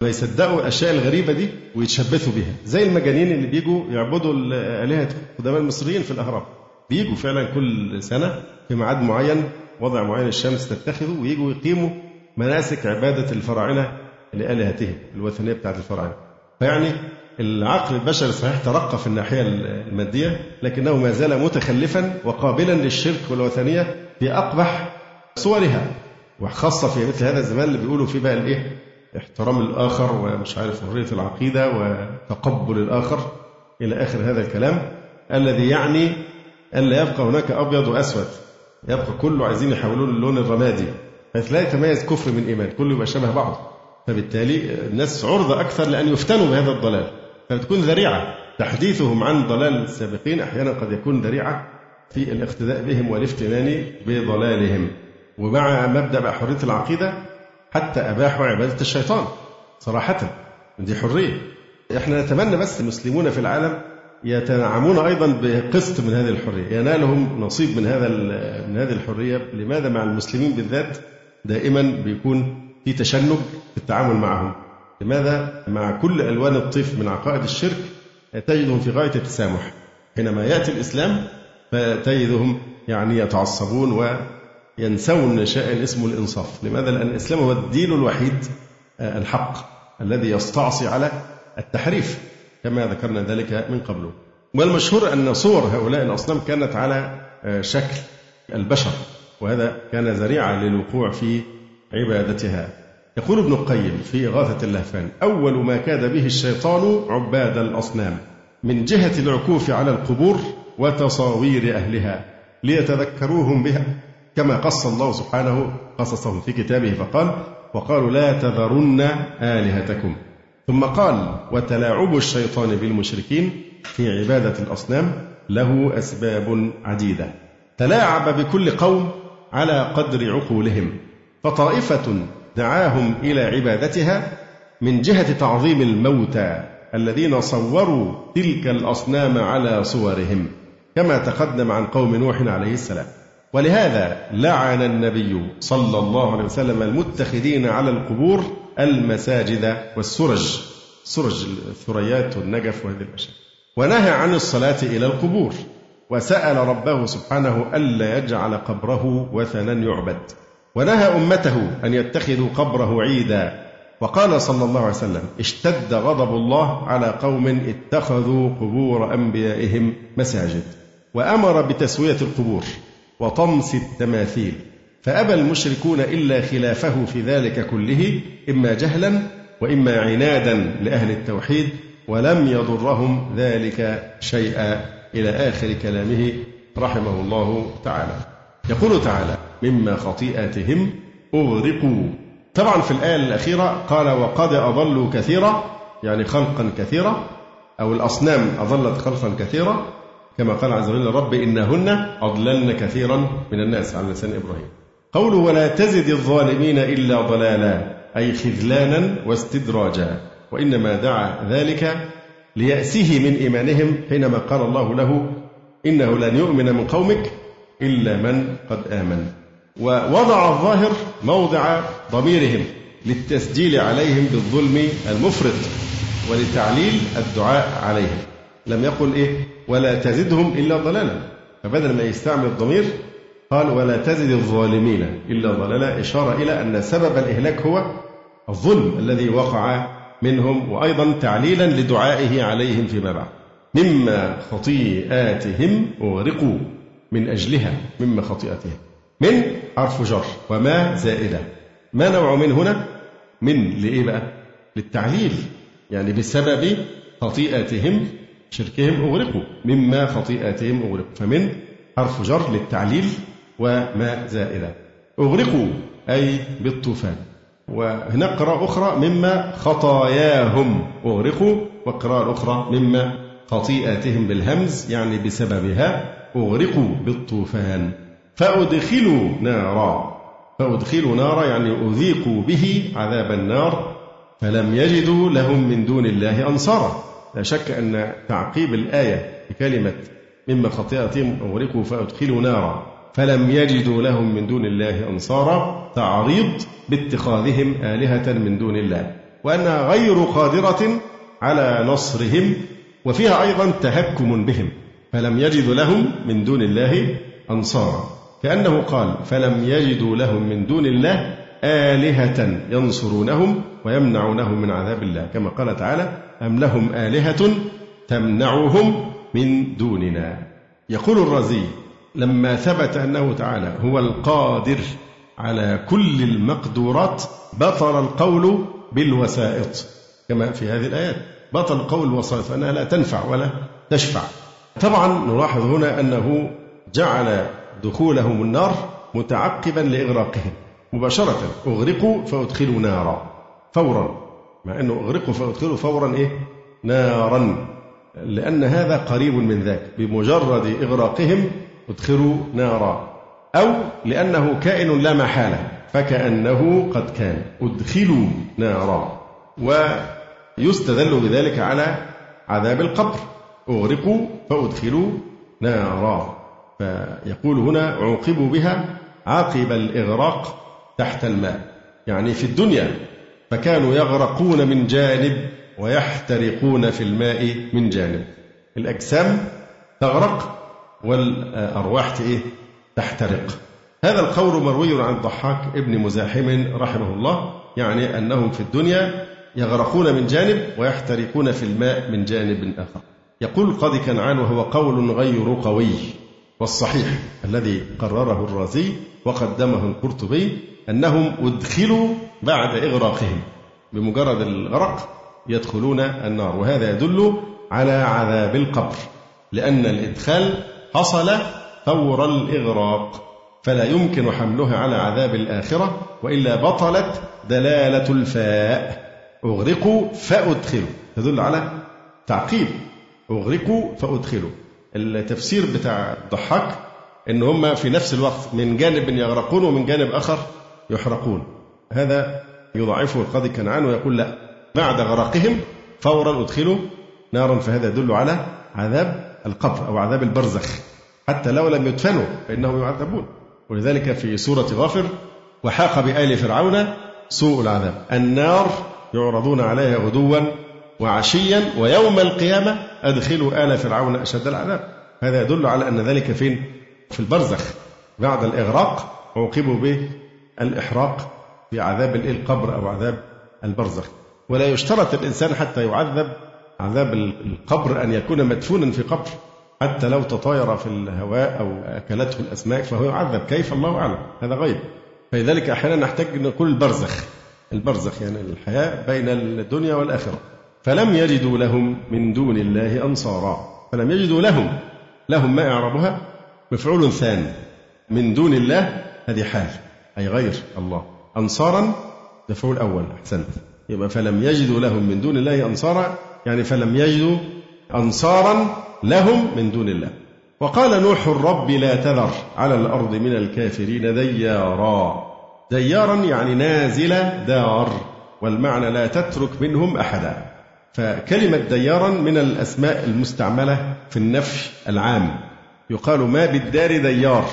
فيصدقوا 0.00 0.60
الأشياء 0.60 0.94
الغريبة 0.94 1.32
دي 1.32 1.48
ويتشبثوا 1.74 2.32
بها 2.32 2.52
زي 2.64 2.82
المجانين 2.82 3.32
اللي 3.32 3.46
بيجوا 3.46 3.84
يعبدوا 3.90 4.32
الهه 4.84 5.08
قدماء 5.38 5.60
المصريين 5.60 6.02
في 6.02 6.10
الأهرام. 6.10 6.42
بيجوا 6.90 7.14
فعلا 7.14 7.44
كل 7.54 8.02
سنة 8.02 8.42
في 8.68 8.74
ميعاد 8.74 9.02
معين 9.02 9.44
وضع 9.80 10.02
معين 10.02 10.28
الشمس 10.28 10.68
تتخذه 10.68 11.20
ويجوا 11.20 11.50
يقيموا 11.52 11.90
مناسك 12.36 12.86
عبادة 12.86 13.32
الفراعنة 13.32 13.92
لآلهتهم 14.34 14.94
الوثنية 15.14 15.52
بتاعت 15.52 15.76
الفراعنة. 15.76 16.14
فيعني 16.58 16.88
العقل 17.40 17.94
البشري 17.94 18.32
صحيح 18.32 18.58
ترقى 18.64 18.98
في 18.98 19.06
الناحية 19.06 19.42
المادية 19.88 20.40
لكنه 20.62 20.96
ما 20.96 21.10
زال 21.10 21.38
متخلفا 21.42 22.18
وقابلا 22.24 22.72
للشرك 22.72 23.20
والوثنية 23.30 23.94
في 24.20 24.32
أقبح 24.32 24.95
صورها 25.36 25.86
وخاصة 26.40 26.88
في 26.88 27.08
مثل 27.08 27.24
هذا 27.24 27.38
الزمان 27.38 27.68
اللي 27.68 27.78
بيقولوا 27.78 28.06
فيه 28.06 28.20
بقى 28.20 28.34
الإيه؟ 28.34 28.76
احترام 29.16 29.60
الآخر 29.60 30.12
ومش 30.12 30.58
عارف 30.58 30.80
حرية 30.90 31.12
العقيدة 31.12 31.68
وتقبل 31.70 32.78
الآخر 32.78 33.18
إلى 33.82 34.02
آخر 34.02 34.18
هذا 34.18 34.46
الكلام 34.46 34.82
الذي 35.32 35.68
يعني 35.68 36.12
ألا 36.74 37.02
يبقى 37.02 37.22
هناك 37.22 37.50
أبيض 37.50 37.88
وأسود. 37.88 38.26
يبقى 38.88 39.12
كله 39.20 39.46
عايزين 39.46 39.72
يحولوه 39.72 40.06
للون 40.06 40.38
الرمادي. 40.38 40.84
بحيث 41.34 41.52
لا 41.52 41.60
يتميز 41.60 42.04
كفر 42.04 42.30
من 42.30 42.46
إيمان 42.48 42.70
كله 42.78 42.94
يبقى 42.94 43.06
شبه 43.06 43.30
بعض. 43.34 43.72
فبالتالي 44.06 44.74
الناس 44.86 45.24
عرضة 45.24 45.60
أكثر 45.60 45.88
لأن 45.88 46.08
يفتنوا 46.08 46.46
بهذا 46.50 46.70
الضلال. 46.70 47.10
فبتكون 47.48 47.78
ذريعة. 47.78 48.34
تحديثهم 48.58 49.22
عن 49.22 49.46
ضلال 49.46 49.84
السابقين 49.84 50.40
أحيانا 50.40 50.70
قد 50.70 50.92
يكون 50.92 51.20
ذريعة 51.20 51.66
في 52.10 52.32
الاقتداء 52.32 52.82
بهم 52.82 53.10
والافتنان 53.10 53.84
بضلالهم. 54.06 54.88
ومع 55.38 55.86
مبدأ 55.86 56.30
حرية 56.30 56.62
العقيدة 56.62 57.14
حتى 57.70 58.00
أباحوا 58.00 58.46
عبادة 58.46 58.80
الشيطان 58.80 59.24
صراحة. 59.78 60.20
دي 60.78 60.94
حرية. 60.94 61.40
إحنا 61.96 62.22
نتمنى 62.22 62.56
بس 62.56 62.80
المسلمون 62.80 63.30
في 63.30 63.40
العالم 63.40 63.82
يتنعمون 64.24 64.98
أيضا 64.98 65.38
بقسط 65.42 66.00
من 66.00 66.14
هذه 66.14 66.28
الحرية 66.28 66.76
ينالهم 66.78 67.40
نصيب 67.40 67.76
من 67.76 67.86
هذا 67.86 68.08
من 68.68 68.76
هذه 68.76 68.92
الحرية. 68.92 69.36
لماذا 69.52 69.88
مع 69.88 70.02
المسلمين 70.02 70.52
بالذات؟ 70.52 70.98
دائما 71.44 71.82
بيكون 72.04 72.68
في 72.84 72.92
تشنج 72.92 73.38
في 73.74 73.76
التعامل 73.76 74.14
معهم. 74.16 74.52
لماذا؟ 75.00 75.64
مع 75.68 75.90
كل 75.90 76.20
ألوان 76.20 76.56
الطيف 76.56 76.98
من 76.98 77.08
عقائد 77.08 77.42
الشرك 77.42 77.76
تجدهم 78.46 78.80
في 78.80 78.90
غاية 78.90 79.14
التسامح. 79.14 79.72
حينما 80.16 80.46
يأتي 80.46 80.72
الإسلام 80.72 81.24
فتجدهم 81.72 82.58
يعني 82.88 83.18
يتعصبون 83.18 83.92
وينسون 84.78 85.46
شيئا 85.46 85.82
اسمه 85.82 86.06
الإنصاف. 86.06 86.64
لماذا؟ 86.64 86.90
لأن 86.90 87.06
الإسلام 87.06 87.40
هو 87.40 87.52
الدين 87.52 87.92
الوحيد 87.92 88.44
آه، 89.00 89.18
الحق 89.18 89.54
الذي 90.00 90.30
يستعصي 90.30 90.88
على 90.88 91.10
التحريف 91.58 92.18
كما 92.64 92.86
ذكرنا 92.86 93.22
ذلك 93.22 93.66
من 93.70 93.80
قبل. 93.80 94.10
والمشهور 94.54 95.12
أن 95.12 95.34
صور 95.34 95.62
هؤلاء 95.62 96.02
الأصنام 96.02 96.40
كانت 96.48 96.76
على 96.76 97.20
آه، 97.44 97.60
شكل 97.60 97.96
البشر 98.54 98.90
وهذا 99.40 99.76
كان 99.92 100.08
ذريعة 100.08 100.62
للوقوع 100.62 101.10
في 101.10 101.40
عبادتها. 101.92 102.68
يقول 103.16 103.38
ابن 103.38 103.52
القيم 103.52 104.02
في 104.12 104.26
إغاثة 104.26 104.66
اللهفان 104.66 105.08
أول 105.22 105.54
ما 105.64 105.76
كاد 105.76 106.12
به 106.12 106.26
الشيطان 106.26 107.04
عباد 107.08 107.58
الأصنام 107.58 108.18
من 108.64 108.84
جهة 108.84 109.18
العكوف 109.18 109.70
على 109.70 109.90
القبور 109.90 110.36
وتصاوير 110.78 111.76
أهلها 111.76 112.24
ليتذكروهم 112.64 113.62
بها. 113.62 113.84
كما 114.36 114.56
قص 114.56 114.86
الله 114.86 115.12
سبحانه 115.12 115.72
قصصهم 115.98 116.40
في 116.40 116.52
كتابه 116.52 116.92
فقال 116.94 117.30
وقالوا 117.74 118.10
لا 118.10 118.32
تذرن 118.32 119.00
آلهتكم. 119.40 120.16
ثم 120.66 120.84
قال 120.84 121.36
وتلاعب 121.52 122.16
الشيطان 122.16 122.76
بالمشركين 122.76 123.62
في 123.82 124.18
عبادة 124.18 124.58
الأصنام 124.58 125.12
له 125.50 125.98
أسباب 125.98 126.70
عديدة. 126.84 127.30
تلاعب 127.78 128.36
بكل 128.36 128.70
قوم 128.70 129.10
على 129.52 129.92
قدر 129.96 130.32
عقولهم 130.32 130.90
فطائفة 131.44 132.26
دعاهم 132.56 133.14
إلى 133.22 133.40
عبادتها 133.44 134.32
من 134.80 135.02
جهة 135.02 135.32
تعظيم 135.32 135.82
الموتى 135.82 136.64
الذين 136.94 137.40
صوروا 137.40 138.12
تلك 138.34 138.66
الأصنام 138.66 139.38
على 139.38 139.84
صورهم 139.84 140.46
كما 140.96 141.18
تقدم 141.18 141.72
عن 141.72 141.86
قوم 141.86 142.16
نوح 142.16 142.42
عليه 142.42 142.72
السلام. 142.72 143.06
ولهذا 143.56 144.28
لعن 144.32 144.82
النبي 144.82 145.46
صلى 145.60 145.98
الله 145.98 146.32
عليه 146.32 146.44
وسلم 146.44 146.82
المتخذين 146.82 147.66
على 147.66 147.90
القبور 147.90 148.44
المساجد 148.78 149.76
والسرج. 149.96 150.60
سرج 151.04 151.46
الثريات 151.68 152.36
والنجف 152.36 152.84
وهذه 152.84 152.96
الأشياء. 153.00 153.34
ونهى 153.76 154.10
عن 154.10 154.34
الصلاة 154.34 154.82
إلى 154.82 155.06
القبور. 155.06 155.54
وسأل 156.10 156.56
ربه 156.56 157.06
سبحانه 157.06 157.66
ألا 157.74 158.18
يجعل 158.18 158.54
قبره 158.54 159.28
وثنا 159.32 159.72
يعبد. 159.72 160.22
ونهى 160.74 161.16
أمته 161.16 161.70
أن 161.84 161.94
يتخذوا 161.94 162.48
قبره 162.56 163.02
عيدا. 163.02 163.66
وقال 164.00 164.42
صلى 164.42 164.64
الله 164.64 164.80
عليه 164.80 164.90
وسلم 164.90 165.22
اشتد 165.40 165.94
غضب 165.94 166.34
الله 166.34 166.88
على 166.88 167.06
قوم 167.06 167.46
اتخذوا 167.46 168.48
قبور 168.48 169.14
أنبيائهم 169.14 169.94
مساجد. 170.16 170.62
وأمر 171.14 171.62
بتسوية 171.62 172.16
القبور. 172.22 172.62
وطمس 173.20 173.74
التماثيل. 173.74 174.54
فأبى 175.02 175.34
المشركون 175.34 176.00
إلا 176.00 176.40
خلافه 176.40 177.04
في 177.04 177.20
ذلك 177.20 177.66
كله 177.66 178.20
إما 178.48 178.74
جهلا 178.74 179.22
وإما 179.60 180.00
عنادا 180.00 180.54
لأهل 180.82 181.10
التوحيد 181.10 181.68
ولم 182.08 182.46
يضرهم 182.46 183.34
ذلك 183.36 184.10
شيئا 184.20 184.80
إلى 185.14 185.30
آخر 185.30 185.72
كلامه 185.72 186.32
رحمه 186.78 187.20
الله 187.20 187.70
تعالى. 187.84 188.16
يقول 188.70 189.02
تعالى 189.04 189.36
مما 189.62 189.96
خطيئاتهم 189.96 190.90
أغرقوا. 191.34 192.02
طبعا 192.54 192.80
في 192.80 192.90
الآية 192.90 193.16
الأخيرة 193.16 193.84
قال 193.88 194.08
وقد 194.08 194.52
أضلوا 194.52 195.10
كثيرا 195.10 195.64
يعني 196.02 196.24
خلقا 196.24 196.70
كثيرا 196.78 197.24
أو 197.80 197.92
الأصنام 197.92 198.48
أضلت 198.58 198.98
خلقا 198.98 199.34
كثيرا 199.38 199.86
كما 200.38 200.54
قال 200.54 200.72
عز 200.72 200.90
وجل 200.90 201.06
رب 201.06 201.34
إنهن 201.34 201.88
أضللن 202.22 202.72
كثيرا 202.72 203.16
من 203.52 203.60
الناس 203.60 203.94
على 203.94 204.08
لسان 204.08 204.30
إبراهيم. 204.30 204.68
قوله 205.12 205.36
ولا 205.36 205.68
تزد 205.68 206.10
الظالمين 206.10 206.78
إلا 206.78 207.20
ضلالا 207.20 207.96
أي 208.16 208.32
خذلانا 208.32 209.16
واستدراجا 209.26 210.20
وإنما 210.52 210.96
دعا 210.96 211.48
ذلك 211.50 211.96
ليأسه 212.56 213.18
من 213.18 213.36
إيمانهم 213.36 213.96
حينما 214.08 214.38
قال 214.38 214.60
الله 214.60 214.94
له 214.94 215.32
إنه 215.86 216.18
لن 216.18 216.36
يؤمن 216.36 216.74
من 216.74 216.86
قومك 216.86 217.30
إلا 217.82 218.16
من 218.16 218.56
قد 218.70 218.92
آمن. 218.92 219.26
ووضع 219.80 220.48
الظاهر 220.48 220.92
موضع 221.24 221.80
ضميرهم 222.12 222.64
للتسجيل 223.06 223.80
عليهم 223.80 224.26
بالظلم 224.32 224.88
المفرط 225.10 225.60
ولتعليل 226.30 227.00
الدعاء 227.16 227.82
عليهم. 227.84 228.18
لم 228.66 228.84
يقل 228.84 229.14
إيه؟ 229.14 229.55
ولا 229.68 229.94
تزدهم 229.94 230.52
إلا 230.58 230.76
ضلالا. 230.76 231.20
فبدل 231.62 231.92
ما 231.96 232.02
يستعمل 232.02 232.44
الضمير 232.44 232.84
قال 233.50 233.70
ولا 233.70 233.96
تزد 233.96 234.30
الظالمين 234.30 235.20
إلا 235.28 235.52
ضلالا 235.52 236.00
إشارة 236.00 236.42
إلى 236.42 236.60
أن 236.62 236.82
سبب 236.82 237.18
الإهلاك 237.18 237.60
هو 237.60 237.92
الظلم 238.48 238.98
الذي 238.98 239.28
وقع 239.28 239.86
منهم 240.22 240.72
وأيضا 240.72 241.12
تعليلا 241.20 241.66
لدعائه 241.66 242.42
عليهم 242.42 242.86
فيما 242.86 243.12
بعد. 243.12 243.26
مما 243.74 244.36
خطيئاتهم 244.50 245.86
أغرقوا 246.02 246.58
من 247.12 247.28
أجلها 247.28 247.72
مما 248.00 248.22
خطيئتهم 248.22 248.76
من 249.20 249.42
حرف 249.76 250.10
جر 250.10 250.24
وما 250.50 250.94
زائدة. 250.96 251.38
ما 251.92 252.08
نوع 252.08 252.34
من 252.34 252.52
هنا؟ 252.52 252.84
من 253.42 253.70
لإيه 253.80 254.04
بقى؟ 254.04 254.22
للتعليل 254.76 255.32
يعني 255.90 256.12
بسبب 256.12 256.76
خطيئاتهم 257.20 258.06
شركهم 258.50 259.04
أغرقوا 259.04 259.42
مما 259.64 260.06
خطيئاتهم 260.06 260.82
أغرقوا. 260.82 261.14
فمن 261.14 261.48
حرف 261.96 262.22
جر 262.22 262.52
للتعليل 262.52 263.04
وما 263.58 264.26
زائدة 264.26 264.74
أغرقوا 265.18 265.66
أي 266.08 266.38
بالطوفان. 266.60 267.16
وهناك 267.68 268.30
قراءة 268.38 268.64
أخرى 268.64 269.08
مما 269.08 269.52
خطاياهم. 269.56 270.86
أغرقوا 271.06 271.56
وقراءة 271.86 272.32
أخرى 272.32 272.66
مما 272.70 273.12
خطيئاتهم 273.46 274.26
بالهمز 274.26 274.90
يعني 274.90 275.18
بسببها. 275.18 276.14
أغرقوا 276.36 276.88
بالطوفان. 277.04 277.90
فأدخلوا 278.34 279.28
نارا. 279.40 280.16
فأدخلوا 280.58 281.16
نارا 281.16 281.44
يعني 281.44 281.88
أذيقوا 281.88 282.42
به 282.42 282.92
عذاب 282.96 283.32
النار. 283.32 283.96
فلم 284.40 284.74
يجدوا 284.74 285.30
لهم 285.30 285.68
من 285.68 285.86
دون 285.86 286.06
الله 286.06 286.48
أنصارا. 286.48 287.15
لا 287.36 287.42
شك 287.42 287.70
أن 287.70 288.12
تعقيب 288.28 288.74
الآية 288.74 289.30
بكلمة 289.50 289.92
مما 290.48 290.68
خطيئتهم 290.68 291.38
أغرقوا 291.42 291.84
فأدخلوا 291.84 292.40
نارا 292.40 292.86
فلم 293.14 293.50
يجدوا 293.50 294.02
لهم 294.02 294.34
من 294.34 294.46
دون 294.46 294.64
الله 294.64 295.08
أنصارا 295.08 295.92
تعريض 295.96 296.52
باتخاذهم 296.88 297.74
آلهة 297.82 298.32
من 298.32 298.58
دون 298.58 298.76
الله 298.76 299.12
وأنها 299.44 299.90
غير 299.92 300.14
قادرة 300.14 301.00
على 301.42 301.84
نصرهم 301.86 302.54
وفيها 303.04 303.42
أيضا 303.42 303.70
تهكم 303.70 304.46
بهم 304.46 304.68
فلم 305.12 305.40
يجدوا 305.40 305.74
لهم 305.74 306.10
من 306.26 306.44
دون 306.44 306.62
الله 306.62 307.16
أنصارا 307.50 308.04
كأنه 308.42 308.82
قال 308.82 309.14
فلم 309.24 309.64
يجدوا 309.64 310.16
لهم 310.16 310.42
من 310.42 310.66
دون 310.66 310.86
الله 310.86 311.36
آلهة 311.64 312.60
ينصرونهم 312.70 313.62
ويمنعونهم 313.84 314.62
من 314.62 314.70
عذاب 314.70 315.02
الله. 315.02 315.28
كما 315.34 315.50
قال 315.50 315.76
تعالى 315.76 316.25
أم 316.42 316.58
لهم 316.58 316.94
آلهة 316.94 317.50
تمنعهم 318.08 319.12
من 319.34 319.76
دوننا؟ 319.76 320.38
يقول 320.90 321.18
الرازي 321.18 321.62
لما 322.14 322.56
ثبت 322.56 322.96
أنه 322.96 323.32
تعالى 323.32 323.72
هو 323.82 323.98
القادر 323.98 324.78
على 325.38 325.84
كل 325.88 326.22
المقدورات 326.22 327.22
بطل 327.52 327.98
القول 327.98 328.64
بالوسائط. 328.92 329.86
كما 330.28 330.52
في 330.52 330.68
هذه 330.68 330.86
الآيات 330.86 331.16
بطل 331.52 331.76
القول 331.76 332.08
بالوسائط 332.08 332.44
فأنها 332.44 332.72
لا 332.72 332.84
تنفع 332.84 333.24
ولا 333.24 333.50
تشفع. 333.90 334.20
طبعا 334.80 335.24
نلاحظ 335.26 335.62
هنا 335.62 336.00
أنه 336.00 336.50
جعل 336.94 337.46
دخولهم 337.84 338.42
النار 338.42 338.74
متعقبا 339.14 339.80
لإغراقهم 339.80 340.52
مباشرة 340.92 341.38
أغرقوا 341.66 342.24
فأدخلوا 342.24 342.80
نارا 342.80 343.30
فورا. 343.72 344.25
مع 344.66 344.80
أنه 344.80 344.92
أغرقوا 344.92 345.34
فأدخلوا 345.34 345.76
فورا 345.76 346.14
إيه؟ 346.14 346.30
نارا. 346.82 347.66
لأن 348.24 348.64
هذا 348.64 348.96
قريب 348.96 349.34
من 349.34 349.62
ذاك. 349.62 349.82
بمجرد 349.98 350.76
إغراقهم 350.82 351.50
ادخلوا 351.88 352.36
نارا. 352.54 353.16
أو 353.54 353.66
لأنه 354.04 354.60
كائن 354.60 355.02
لا 355.02 355.12
محالة. 355.12 355.68
فكأنه 355.92 356.90
قد 356.94 357.10
كان. 357.10 357.42
ادخلوا 357.62 358.26
نارا. 358.58 359.20
ويستدل 360.58 361.20
بذلك 361.20 361.58
على 361.58 361.96
عذاب 362.48 362.80
القبر. 362.80 363.18
أغرقوا 363.68 364.26
فأدخلوا 364.50 365.10
نارا. 365.60 366.36
فيقول 366.78 367.58
هنا 367.58 367.90
عوقبوا 367.90 368.48
بها 368.48 368.84
عقب 369.26 369.72
الإغراق 369.72 370.62
تحت 370.98 371.24
الماء. 371.24 371.60
يعني 372.06 372.34
في 372.34 372.44
الدنيا 372.44 372.90
فكانوا 373.56 373.94
يغرقون 373.94 374.68
من 374.68 374.86
جانب 374.86 375.48
ويحترقون 375.78 376.90
في 376.90 377.02
الماء 377.02 377.56
من 377.72 377.90
جانب. 377.90 378.24
الأجسام 378.76 379.48
تغرق 380.00 380.58
والأرواح 381.04 382.20
إيه؟ 382.20 382.38
تحترق. 382.96 383.58
هذا 384.04 384.20
القول 384.20 384.62
مروي 384.62 385.02
عن 385.02 385.14
الضحاك 385.14 385.76
ابن 385.76 385.98
مزاحم 385.98 386.66
رحمه 386.74 387.14
الله 387.14 387.52
يعني 387.76 388.18
أنهم 388.18 388.50
في 388.50 388.60
الدنيا 388.60 389.26
يغرقون 389.56 390.14
من 390.14 390.26
جانب 390.26 390.62
ويحترقون 390.78 391.52
في 391.52 391.62
الماء 391.62 392.10
من 392.10 392.24
جانب 392.24 392.74
آخر. 392.78 393.00
يقول 393.40 393.68
القاضي 393.68 393.98
كنعان 393.98 394.38
وهو 394.38 394.62
قول 394.62 395.10
غير 395.10 395.56
قوي 395.64 395.90
والصحيح 396.60 397.06
الذي 397.44 397.82
قرره 397.98 398.44
الرازي 398.44 398.92
وقدمه 399.24 399.84
القرطبي 399.84 400.58
أنهم 400.88 401.34
أدخلوا 401.42 402.08
بعد 402.42 402.84
إغراقهم. 402.84 403.40
بمجرد 403.92 404.40
الغرق 404.40 405.08
يدخلون 405.48 406.00
النار. 406.00 406.56
وهذا 406.56 406.90
يدل 406.90 407.34
على 407.70 407.92
عذاب 407.92 408.56
القبر 408.56 408.96
لأن 409.52 409.86
الإدخال 409.86 410.64
حصل 410.94 411.30
فور 411.86 412.24
الإغراق. 412.24 413.22
فلا 413.62 413.84
يمكن 413.84 414.32
حملها 414.32 414.78
على 414.78 414.96
عذاب 414.96 415.34
الآخرة 415.34 416.00
وإلا 416.22 416.56
بطلت 416.56 417.20
دلالة 417.48 418.10
الفاء. 418.10 419.06
أغرقوا 419.44 420.12
فأدخلوا. 420.12 420.88
تدل 421.16 421.40
على 421.40 421.70
تعقيب. 422.26 422.68
أغرقوا 423.30 423.94
فأدخلوا. 423.94 424.50
التفسير 424.96 425.64
بتاع 425.74 426.16
الضحاك 426.24 426.78
إن 427.30 427.42
هم 427.42 427.74
في 427.74 427.90
نفس 427.90 428.14
الوقت 428.14 428.48
من 428.52 428.76
جانب 428.76 429.08
يغرقون 429.08 429.64
ومن 429.64 429.86
جانب 429.86 430.10
آخر 430.10 430.38
يحرقون. 430.90 431.42
هذا 431.92 432.42
يضعفه 432.74 433.20
القاضي 433.20 433.48
كنعان 433.48 433.84
ويقول 433.84 434.16
لا 434.16 434.38
بعد 434.74 435.00
غرقهم 435.00 435.60
فورا 436.00 436.42
أدخلوا 436.42 436.78
نارا 437.32 437.58
فهذا 437.58 437.88
يدل 437.88 438.12
على 438.12 438.46
عذاب 438.74 439.36
القبر 439.46 439.88
أو 439.88 439.98
عذاب 439.98 440.22
البرزخ. 440.22 440.80
حتى 441.28 441.52
لو 441.52 441.68
لم 441.68 441.86
يدفنوا 441.86 442.24
فإنهم 442.48 442.82
يعذبون. 442.82 443.26
ولذلك 443.70 444.12
في 444.12 444.36
سورة 444.36 444.66
غافر 444.74 445.04
وحاق 445.62 446.00
بآل 446.00 446.36
فرعون 446.36 446.86
سوء 447.28 447.62
العذاب. 447.62 447.94
النار 448.12 448.68
يعرضون 449.14 449.60
عليها 449.60 449.96
غدوا 449.96 450.40
وعشيا 451.00 451.72
ويوم 451.78 452.18
القيامة 452.18 452.78
أدخلوا 453.02 453.64
آل 453.64 453.78
فرعون 453.78 454.16
أشد 454.16 454.46
العذاب. 454.46 454.80
هذا 455.20 455.42
يدل 455.42 455.66
على 455.66 455.88
أن 455.88 456.00
ذلك 456.00 456.32
فين؟ 456.32 456.64
في 457.10 457.20
البرزخ. 457.20 457.64
بعد 458.18 458.44
الإغراق 458.44 459.22
عوقبوا 459.36 459.76
بالإحراق 460.58 461.32
في 461.70 461.80
عذاب 461.80 462.16
القبر 462.16 462.74
أو 462.74 462.88
عذاب 462.88 463.18
البرزخ. 463.64 464.08
ولا 464.48 464.66
يشترط 464.66 465.14
الإنسان 465.14 465.54
حتى 465.54 465.86
يعذب 465.86 466.28
عذاب 466.80 467.12
القبر 467.14 468.02
أن 468.02 468.12
يكون 468.12 468.44
مدفونا 468.44 468.90
في 468.90 469.02
قبر. 469.02 469.28
حتى 469.82 470.08
لو 470.08 470.22
تطاير 470.22 470.76
في 470.76 470.86
الهواء 470.86 471.60
أو 471.60 471.96
أكلته 471.96 472.40
الأسماك 472.40 472.82
فهو 472.82 473.04
يعذب 473.04 473.40
كيف؟ 473.46 473.72
الله 473.72 473.98
أعلم. 473.98 474.18
هذا 474.40 474.54
غيب. 474.54 474.76
فلذلك 475.32 475.70
أحيانا 475.70 475.96
نحتاج 475.96 476.26
نقول 476.40 476.68
البرزخ. 476.68 477.24
البرزخ 477.72 478.22
يعني 478.22 478.40
الحياة 478.40 479.06
بين 479.06 479.28
الدنيا 479.28 479.94
والآخرة. 479.94 480.38
فلم 480.82 481.14
يجدوا 481.16 481.58
لهم 481.58 481.96
من 482.10 482.32
دون 482.32 482.56
الله 482.56 483.04
أنصارا. 483.04 483.88
فلم 483.92 484.10
يجدوا 484.10 484.42
لهم. 484.42 484.78
لهم 485.28 485.56
ما 485.56 485.72
إعرابها 485.72 486.20
مفعول 486.72 487.12
ثان 487.12 487.52
من 488.10 488.34
دون 488.34 488.54
الله 488.54 489.04
هذه 489.26 489.44
حال. 489.44 489.85
أي 490.18 490.28
غير 490.28 490.52
الله. 490.78 491.04
أنصارا 491.36 491.92
مفعول 492.48 492.78
أول 492.78 493.04
أحسنت 493.20 493.48
يبقى 493.88 494.10
فلم 494.10 494.42
يجدوا 494.42 494.80
لهم 494.80 495.02
من 495.02 495.20
دون 495.20 495.36
الله 495.36 495.66
أنصارا 495.66 496.14
يعني 496.46 496.64
فلم 496.64 496.96
يجدوا 496.96 497.36
أنصارا 497.94 498.66
لهم 499.02 499.56
من 499.56 499.70
دون 499.70 499.88
الله. 499.88 500.10
وقال 500.60 501.02
نوح 501.02 501.26
الرب 501.26 501.70
لا 501.70 501.94
تذر 501.94 502.30
على 502.56 502.74
الأرض 502.74 503.14
من 503.14 503.36
الكافرين 503.36 504.14
ديارا. 504.14 505.26
ديارا 505.70 506.14
يعني 506.14 506.54
نازل 506.54 507.08
دار 507.46 507.90
والمعنى 508.42 508.90
لا 508.90 509.06
تترك 509.06 509.50
منهم 509.60 509.96
أحدا. 509.96 510.36
فكلمة 510.92 511.56
ديارا 511.56 512.08
من 512.08 512.38
الأسماء 512.38 513.04
المستعملة 513.04 513.94
في 514.10 514.16
النفي 514.16 514.70
العام. 514.88 515.36
يقال 515.90 516.20
ما 516.20 516.46
بالدار 516.46 516.96
ديار. 516.96 517.44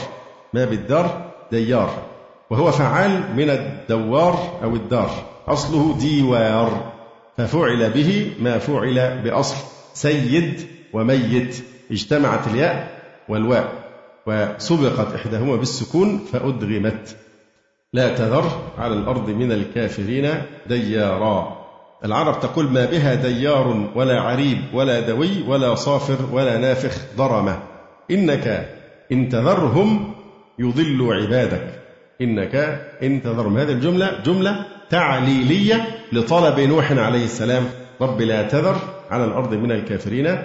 ما 0.53 0.65
بالدار 0.65 1.31
ديار. 1.51 2.12
وهو 2.49 2.71
فعال 2.71 3.35
من 3.35 3.49
الدوار 3.49 4.59
أو 4.63 4.75
الدار. 4.75 5.09
أصله 5.47 5.97
ديوار 5.99 6.93
ففعل 7.37 7.89
به 7.89 8.31
ما 8.39 8.57
فعل 8.57 9.21
بأصل. 9.23 9.55
سيد 9.93 10.67
وميت 10.93 11.63
اجتمعت 11.91 12.47
الياء 12.47 13.01
والواء 13.29 13.73
وسبقت 14.25 15.13
إحداهما 15.15 15.55
بالسكون 15.55 16.25
فأدغمت. 16.31 17.17
لا 17.93 18.15
تذر 18.15 18.51
على 18.77 18.93
الأرض 18.93 19.29
من 19.29 19.51
الكافرين 19.51 20.29
ديارا. 20.67 21.63
العرب 22.05 22.39
تقول 22.39 22.65
ما 22.65 22.85
بها 22.85 23.13
ديار 23.15 23.87
ولا 23.95 24.21
عريب 24.21 24.57
ولا 24.73 24.99
دوي 24.99 25.43
ولا 25.47 25.75
صافر 25.75 26.17
ولا 26.31 26.57
نافخ 26.57 26.97
ضرمة. 27.17 27.59
إنك 28.11 28.69
إن 29.11 29.29
تذرهم 29.29 30.13
يضلوا 30.59 31.15
عبادك. 31.15 31.82
إنك 32.21 32.55
إن 33.03 33.21
تذرهم 33.21 33.57
هذه 33.57 33.71
الجملة 33.71 34.19
جملة 34.25 34.65
تعليلية 34.89 35.87
لطلب 36.11 36.59
نوح 36.59 36.91
عليه 36.91 37.23
السلام. 37.23 37.63
رب 38.01 38.21
لا 38.21 38.43
تذر 38.47 38.75
على 39.11 39.25
الأرض 39.25 39.53
من 39.53 39.71
الكافرين 39.71 40.37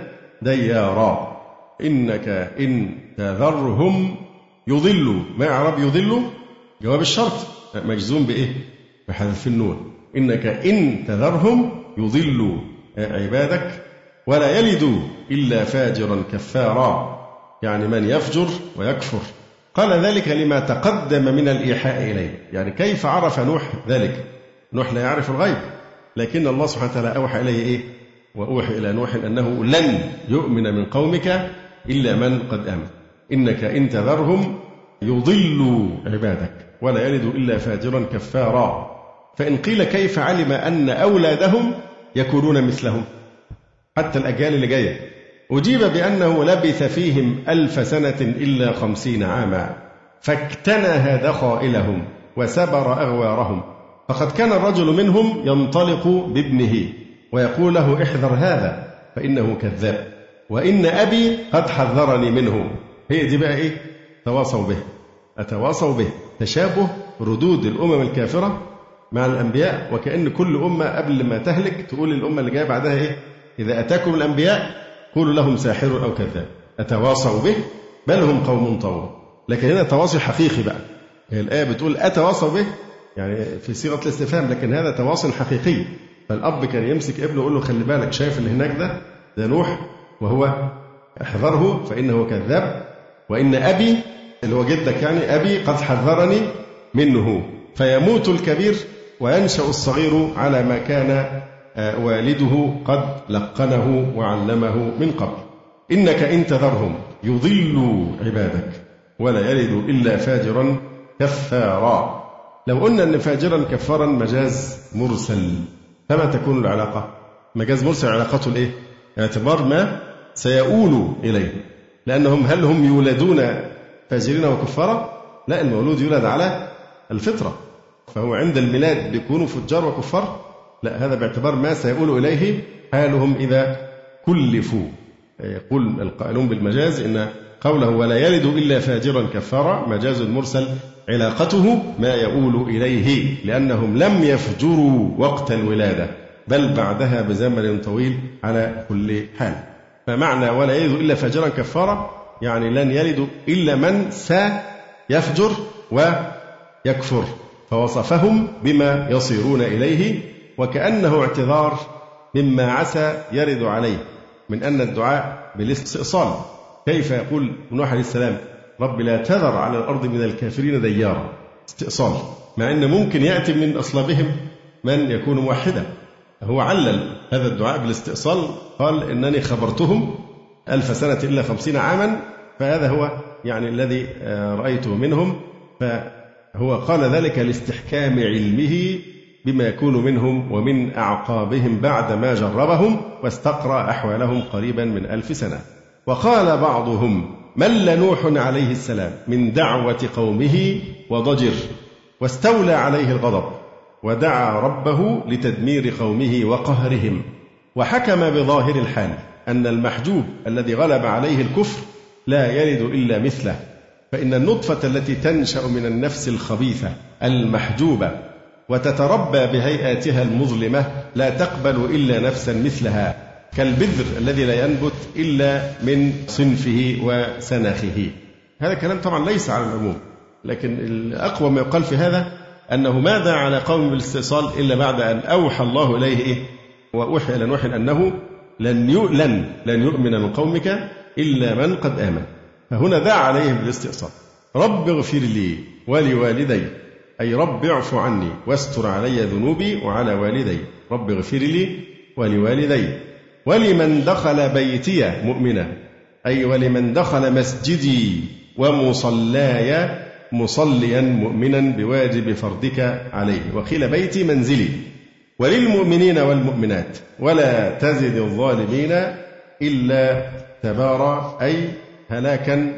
ديارا. 0.42 1.38
إنك 1.84 2.28
إن 2.60 2.98
تذرهم 3.16 4.16
يضلوا. 4.66 5.22
ما 5.38 5.48
إعراب 5.48 5.78
يضلوا؟ 5.78 6.22
جواب 6.82 7.00
الشرط. 7.00 7.46
مجزوم 7.74 8.26
بإيه؟ 8.26 8.52
بحذف 9.08 9.46
النون. 9.46 9.92
إنك 10.16 10.46
إن 10.46 11.04
تذرهم 11.08 11.82
يضلوا. 11.98 12.58
عبادك 12.98 13.84
ولا 14.26 14.58
يلدوا 14.58 14.98
إلا 15.30 15.64
فاجرا 15.64 16.22
كفارا. 16.32 17.18
يعني 17.62 17.88
من 17.88 18.08
يفجر 18.08 18.48
ويكفر. 18.76 19.37
قال 19.78 19.92
ذلك 19.92 20.28
لما 20.28 20.60
تقدم 20.60 21.34
من 21.34 21.48
الإيحاء 21.48 22.10
إليه. 22.10 22.48
يعني 22.52 22.70
كيف 22.70 23.06
عرف 23.06 23.40
نوح 23.40 23.62
ذلك؟ 23.88 24.24
نوح 24.72 24.92
لا 24.92 25.00
يعرف 25.00 25.30
الغيب. 25.30 25.56
لكن 26.16 26.46
الله 26.46 26.66
سبحانه 26.66 26.90
وتعالى 26.90 27.16
أوحى 27.16 27.40
إليه 27.40 27.62
إيه؟ 27.62 27.80
وأوحي 28.34 28.78
إلى 28.78 28.92
نوح 28.92 29.14
أنه 29.14 29.64
لن 29.64 29.98
يؤمن 30.28 30.74
من 30.74 30.84
قومك 30.84 31.50
إلا 31.88 32.16
من 32.16 32.38
قد 32.38 32.68
آمن. 32.68 32.86
إنك 33.32 33.64
إن 33.64 33.88
تذرهم 33.88 34.60
يضلوا 35.02 35.88
عبادك 36.06 36.52
ولا 36.82 37.08
يلدوا 37.08 37.32
إلا 37.32 37.58
فاجرا 37.58 38.06
كفارا. 38.12 38.98
فإن 39.36 39.56
قيل 39.56 39.84
كيف 39.84 40.18
علم 40.18 40.52
أن 40.52 40.90
أولادهم 40.90 41.74
يكونون 42.16 42.62
مثلهم؟ 42.62 43.04
حتى 43.96 44.18
الأجيال 44.18 44.54
اللي 44.54 44.66
جاية. 44.66 45.17
أجيب 45.52 45.80
بأنه 45.80 46.44
لبث 46.44 46.82
فيهم 46.82 47.36
ألف 47.48 47.86
سنة 47.86 48.16
إلا 48.20 48.72
خمسين 48.72 49.22
عاما 49.22 49.76
فاكتنى 50.20 51.16
دخائلهم 51.16 52.04
وسبر 52.36 53.02
أغوارهم. 53.02 53.62
فقد 54.08 54.32
كان 54.32 54.52
الرجل 54.52 54.84
منهم 54.86 55.42
ينطلق 55.44 56.06
بابنه 56.08 56.88
ويقول 57.32 57.74
له 57.74 58.02
احذر 58.02 58.34
هذا 58.34 58.94
فإنه 59.16 59.56
كذاب. 59.62 60.06
وإن 60.50 60.86
أبي 60.86 61.36
قد 61.52 61.70
حذرني 61.70 62.30
منه. 62.30 62.70
هي 63.10 63.26
دي 63.26 63.36
بقى 63.36 63.54
إيه؟ 63.56 63.76
تواصوا 64.24 64.66
به. 64.68 64.76
أتواصوا 65.38 65.94
به. 65.94 66.08
تشابه 66.40 66.88
ردود 67.20 67.64
الأمم 67.64 68.02
الكافرة 68.02 68.62
مع 69.12 69.26
الأنبياء 69.26 69.94
وكأن 69.94 70.28
كل 70.28 70.56
أمة 70.56 70.84
قبل 70.96 71.24
ما 71.24 71.38
تهلك 71.38 71.86
تقول 71.90 72.12
الأمة 72.12 72.40
اللي 72.40 72.50
جاية 72.50 72.64
بعدها 72.64 72.92
إيه؟ 72.92 73.16
إذا 73.58 73.80
أتاكم 73.80 74.14
الأنبياء 74.14 74.87
قولوا 75.14 75.34
لهم 75.34 75.56
ساحر 75.56 76.04
أو 76.04 76.14
كذاب. 76.14 76.46
أتواصوا 76.80 77.42
به؟ 77.42 77.54
بل 78.06 78.22
هم 78.22 78.44
قوم 78.44 78.78
طاغون 78.78 79.10
لكن 79.48 79.70
هنا 79.70 79.82
تواصي 79.82 80.18
حقيقي 80.18 80.62
بقى. 80.62 80.76
هي 81.30 81.40
الآية 81.40 81.64
بتقول 81.64 81.96
أتواصوا 81.96 82.50
به؟ 82.50 82.66
يعني 83.16 83.44
في 83.58 83.74
صيغة 83.74 84.02
الاستفهام 84.02 84.50
لكن 84.50 84.74
هذا 84.74 84.90
تواصل 84.90 85.32
حقيقي. 85.32 85.84
فالأب 86.28 86.64
كان 86.64 86.88
يمسك 86.88 87.20
ابنه 87.20 87.38
ويقول 87.40 87.54
له 87.54 87.60
خلي 87.60 87.84
بالك 87.84 88.12
شايف 88.12 88.38
اللي 88.38 88.50
هناك 88.50 88.76
ده؟ 88.78 89.00
ده 89.36 89.46
نوح 89.46 89.78
وهو 90.20 90.70
احذره 91.22 91.84
فإنه 91.84 92.26
كذاب. 92.30 92.82
وإن 93.28 93.54
أبي 93.54 93.96
اللي 94.44 94.54
هو 94.56 94.64
جدك 94.64 95.02
يعني 95.02 95.34
أبي 95.34 95.58
قد 95.58 95.80
حذرني 95.80 96.40
منه. 96.94 97.42
فيموت 97.74 98.28
الكبير 98.28 98.76
وينشأ 99.20 99.62
الصغير 99.62 100.28
على 100.36 100.62
ما 100.62 100.78
كان 100.78 101.40
والده 101.78 102.70
قد 102.84 103.04
لقنه 103.28 104.12
وعلمه 104.16 104.76
من 105.00 105.10
قبل. 105.10 105.36
إنك 105.92 106.22
إن 106.22 106.46
تذرهم 106.46 106.94
يضلوا 107.24 108.06
عبادك 108.24 108.70
ولا 109.18 109.50
يلد 109.50 109.72
إلا 109.88 110.16
فاجرا 110.16 110.76
كفارا. 111.20 112.24
لو 112.66 112.78
قلنا 112.78 113.02
أن 113.02 113.18
فاجرا 113.18 113.64
كفارا 113.64 114.06
مجاز 114.06 114.78
مرسل. 114.94 115.50
فما 116.08 116.24
تكون 116.24 116.58
العلاقة؟ 116.58 117.08
مجاز 117.54 117.84
مرسل 117.84 118.08
علاقته 118.08 118.48
الإيه؟ 118.48 118.70
اعتبار 119.18 119.64
ما 119.64 120.00
سيؤول 120.34 121.08
إليه. 121.24 121.64
لأنهم 122.06 122.46
هل 122.46 122.64
هم 122.64 122.84
يولدون 122.84 123.40
فاجرين 124.10 124.44
وكفارا؟ 124.44 125.22
لا 125.48 125.60
المولود 125.60 126.00
يولد 126.00 126.24
على 126.24 126.68
الفطرة. 127.10 127.58
فهو 128.14 128.34
عند 128.34 128.56
الميلاد 128.56 129.12
بيكونوا 129.12 129.46
فجار 129.46 129.84
وكفار؟ 129.84 130.47
لا 130.82 131.06
هذا 131.06 131.14
باعتبار 131.14 131.54
ما 131.54 131.74
سيؤول 131.74 132.18
إليه 132.18 132.60
حالهم 132.92 133.34
إذا 133.34 133.76
كلفوا. 134.26 134.86
يقول 135.40 136.02
القائلون 136.02 136.48
بالمجاز 136.48 137.00
إن 137.00 137.26
قوله 137.60 137.88
ولا 137.88 138.16
يلد 138.16 138.46
إلا 138.46 138.80
فاجرا 138.80 139.26
كفارا 139.34 139.88
مجاز 139.88 140.22
مرسل 140.22 140.66
علاقته 141.08 141.82
ما 141.98 142.14
يؤول 142.14 142.68
إليه 142.68 143.34
لأنهم 143.44 143.98
لم 143.98 144.22
يفجروا 144.22 145.10
وقت 145.18 145.52
الولادة 145.52 146.06
بل 146.48 146.74
بعدها 146.74 147.22
بزمن 147.22 147.80
طويل 147.80 148.18
على 148.44 148.84
كل 148.88 149.24
حال. 149.38 149.54
فمعنى 150.06 150.50
ولا 150.50 150.74
يلد 150.74 150.92
إلا 150.92 151.14
فاجرا 151.14 151.48
كفارا 151.48 152.10
يعني 152.42 152.70
لن 152.70 152.90
يلد 152.90 153.28
إلا 153.48 153.76
من 153.76 154.10
سيفجر 154.10 155.50
ويكفر 155.90 157.24
فوصفهم 157.70 158.48
بما 158.64 159.08
يصيرون 159.10 159.60
إليه 159.60 160.20
وكأنه 160.58 161.20
اعتذار 161.20 161.78
مما 162.34 162.72
عسى 162.72 163.22
يرد 163.32 163.62
عليه 163.62 164.04
من 164.48 164.62
أن 164.62 164.80
الدعاء 164.80 165.52
بالاستئصال. 165.56 166.34
كيف 166.86 167.10
يقول 167.10 167.52
نوح 167.72 167.90
عليه 167.90 168.00
السلام 168.00 168.36
رب 168.80 169.00
لا 169.00 169.16
تذر 169.22 169.56
على 169.56 169.78
الأرض 169.78 170.06
من 170.06 170.24
الكافرين 170.24 170.82
ديارا. 170.82 171.32
استئصال. 171.68 172.12
مع 172.56 172.70
أن 172.70 172.90
ممكن 172.90 173.22
يأتي 173.22 173.52
من 173.54 173.76
أصلابهم 173.76 174.36
من 174.84 175.10
يكون 175.10 175.38
موحدا. 175.38 175.84
هو 176.42 176.60
علل 176.60 177.16
هذا 177.30 177.46
الدعاء 177.46 177.78
بالاستئصال 177.78 178.48
قال 178.78 179.10
إنني 179.10 179.40
خبرتهم 179.40 180.14
ألف 180.68 180.96
سنة 180.96 181.18
إلا 181.22 181.42
خمسين 181.42 181.76
عاما 181.76 182.20
فهذا 182.58 182.88
هو 182.88 183.10
يعني 183.44 183.68
الذي 183.68 184.06
آه، 184.22 184.54
رأيته 184.54 184.94
منهم. 184.94 185.40
فهو 185.80 186.76
قال 186.76 187.00
ذلك 187.00 187.38
لاستحكام 187.38 188.18
علمه 188.18 188.98
بما 189.44 189.64
يكون 189.68 190.04
منهم 190.04 190.52
ومن 190.52 190.94
أعقابهم 190.94 191.80
بعد 191.80 192.12
ما 192.12 192.34
جربهم 192.34 193.00
واستقرأ 193.22 193.90
أحوالهم 193.90 194.42
قريبا 194.52 194.84
من 194.84 195.06
ألف 195.06 195.36
سنة. 195.36 195.60
وقال 196.06 196.58
بعضهم 196.60 197.34
مل 197.56 197.98
نوح 197.98 198.18
عليه 198.24 198.70
السلام 198.70 199.12
من 199.28 199.52
دعوة 199.52 200.08
قومه 200.16 200.80
وضجر 201.10 201.54
واستولى 202.20 202.72
عليه 202.72 203.12
الغضب 203.12 203.44
ودعا 204.02 204.60
ربه 204.60 205.22
لتدمير 205.28 205.94
قومه 206.00 206.40
وقهرهم 206.44 207.22
وحكم 207.76 208.30
بظاهر 208.30 208.78
الحال 208.78 209.10
أن 209.48 209.66
المحجوب 209.66 210.24
الذي 210.46 210.74
غلب 210.74 211.06
عليه 211.06 211.42
الكفر 211.42 211.80
لا 212.26 212.52
يلد 212.52 212.80
إلا 212.80 213.18
مثله 213.18 213.60
فإن 214.12 214.34
النطفة 214.34 214.88
التي 214.88 215.14
تنشأ 215.14 215.66
من 215.66 215.86
النفس 215.86 216.28
الخبيثة 216.28 216.92
المحجوبة 217.22 218.10
وتتربى 218.68 219.46
بهيئاتها 219.46 220.22
المظلمة 220.22 220.86
لا 221.14 221.30
تقبل 221.30 221.84
إلا 221.94 222.20
نفسا 222.20 222.52
مثلها 222.52 223.16
كالبذر 223.56 224.18
الذي 224.18 224.44
لا 224.44 224.64
ينبت 224.64 224.92
إلا 225.16 225.62
من 225.82 226.12
صنفه 226.26 226.98
وسنخه 227.02 228.10
هذا 228.58 228.72
الكلام 228.72 229.00
طبعا 229.00 229.24
ليس 229.24 229.50
على 229.50 229.64
العموم 229.64 229.96
لكن 230.44 230.78
الأقوى 230.78 231.50
ما 231.50 231.60
يقال 231.60 231.84
في 231.84 231.96
هذا 231.96 232.32
أنه 232.72 232.98
ماذا 232.98 233.32
على 233.32 233.58
قوم 233.58 233.90
بالاستئصال 233.90 234.60
إلا 234.60 234.74
بعد 234.74 235.00
أن 235.00 235.18
أوحى 235.18 235.64
الله 235.64 235.96
إليه 235.96 236.18
إيه؟ 236.18 236.36
وأوحي 236.92 237.36
إلى 237.36 237.46
نوح 237.46 237.64
أنه 237.64 238.12
لن 238.60 238.86
لن 238.90 239.44
لن 239.66 239.82
يؤمن 239.82 240.12
من 240.12 240.32
قومك 240.32 240.90
إلا 241.18 241.54
من 241.54 241.76
قد 241.76 242.00
آمن. 242.00 242.22
فهنا 242.70 242.98
دعا 242.98 243.18
عليهم 243.18 243.56
بالاستئصال. 243.56 244.10
رب 244.56 244.88
اغفر 244.88 245.18
لي 245.18 245.58
ولوالدي. 245.88 246.62
أي 247.20 247.34
رب 247.34 247.64
اعف 247.64 247.94
عني 247.94 248.28
واستر 248.46 248.86
علي 248.86 249.20
ذنوبي 249.20 249.76
وعلى 249.76 250.14
والدي. 250.14 250.58
رب 250.92 251.10
اغفر 251.10 251.36
لي 251.36 251.68
ولوالدي. 252.16 252.88
ولمن 253.46 254.04
دخل 254.04 254.48
بيتي 254.48 255.12
مؤمنا 255.24 255.66
أي 256.26 256.44
ولمن 256.44 256.92
دخل 256.92 257.32
مسجدي 257.32 258.20
ومصلاي 258.56 259.88
مصليا 260.32 261.00
مؤمنا 261.00 261.60
بواجب 261.76 262.32
فرضك 262.32 263.02
عليه. 263.12 263.40
وقيل 263.54 263.88
بيتي 263.88 264.24
منزلي. 264.24 264.68
وللمؤمنين 265.38 266.18
والمؤمنات. 266.18 266.98
ولا 267.20 267.78
تزد 267.78 268.16
الظالمين 268.16 268.92
إلا 269.62 270.30
تبارى 270.62 271.38
أي 271.42 271.68
هلاكا 272.10 272.72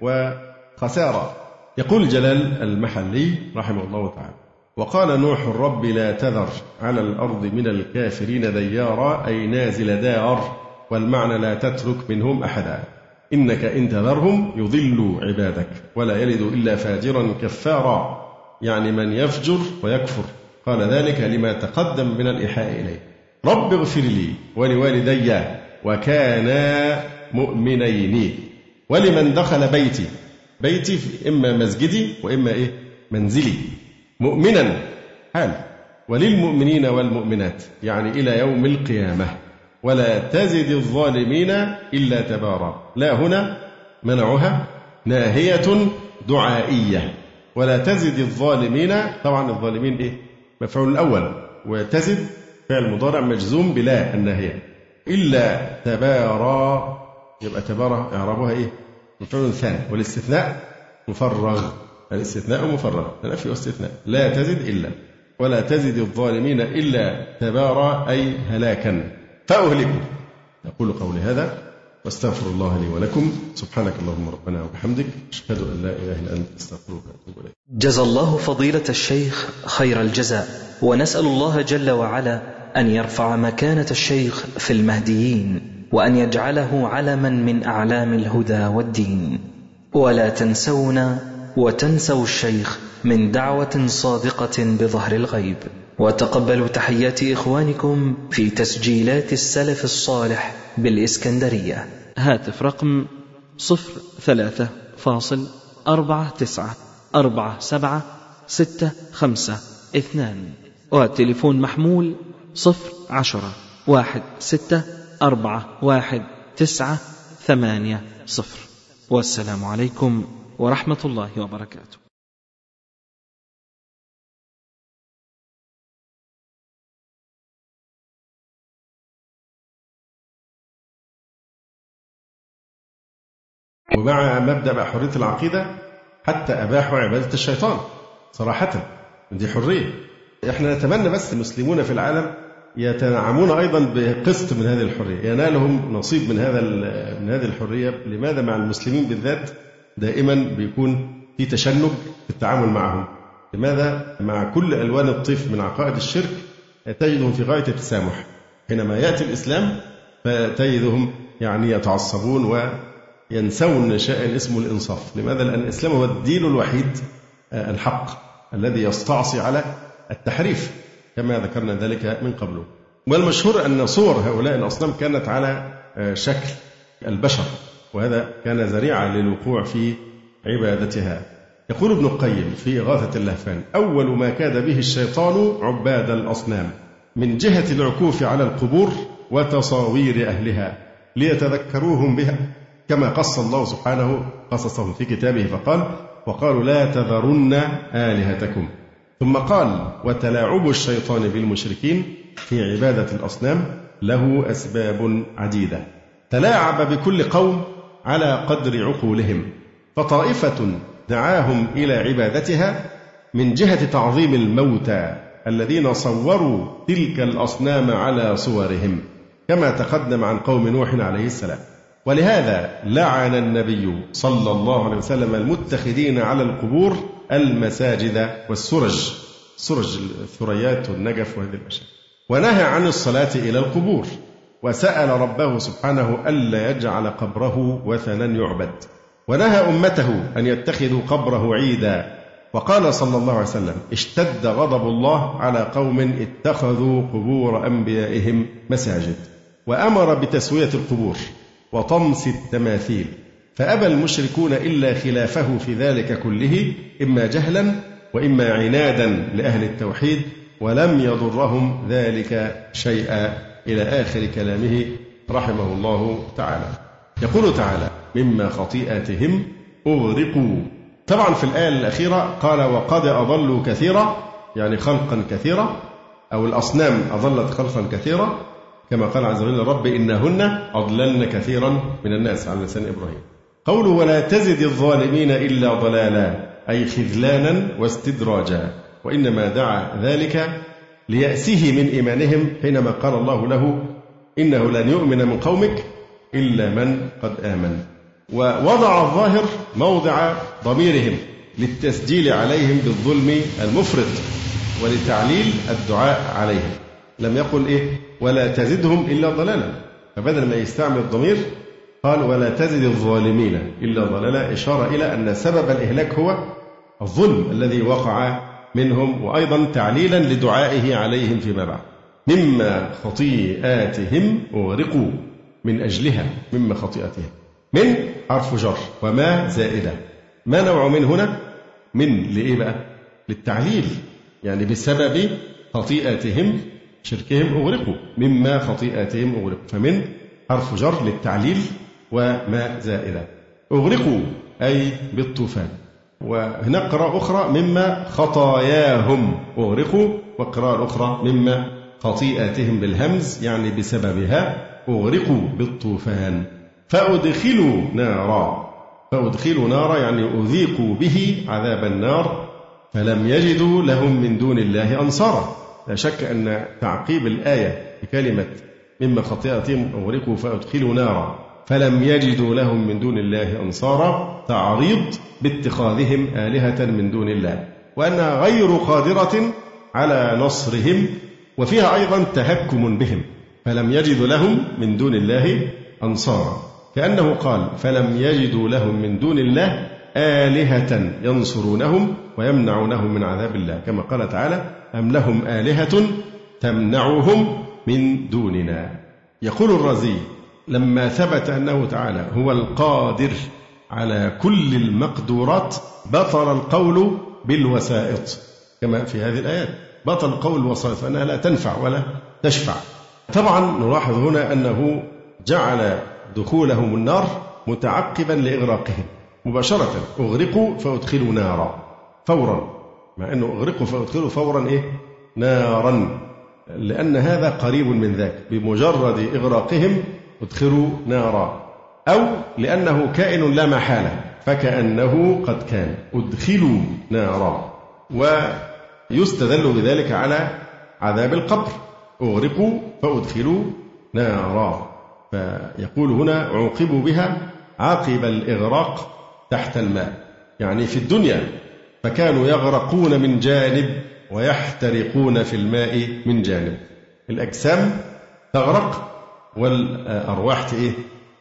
وخسارة 0.00 1.41
يقول 1.78 2.08
جلال 2.08 2.62
المحلي 2.62 3.34
رحمه 3.56 3.84
الله 3.84 4.12
تعالى 4.14 4.34
وقال 4.76 5.20
نوح 5.20 5.40
الرب 5.40 5.84
لا 5.84 6.12
تذر 6.12 6.48
على 6.82 7.00
الأرض 7.00 7.44
من 7.54 7.66
الكافرين 7.66 8.52
ديارا 8.54 9.26
أي 9.26 9.46
نازل 9.46 10.00
دار 10.00 10.56
والمعنى 10.90 11.38
لا 11.38 11.54
تترك 11.54 11.96
منهم 12.08 12.42
أحدا. 12.42 12.84
إنك 13.32 13.64
إن 13.64 13.88
تذرهم 13.88 14.52
يضلوا 14.56 15.20
عبادك 15.24 15.68
ولا 15.96 16.16
يلد 16.22 16.40
إلا 16.40 16.76
فاجرا 16.76 17.34
كفارا 17.42 18.26
يعني 18.62 18.92
من 18.92 19.12
يفجر 19.12 19.58
ويكفر. 19.82 20.24
قال 20.66 20.82
ذلك 20.82 21.20
لما 21.20 21.52
تقدم 21.52 22.18
من 22.18 22.26
الإيحاء 22.26 22.70
إليه. 22.80 23.00
رب 23.44 23.72
اغفر 23.72 24.00
لي 24.00 24.28
ولوالدي 24.56 25.40
وكانا 25.84 27.00
مؤمنين. 27.32 28.38
ولمن 28.88 29.34
دخل 29.34 29.68
بيتي 29.68 30.06
بيتي 30.62 30.98
إما 31.28 31.56
مسجدي 31.56 32.14
وإما 32.22 32.50
إيه؟ 32.50 32.70
منزلي. 33.10 33.54
مؤمنا. 34.20 34.82
حال 35.34 35.52
وللمؤمنين 36.08 36.86
والمؤمنات. 36.86 37.62
يعني 37.82 38.10
إلى 38.10 38.38
يوم 38.38 38.66
القيامة. 38.66 39.26
ولا 39.82 40.18
تزد 40.18 40.70
الظالمين 40.70 41.50
إلا 41.94 42.20
تبارا. 42.20 42.92
لا 42.96 43.12
هنا 43.14 43.56
منعها 44.02 44.66
ناهية 45.06 45.86
دعائية. 46.28 47.14
ولا 47.54 47.78
تزد 47.78 48.18
الظالمين. 48.18 48.94
طبعا 49.24 49.50
الظالمين 49.50 49.96
إيه؟ 49.96 50.12
مفعول 50.60 50.92
الأول. 50.92 51.34
وتزد 51.66 52.26
فعل 52.68 52.90
مضارع 52.90 53.20
مجزوم 53.20 53.74
بلا 53.74 54.14
الناهية. 54.14 54.62
إلا 55.08 55.56
تبارا. 55.84 56.98
يبقى 57.42 57.60
تبارا 57.60 58.10
إعرابها 58.14 58.50
إيه؟ 58.50 58.72
مفعول 59.22 59.52
ثاني 59.52 59.78
والاستثناء 59.90 60.68
مفرغ. 61.08 61.70
الاستثناء 62.12 62.66
مفرغ. 62.66 63.06
النفي 63.24 63.48
واستثناء 63.48 63.90
لا 64.06 64.42
تزد 64.42 64.60
إلا 64.68 64.90
ولا 65.38 65.60
تزد 65.60 65.98
الظالمين 65.98 66.60
إلا 66.60 67.26
تبارى 67.40 68.06
أي 68.08 68.38
هلاكا. 68.38 69.10
فأهلكوا. 69.46 70.00
أقول 70.66 70.92
قولي 70.92 71.20
هذا 71.20 71.58
واستغفر 72.04 72.46
الله 72.46 72.78
لي 72.80 72.88
ولكم. 72.88 73.32
سبحانك 73.54 73.92
اللهم 74.00 74.28
ربنا 74.28 74.62
وبحمدك 74.62 75.06
أشهد 75.32 75.58
أن 75.58 75.82
لا 75.82 75.90
إله 75.90 76.20
إلا 76.20 76.36
أنت 76.36 76.46
أستغفرك 76.60 76.88
وأتوب 76.88 77.44
إليك. 77.44 77.52
جزى 77.70 78.02
الله 78.02 78.36
فضيلة 78.36 78.84
الشيخ 78.88 79.50
خير 79.66 80.00
الجزاء. 80.00 80.48
ونسأل 80.82 81.26
الله 81.26 81.62
جل 81.62 81.90
وعلا 81.90 82.42
أن 82.76 82.90
يرفع 82.90 83.36
مكانة 83.36 83.86
الشيخ 83.90 84.46
في 84.58 84.72
المهديين. 84.72 85.71
وأن 85.92 86.16
يجعله 86.16 86.88
علما 86.88 87.30
من 87.30 87.64
أعلام 87.64 88.14
الهدى 88.14 88.66
والدين. 88.66 89.38
ولا 89.94 90.28
تنسونا 90.28 91.18
وتنسوا 91.56 92.24
الشيخ 92.24 92.78
من 93.04 93.30
دعوة 93.30 93.86
صادقة 93.86 94.64
بظهر 94.80 95.12
الغيب. 95.12 95.56
وتقبلوا 95.98 96.68
تحيات 96.68 97.22
إخوانكم 97.22 98.16
في 98.30 98.50
تسجيلات 98.50 99.32
السلف 99.32 99.84
الصالح 99.84 100.54
بالإسكندرية. 100.78 101.86
هاتف 102.18 102.62
رقم 102.62 103.06
صفر 103.58 104.00
ثلاثة 104.20 104.68
فاصل 104.96 105.46
أربعة 105.88 106.30
تسعة 106.30 106.76
أربعة 107.14 107.60
سبعة 107.60 108.02
ستة 108.46 108.90
خمسة 109.12 109.58
اثنان. 109.96 110.36
وتليفون 110.90 111.60
محمول 111.60 112.16
صفر 112.54 112.92
عشرة 113.10 113.52
واحد 113.86 114.22
ستة 114.38 114.82
أربعة 115.22 115.84
واحد 115.84 116.22
تسعة 116.56 116.96
ثمانية 117.46 118.24
صفر. 118.26 118.58
والسلام 119.10 119.64
عليكم 119.64 120.38
ورحمة 120.58 120.98
الله 121.04 121.40
وبركاته. 121.42 121.98
ومع 133.98 134.38
مبدأ 134.38 134.84
حرية 134.84 135.16
العقيدة 135.16 135.76
حتى 136.24 136.52
أباحوا 136.52 136.98
عبادة 136.98 137.34
الشيطان. 137.34 137.80
صراحة 138.32 138.72
دي 139.32 139.48
حرية. 139.48 140.08
إحنا 140.50 140.78
نتمنى 140.78 141.08
بس 141.08 141.32
المسلمون 141.32 141.82
في 141.82 141.92
العالم 141.92 142.51
يتنعمون 142.76 143.50
أيضا 143.50 143.92
بقسط 143.94 144.52
من 144.52 144.66
هذه 144.66 144.82
الحرية، 144.82 145.30
ينالهم 145.30 145.92
نصيب 145.92 146.30
من 146.30 146.38
هذا 146.38 146.60
من 147.20 147.30
هذه 147.30 147.44
الحرية، 147.44 147.90
لماذا 148.06 148.42
مع 148.42 148.56
المسلمين 148.56 149.04
بالذات 149.04 149.50
دائما 149.96 150.34
بيكون 150.34 151.22
في 151.38 151.46
تشنج 151.46 151.90
في 152.24 152.30
التعامل 152.30 152.68
معهم؟ 152.68 153.04
لماذا 153.54 154.16
مع 154.20 154.44
كل 154.44 154.74
ألوان 154.74 155.08
الطيف 155.08 155.52
من 155.52 155.60
عقائد 155.60 155.96
الشرك 155.96 156.30
تجدهم 157.00 157.32
في 157.32 157.42
غاية 157.42 157.68
التسامح، 157.68 158.26
حينما 158.68 158.98
يأتي 158.98 159.24
الإسلام 159.24 159.76
فتجدهم 160.24 161.12
يعني 161.40 161.70
يتعصبون 161.70 162.68
وينسون 163.30 163.98
شيئا 163.98 164.36
اسمه 164.36 164.58
الإنصاف، 164.58 165.16
لماذا؟ 165.16 165.44
لأن 165.44 165.60
الإسلام 165.60 165.92
هو 165.92 166.04
الدين 166.04 166.44
الوحيد 166.44 166.98
الحق 167.52 168.10
الذي 168.54 168.82
يستعصي 168.82 169.40
على 169.40 169.64
التحريف 170.10 170.81
كما 171.16 171.38
ذكرنا 171.38 171.74
ذلك 171.74 172.18
من 172.22 172.32
قبل. 172.32 172.62
والمشهور 173.06 173.66
أن 173.66 173.86
صور 173.86 174.14
هؤلاء 174.14 174.54
الأصنام 174.54 174.92
كانت 175.00 175.28
على 175.28 175.72
آه، 175.96 176.14
شكل 176.14 176.48
البشر 177.06 177.44
وهذا 177.94 178.28
كان 178.44 178.60
ذريعة 178.60 179.16
للوقوع 179.16 179.64
في 179.64 179.94
عبادتها. 180.46 181.22
يقول 181.70 181.90
ابن 181.92 182.04
القيم 182.04 182.54
في 182.64 182.80
إغاثة 182.80 183.18
اللهفان 183.18 183.62
أول 183.74 184.18
ما 184.18 184.30
كاد 184.30 184.66
به 184.66 184.78
الشيطان 184.78 185.58
عباد 185.62 186.10
الأصنام 186.10 186.70
من 187.16 187.38
جهة 187.38 187.72
العكوف 187.72 188.22
على 188.22 188.44
القبور 188.44 188.90
وتصاوير 189.30 190.28
أهلها 190.28 190.78
ليتذكروهم 191.16 192.16
بها. 192.16 192.36
كما 192.88 193.08
قص 193.08 193.38
الله 193.38 193.64
سبحانه 193.64 194.24
قصصهم 194.50 194.92
في 194.92 195.04
كتابه 195.04 195.46
فقال 195.46 195.86
وقالوا 196.26 196.64
لا 196.64 196.92
تذرن 196.92 197.52
آلهتكم. 197.94 198.68
ثم 199.20 199.36
قال 199.36 199.88
وتلاعب 200.04 200.68
الشيطان 200.68 201.28
بالمشركين 201.28 202.14
في 202.36 202.72
عبادة 202.72 203.12
الأصنام 203.12 203.64
له 204.02 204.50
أسباب 204.50 205.24
عديدة. 205.36 205.84
تلاعب 206.30 206.90
بكل 206.90 207.22
قوم 207.22 207.62
على 208.04 208.44
قدر 208.48 208.84
عقولهم 208.84 209.44
فطائفة 209.96 210.68
دعاهم 211.08 211.66
إلى 211.76 211.94
عبادتها 211.94 212.84
من 213.34 213.54
جهة 213.54 213.84
تعظيم 213.84 214.34
الموتى 214.34 215.16
الذين 215.46 215.94
صوروا 215.94 216.66
تلك 216.88 217.20
الأصنام 217.20 217.90
على 217.90 218.36
صورهم 218.36 219.00
كما 219.48 219.70
تقدم 219.70 220.24
عن 220.24 220.38
قوم 220.38 220.68
نوح 220.68 220.94
عليه 220.94 221.26
السلام. 221.26 221.58
ولهذا 222.06 222.70
لعن 222.84 223.34
النبي 223.34 224.02
صلى 224.12 224.50
الله 224.50 224.84
عليه 224.84 224.96
وسلم 224.96 225.34
المتخذين 225.34 226.18
على 226.18 226.42
القبور 226.42 226.96
المساجد 227.32 228.30
والسرج. 228.48 229.12
سرج 229.56 229.98
الثريات 230.22 230.90
والنجف 230.90 231.38
وهذه 231.38 231.54
الأشياء. 231.54 231.86
ونهى 232.28 232.62
عن 232.62 232.86
الصلاة 232.86 233.34
إلى 233.34 233.58
القبور. 233.58 234.06
وسأل 234.62 235.08
ربه 235.08 235.58
سبحانه 235.58 236.18
ألا 236.26 236.70
يجعل 236.70 237.10
قبره 237.10 237.82
وثنا 237.86 238.24
يعبد. 238.24 238.70
ونهى 239.28 239.68
أمته 239.68 240.22
أن 240.36 240.46
يتخذوا 240.46 241.00
قبره 241.08 241.54
عيدا. 241.54 242.18
وقال 242.52 242.94
صلى 242.94 243.16
الله 243.16 243.32
عليه 243.32 243.42
وسلم 243.42 243.74
اشتد 243.92 244.46
غضب 244.46 244.86
الله 244.86 245.40
على 245.40 245.70
قوم 245.74 246.00
اتخذوا 246.00 247.02
قبور 247.02 247.66
أنبيائهم 247.66 248.46
مساجد. 248.70 249.16
وأمر 249.66 250.14
بتسوية 250.14 250.70
القبور 250.74 251.16
وطمس 251.72 252.26
التماثيل. 252.26 253.06
فأبى 253.54 253.86
المشركون 253.86 254.52
إلا 254.52 254.94
خلافه 254.94 255.58
في 255.58 255.74
ذلك 255.74 256.20
كله 256.20 256.72
إما 257.02 257.26
جهلا 257.26 257.74
وإما 258.14 258.52
عنادا 258.52 259.06
لأهل 259.34 259.64
التوحيد 259.64 260.22
ولم 260.60 261.00
يضرهم 261.00 261.88
ذلك 261.88 262.62
شيئا 262.72 263.38
إلى 263.66 263.82
آخر 263.82 264.26
كلامه 264.26 264.86
رحمه 265.30 265.72
الله 265.72 266.24
تعالى. 266.36 266.68
يقول 267.22 267.54
تعالى 267.54 267.90
مما 268.14 268.48
خطيئاتهم 268.48 269.42
أغرقوا. 269.86 270.56
طبعا 271.06 271.34
في 271.34 271.44
الآية 271.44 271.68
الأخيرة 271.68 272.38
قال 272.42 272.60
وقد 272.60 273.06
أضلوا 273.06 273.62
كثيرا 273.66 274.16
يعني 274.56 274.76
خلقا 274.76 275.22
كثيرا 275.30 275.76
أو 276.32 276.46
الأصنام 276.46 277.00
أضلت 277.12 277.50
خلقا 277.50 277.88
كثيرا 277.92 278.38
كما 278.90 279.06
قال 279.06 279.24
عز 279.24 279.42
وجل 279.42 279.58
رب 279.58 279.86
إنهن 279.86 280.40
أضللن 280.74 281.24
كثيرا 281.24 281.70
من 282.04 282.12
الناس 282.12 282.48
على 282.48 282.60
لسان 282.64 282.82
إبراهيم. 282.82 283.31
قوله 283.64 283.90
ولا 283.90 284.20
تزد 284.20 284.62
الظالمين 284.62 285.30
إلا 285.30 285.74
ضلالا 285.74 286.52
أي 286.70 286.86
خذلانا 286.86 287.68
واستدراجا 287.78 288.74
وإنما 289.04 289.48
دعا 289.48 290.02
ذلك 290.02 290.60
ليأسه 291.08 291.72
من 291.72 291.88
إيمانهم 291.88 292.50
حينما 292.62 292.90
قال 292.90 293.14
الله 293.14 293.46
له 293.48 293.84
إنه 294.38 294.70
لن 294.70 294.88
يؤمن 294.88 295.18
من 295.18 295.40
قومك 295.40 295.84
إلا 296.34 296.68
من 296.70 297.08
قد 297.22 297.44
آمن. 297.44 297.78
ووضع 298.32 299.02
الظاهر 299.02 299.44
موضع 299.76 300.32
ضميرهم 300.64 301.16
للتسجيل 301.58 302.32
عليهم 302.32 302.78
بالظلم 302.84 303.40
المفرط 303.62 304.12
ولتعليل 304.84 305.52
الدعاء 305.70 306.34
عليهم. 306.36 306.70
لم 307.18 307.36
يقل 307.36 307.66
إيه؟ 307.66 308.00
ولا 308.20 308.46
تزدهم 308.46 309.06
إلا 309.10 309.30
ضلالا. 309.30 309.68
فبدل 310.16 310.46
ما 310.46 310.56
يستعمل 310.56 310.98
الضمير 310.98 311.36
قال 312.04 312.22
ولا 312.22 312.50
تزد 312.50 312.84
الظالمين 312.84 313.54
إلا 313.82 314.04
ضلالا 314.04 314.52
إشارة 314.52 314.94
إلى 314.94 315.14
أن 315.14 315.34
سبب 315.34 315.70
الإهلاك 315.70 316.14
هو 316.14 316.38
الظلم 317.02 317.50
الذي 317.50 317.82
وقع 317.82 318.40
منهم 318.74 319.24
وأيضا 319.24 319.64
تعليلا 319.64 320.18
لدعائه 320.18 320.96
عليهم 320.96 321.40
فيما 321.40 321.64
بعد. 321.64 321.78
مما 322.26 322.90
خطيئاتهم 323.04 324.38
أغرقوا 324.54 325.10
من 325.64 325.80
أجلها 325.80 326.26
مما 326.52 326.74
خطيئتهم 326.74 327.30
من 327.72 327.94
حرف 328.30 328.54
جر 328.62 328.76
وما 329.02 329.48
زائدة. 329.48 329.92
ما 330.46 330.62
نوع 330.62 330.88
من 330.88 331.04
هنا؟ 331.04 331.36
من 331.94 332.22
لإيه 332.22 332.56
بقى؟ 332.56 332.74
للتعليل. 333.28 333.84
يعني 334.44 334.64
بسبب 334.64 335.30
خطيئاتهم 335.74 336.60
شركهم 337.02 337.56
أغرقوا. 337.56 337.94
مما 338.18 338.58
خطيئاتهم 338.58 339.34
أغرقوا. 339.34 339.68
فمن 339.68 340.02
حرف 340.50 340.74
جر 340.74 341.04
للتعليل 341.04 341.58
وما 342.12 342.80
زائدة. 342.80 343.22
أغرقوا 343.72 344.20
أي 344.62 344.92
بالطوفان. 345.12 345.68
وهناك 346.20 346.82
قراءة 346.82 347.16
أخرى 347.16 347.62
مما 347.62 348.04
خطاياهم. 348.08 349.34
أغرقوا 349.58 350.08
وقراءة 350.38 350.84
أخرى 350.84 351.20
مما 351.24 351.66
خطيئاتهم 352.00 352.80
بالهمز 352.80 353.44
يعني 353.44 353.70
بسببها. 353.70 354.56
أغرقوا 354.88 355.40
بالطوفان. 355.58 356.44
فأدخلوا 356.88 357.82
نارا. 357.94 358.72
فأدخلوا 359.12 359.68
نارا 359.68 359.98
يعني 359.98 360.40
أذيقوا 360.40 360.94
به 360.94 361.44
عذاب 361.48 361.84
النار. 361.84 362.48
فلم 362.92 363.28
يجدوا 363.28 363.82
لهم 363.82 364.22
من 364.22 364.38
دون 364.38 364.58
الله 364.58 365.00
أنصارا. 365.00 365.56
لا 365.88 365.94
شك 365.94 366.24
أن 366.24 366.64
تعقيب 366.80 367.26
الآية 367.26 367.82
بكلمة 368.02 368.46
مما 369.00 369.22
خطيئتهم 369.22 369.90
أغرقوا 369.94 370.36
فأدخلوا 370.36 370.94
نارا. 370.94 371.51
فلم 371.66 372.02
يجدوا 372.02 372.54
لهم 372.54 372.88
من 372.88 373.00
دون 373.00 373.18
الله 373.18 373.62
أنصارا 373.62 374.44
تعريض 374.48 375.04
باتخاذهم 375.42 376.26
آلهة 376.36 376.84
من 376.84 377.10
دون 377.10 377.28
الله. 377.28 377.64
وأنها 377.96 378.40
غير 378.44 378.66
قادرة 378.66 379.52
على 379.94 380.38
نصرهم 380.40 381.06
وفيها 381.58 381.94
أيضا 381.94 382.22
تهكم 382.22 382.98
بهم. 382.98 383.22
فلم 383.64 383.92
يجدوا 383.92 384.26
لهم 384.26 384.64
من 384.78 384.96
دون 384.96 385.14
الله 385.14 385.68
أنصارا. 386.02 386.56
كأنه 386.96 387.34
قال 387.34 387.68
فلم 387.78 388.16
يجدوا 388.16 388.68
لهم 388.68 389.02
من 389.02 389.18
دون 389.18 389.38
الله 389.38 389.88
آلهة 390.16 391.12
ينصرونهم 391.22 392.14
ويمنعونهم 392.38 393.14
من 393.14 393.22
عذاب 393.22 393.56
الله. 393.56 393.80
كما 393.86 394.02
قال 394.02 394.28
تعالى 394.28 394.64
أم 394.94 395.12
لهم 395.12 395.46
آلهة 395.46 396.02
تمنعهم 396.60 397.58
من 397.86 398.28
دوننا. 398.28 398.90
يقول 399.42 399.70
الرازي 399.70 400.14
لما 400.68 401.08
ثبت 401.08 401.50
أنه 401.50 401.86
تعالى 401.86 402.26
هو 402.34 402.52
القادر 402.52 403.30
على 403.90 404.38
كل 404.42 404.74
المقدورات 404.74 405.76
بطل 406.12 406.52
القول 406.52 407.18
بالوسائط 407.44 408.38
كما 408.80 409.04
في 409.04 409.20
هذه 409.20 409.38
الآيات. 409.38 409.68
بطل 410.06 410.28
القول 410.28 410.60
بالوسائط 410.60 410.96
فإنها 410.96 411.24
لا 411.24 411.36
تنفع 411.36 411.78
ولا 411.78 412.02
تشفع. 412.42 412.74
طبعا 413.32 413.78
نلاحظ 413.78 414.14
هنا 414.14 414.52
أنه 414.52 415.02
جعل 415.46 415.98
دخولهم 416.36 416.94
النار 416.94 417.26
متعقبا 417.66 418.32
لإغراقهم 418.32 419.04
مباشرة. 419.44 419.94
أغرقوا 420.20 420.78
فأدخلوا 420.78 421.32
نارا 421.32 421.82
فورا. 422.26 422.82
مع 423.18 423.32
أنه 423.32 423.46
أغرقوا 423.46 423.86
فأدخلوا 423.86 424.28
فورا 424.28 424.66
إيه؟ 424.66 425.00
نارا. 425.36 426.20
لأن 426.76 427.16
هذا 427.16 427.50
قريب 427.50 427.86
من 427.86 428.14
ذاك 428.14 428.34
بمجرد 428.50 429.28
إغراقهم 429.34 430.02
ادخلوا 430.42 430.88
نارا. 431.06 431.72
أو 432.08 432.26
لأنه 432.58 433.12
كائن 433.12 433.52
لا 433.54 433.66
محالة 433.66 434.20
فكأنه 434.46 435.44
قد 435.46 435.62
كان. 435.62 435.94
أدخلوا 436.14 436.80
نارا. 437.10 437.72
ويستدل 439.10 439.72
بذلك 439.72 440.12
على 440.12 440.58
عذاب 441.00 441.34
القبر. 441.34 441.68
أغرقوا 442.22 442.78
فأدخلوا 443.02 443.64
نارا. 444.14 444.92
فيقول 445.30 446.10
هنا 446.10 446.40
عوقبوا 446.40 447.02
بها 447.02 447.36
عقب 447.78 448.24
الإغراق 448.24 449.18
تحت 449.50 449.76
الماء. 449.76 450.12
يعني 450.60 450.86
في 450.86 450.96
الدنيا 450.96 451.48
فكانوا 452.02 452.46
يغرقون 452.46 453.20
من 453.20 453.40
جانب 453.40 454.02
ويحترقون 454.30 455.42
في 455.42 455.56
الماء 455.56 456.08
من 456.26 456.42
جانب. 456.42 456.76
الأجسام 457.30 457.90
تغرق 458.52 459.11
والأرواح 459.56 460.72
إيه؟ 460.72 460.92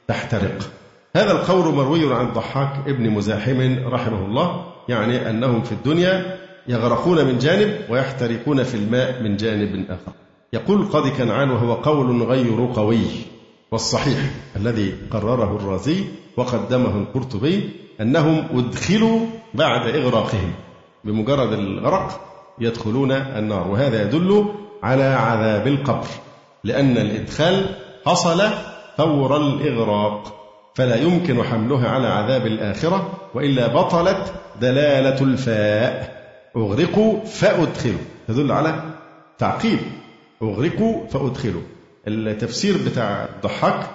تحترق. 0.07 0.71
هذا 1.15 1.31
القول 1.31 1.75
مروي 1.75 2.13
عن 2.13 2.25
الضحاك 2.25 2.87
ابن 2.87 3.09
مزاحم 3.09 3.79
رحمه 3.87 4.25
الله 4.25 4.65
يعني 4.89 5.29
أنهم 5.29 5.61
في 5.61 5.71
الدنيا 5.71 6.37
يغرقون 6.67 7.25
من 7.25 7.37
جانب 7.37 7.77
ويحترقون 7.89 8.63
في 8.63 8.75
الماء 8.75 9.23
من 9.23 9.37
جانب 9.37 9.85
آخر. 9.89 10.11
يقول 10.53 10.85
قاضي 10.85 11.09
كنعان 11.09 11.49
وهو 11.49 11.73
قول 11.73 12.23
غير 12.23 12.69
قوي 12.75 13.05
والصحيح 13.71 14.19
الذي 14.55 14.93
قرره 15.11 15.55
الرازي 15.55 16.03
وقدمه 16.37 16.97
القرطبي 16.97 17.69
أنهم 18.01 18.45
أدخلوا 18.53 19.19
بعد 19.53 19.95
إغراقهم. 19.95 20.51
بمجرد 21.03 21.53
الغرق 21.53 22.21
يدخلون 22.59 23.11
النار 23.11 23.67
وهذا 23.67 24.01
يدل 24.01 24.45
على 24.83 25.03
عذاب 25.03 25.67
القبر 25.67 26.07
لأن 26.63 26.97
الإدخال 26.97 27.75
حصل 28.05 28.41
فور 28.97 29.37
الإغراق. 29.37 30.37
فلا 30.75 30.95
يمكن 30.95 31.43
حملها 31.43 31.89
على 31.89 32.07
عذاب 32.07 32.47
الآخرة 32.47 33.11
وإلا 33.33 33.67
بطلت 33.67 34.33
دلالة 34.61 35.23
الفاء. 35.23 36.21
أغرقوا 36.57 37.25
فأدخلوا. 37.25 37.99
تدل 38.27 38.51
على 38.51 38.83
تعقيب. 39.37 39.79
أغرقوا 40.43 41.07
فأدخلوا. 41.07 41.61
التفسير 42.07 42.75
بتاع 42.85 43.27
الضحاك 43.35 43.89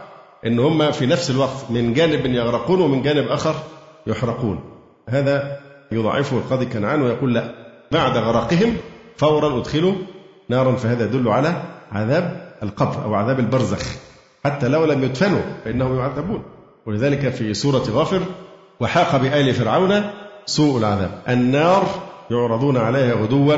إن 0.46 0.58
هم 0.58 0.90
في 0.90 1.06
نفس 1.06 1.30
الوقت 1.30 1.70
من 1.70 1.94
جانب 1.94 2.26
يغرقون 2.26 2.80
ومن 2.80 3.02
جانب 3.02 3.28
آخر 3.28 3.54
يحرقون. 4.06 4.60
هذا 5.08 5.58
يضعفه 5.92 6.36
القاضي 6.36 6.66
كنعان 6.66 7.02
ويقول 7.02 7.34
لا 7.34 7.54
بعد 7.92 8.16
غرقهم 8.16 8.76
فورا 9.16 9.58
أدخلوا 9.58 9.92
نارا. 10.48 10.72
فهذا 10.72 11.04
يدل 11.04 11.28
على 11.28 11.62
عذاب 11.92 12.45
القبر 12.62 13.04
أو 13.04 13.14
عذاب 13.14 13.38
البرزخ. 13.38 13.82
حتى 14.44 14.68
لو 14.68 14.84
لم 14.84 15.04
يدفنوا 15.04 15.42
فإنهم 15.64 15.98
يعذبون. 15.98 16.42
ولذلك 16.86 17.28
في 17.28 17.54
سورة 17.54 17.84
غافر 17.90 18.22
وحاق 18.80 19.16
بآل 19.16 19.54
فرعون 19.54 20.10
سوء 20.46 20.78
العذاب. 20.78 21.10
النار 21.28 21.86
يعرضون 22.30 22.76
عليها 22.76 23.14
غدوا 23.14 23.56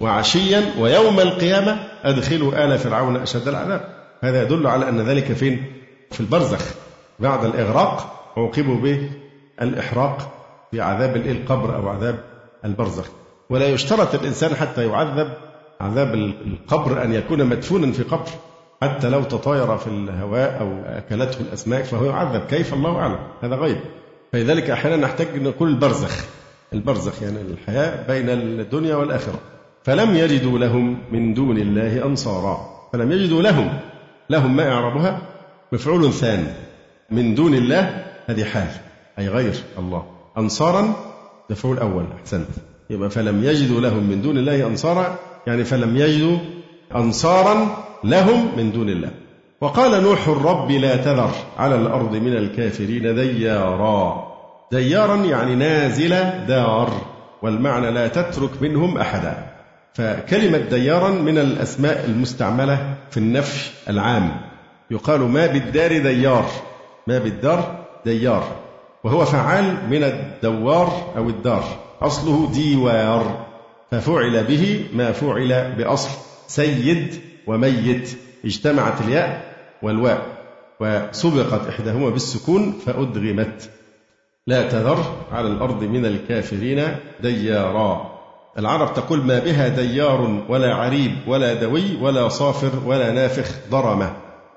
وعشيا 0.00 0.74
ويوم 0.78 1.20
القيامة 1.20 1.78
أدخلوا 2.04 2.64
آل 2.64 2.78
فرعون 2.78 3.16
أشد 3.16 3.48
العذاب. 3.48 3.80
هذا 4.20 4.42
يدل 4.42 4.66
على 4.66 4.88
أن 4.88 5.00
ذلك 5.00 5.32
فين؟ 5.32 5.72
في 6.10 6.20
البرزخ. 6.20 6.74
بعد 7.18 7.44
الإغراق 7.44 8.22
عوقبوا 8.36 8.76
بالإحراق 8.76 10.32
في 10.70 10.80
عذاب 10.80 11.16
القبر 11.16 11.76
أو 11.76 11.88
عذاب 11.88 12.18
البرزخ. 12.64 13.04
ولا 13.50 13.68
يشترط 13.68 14.14
الإنسان 14.14 14.54
حتى 14.54 14.86
يعذب 14.86 15.32
عذاب 15.80 16.14
القبر 16.14 17.04
أن 17.04 17.12
يكون 17.12 17.44
مدفونا 17.44 17.92
في 17.92 18.02
قبر 18.02 18.28
حتى 18.82 19.08
لو 19.08 19.22
تطاير 19.22 19.76
في 19.78 19.86
الهواء 19.86 20.60
أو 20.60 20.82
أكلته 20.84 21.40
الأسماك 21.40 21.84
فهو 21.84 22.04
يعذب 22.04 22.46
كيف؟ 22.46 22.74
الله 22.74 22.96
أعلم 22.96 23.18
هذا 23.42 23.56
غيب. 23.56 23.76
فلذلك 24.32 24.70
أحيانا 24.70 24.96
نحتاج 24.96 25.42
نقول 25.42 25.68
البرزخ 25.68 26.24
البرزخ 26.72 27.22
يعني 27.22 27.40
الحياة 27.40 28.06
بين 28.06 28.28
الدنيا 28.30 28.96
والآخرة. 28.96 29.38
فلم 29.84 30.16
يجدوا 30.16 30.58
لهم 30.58 30.98
من 31.12 31.34
دون 31.34 31.58
الله 31.58 32.06
أنصارا. 32.06 32.88
فلم 32.92 33.12
يجدوا 33.12 33.42
لهم 33.42 33.78
لهم 34.30 34.56
ما 34.56 34.72
إعرابها 34.72 35.22
مفعول 35.72 36.12
ثاني 36.12 36.48
من 37.10 37.34
دون 37.34 37.54
الله 37.54 38.04
هذه 38.26 38.44
حال 38.44 38.68
أي 39.18 39.28
غير 39.28 39.54
الله. 39.78 40.06
أنصارا 40.38 40.94
مفعول 41.50 41.78
أول 41.78 42.04
أحسنت. 42.20 42.48
يبقى 42.90 43.10
فلم 43.10 43.44
يجدوا 43.44 43.80
لهم 43.80 44.08
من 44.08 44.22
دون 44.22 44.38
الله 44.38 44.66
أنصارا 44.66 45.18
يعني 45.46 45.64
فلم 45.64 45.96
يجدوا 45.96 46.38
أنصارا 46.96 47.76
لهم 48.04 48.48
من 48.56 48.72
دون 48.72 48.88
الله. 48.88 49.10
وقال 49.60 50.02
نوح 50.02 50.28
الرب 50.28 50.70
لا 50.70 50.96
تذر 50.96 51.30
على 51.58 51.74
الأرض 51.74 52.16
من 52.16 52.36
الكافرين 52.36 53.14
ديارا. 53.14 54.30
ديارا 54.72 55.16
يعني 55.16 55.54
نازل 55.54 56.16
دار 56.48 56.90
والمعنى 57.42 57.90
لا 57.90 58.08
تترك 58.08 58.50
منهم 58.60 58.98
أحدا. 58.98 59.46
فكلمة 59.94 60.58
ديارا 60.58 61.08
من 61.08 61.38
الأسماء 61.38 62.04
المستعملة 62.04 62.94
في 63.10 63.16
النفي 63.16 63.70
العام. 63.88 64.30
يقال 64.90 65.20
ما 65.20 65.46
بالدار 65.46 65.98
ديار 65.98 66.46
ما 67.06 67.18
بالدار 67.18 67.84
ديار. 68.04 68.44
وهو 69.04 69.24
فعال 69.24 69.76
من 69.90 70.04
الدوار 70.04 71.12
أو 71.16 71.28
الدار 71.28 71.64
أصله 72.02 72.50
ديوار. 72.52 73.49
ففعل 73.90 74.44
به 74.44 74.84
ما 74.92 75.12
فعل 75.12 75.72
بأصل. 75.78 76.10
سيد 76.46 77.14
وميت. 77.46 78.10
اجتمعت 78.44 79.00
الياء 79.00 79.54
والواء 79.82 80.26
وسبقت 80.80 81.68
إحداهما 81.68 82.10
بالسكون 82.10 82.72
فأدغمت. 82.86 83.70
لا 84.46 84.68
تذر 84.68 85.04
على 85.32 85.48
الأرض 85.48 85.84
من 85.84 86.06
الكافرين 86.06 86.96
ديارا. 87.22 88.20
العرب 88.58 88.94
تقول 88.94 89.18
ما 89.24 89.38
بها 89.38 89.68
ديار 89.68 90.44
ولا 90.48 90.74
عريب 90.74 91.12
ولا 91.26 91.54
دوي 91.54 91.96
ولا 92.00 92.28
صافر 92.28 92.70
ولا 92.86 93.10
نافخ 93.10 93.50
ضرمة. 93.70 94.12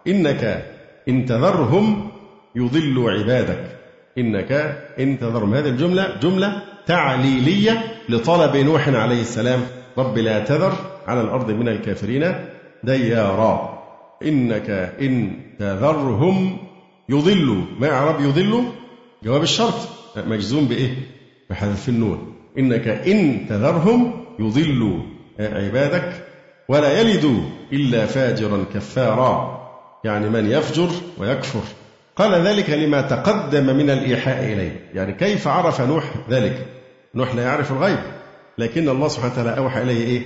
إنك 0.07 0.65
إن 1.09 1.25
تذرهم 1.25 2.11
يضلوا 2.55 3.11
عبادك. 3.11 3.79
إنك 4.17 4.51
إن 4.99 5.19
تذرهم. 5.19 5.53
هذه 5.53 5.69
الجملة 5.69 6.15
جملة 6.21 6.72
تعليلية 6.87 7.83
لطلب 8.09 8.57
نوح 8.57 8.87
عليه 8.89 9.21
السلام. 9.21 9.61
رب 9.97 10.17
لا 10.17 10.39
تذر 10.39 10.73
على 11.07 11.21
الأرض 11.21 11.51
من 11.51 11.67
الكافرين 11.67 12.35
ديارا. 12.83 13.83
إنك 14.23 14.69
إن 15.01 15.39
تذرهم 15.59 16.57
يضلوا 17.09 17.61
ما 17.79 17.89
إعراب 17.89 18.21
يضلوا 18.21 18.63
جواب 19.23 19.43
الشرط. 19.43 19.73
مجزوم 20.17 20.65
بإيه؟ 20.65 20.95
بحذف 21.49 21.89
النون. 21.89 22.33
إنك 22.57 22.87
إن 22.87 23.45
تذرهم 23.49 24.25
يضلوا 24.39 24.99
عبادك 25.39 26.11
ولا 26.69 26.99
يلدوا 26.99 27.41
إلا 27.73 28.05
فاجرا 28.05 28.65
كفارا. 28.73 29.63
يعني 30.03 30.29
من 30.29 30.51
يفجر 30.51 30.89
ويكفر. 31.17 31.63
قال 32.15 32.47
ذلك 32.47 32.69
لما 32.69 33.01
تقدم 33.01 33.75
من 33.77 33.89
الإيحاء 33.89 34.43
إليه. 34.43 34.89
يعني 34.93 35.13
كيف 35.13 35.47
عرف 35.47 35.81
نوح 35.81 36.03
ذلك؟ 36.29 36.65
نوح 37.15 37.35
لا 37.35 37.43
يعرف 37.43 37.71
الغيب. 37.71 37.99
لكن 38.57 38.89
الله 38.89 39.07
سبحانه 39.07 39.33
وتعالى 39.33 39.57
أوحى 39.57 39.81
إليه 39.81 40.05
إيه؟ 40.05 40.21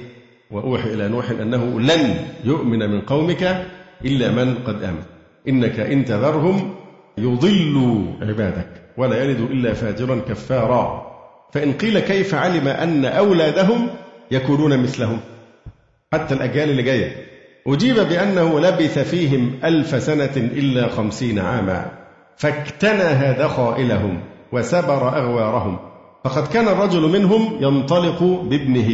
وأوحي 0.51 0.93
إلى 0.93 1.07
نوح 1.07 1.29
أنه 1.29 1.79
لن 1.79 2.25
يؤمن 2.43 2.89
من 2.89 3.01
قومك 3.01 3.65
إلا 4.05 4.31
من 4.31 4.55
قد 4.55 4.83
آمن. 4.83 5.03
إنك 5.47 5.79
إن 5.79 6.05
تذرهم 6.05 6.75
يضلوا 7.17 8.03
عبادك 8.21 8.69
ولا 8.97 9.23
يلدوا 9.23 9.47
إلا 9.47 9.73
فاجرا 9.73 10.21
كفارا. 10.29 11.07
فإن 11.53 11.73
قيل 11.73 11.99
كيف 11.99 12.35
علم 12.35 12.67
أن 12.67 13.05
أولادهم 13.05 13.89
يكونون 14.31 14.77
مثلهم؟ 14.77 15.19
حتى 16.13 16.33
الأجيال 16.33 16.69
اللي 16.69 16.83
جاية. 16.83 17.27
أجيب 17.67 17.95
بأنه 17.95 18.59
لبث 18.59 18.99
فيهم 18.99 19.59
ألف 19.63 20.03
سنة 20.03 20.31
إلا 20.35 20.87
خمسين 20.87 21.39
عاما 21.39 21.91
فاكتنى 22.37 23.33
دخائلهم 23.33 24.19
وسبر 24.51 25.17
أغوارهم. 25.17 25.79
فقد 26.23 26.47
كان 26.47 26.67
الرجل 26.67 27.01
منهم 27.01 27.57
ينطلق 27.63 28.23
بابنه 28.23 28.89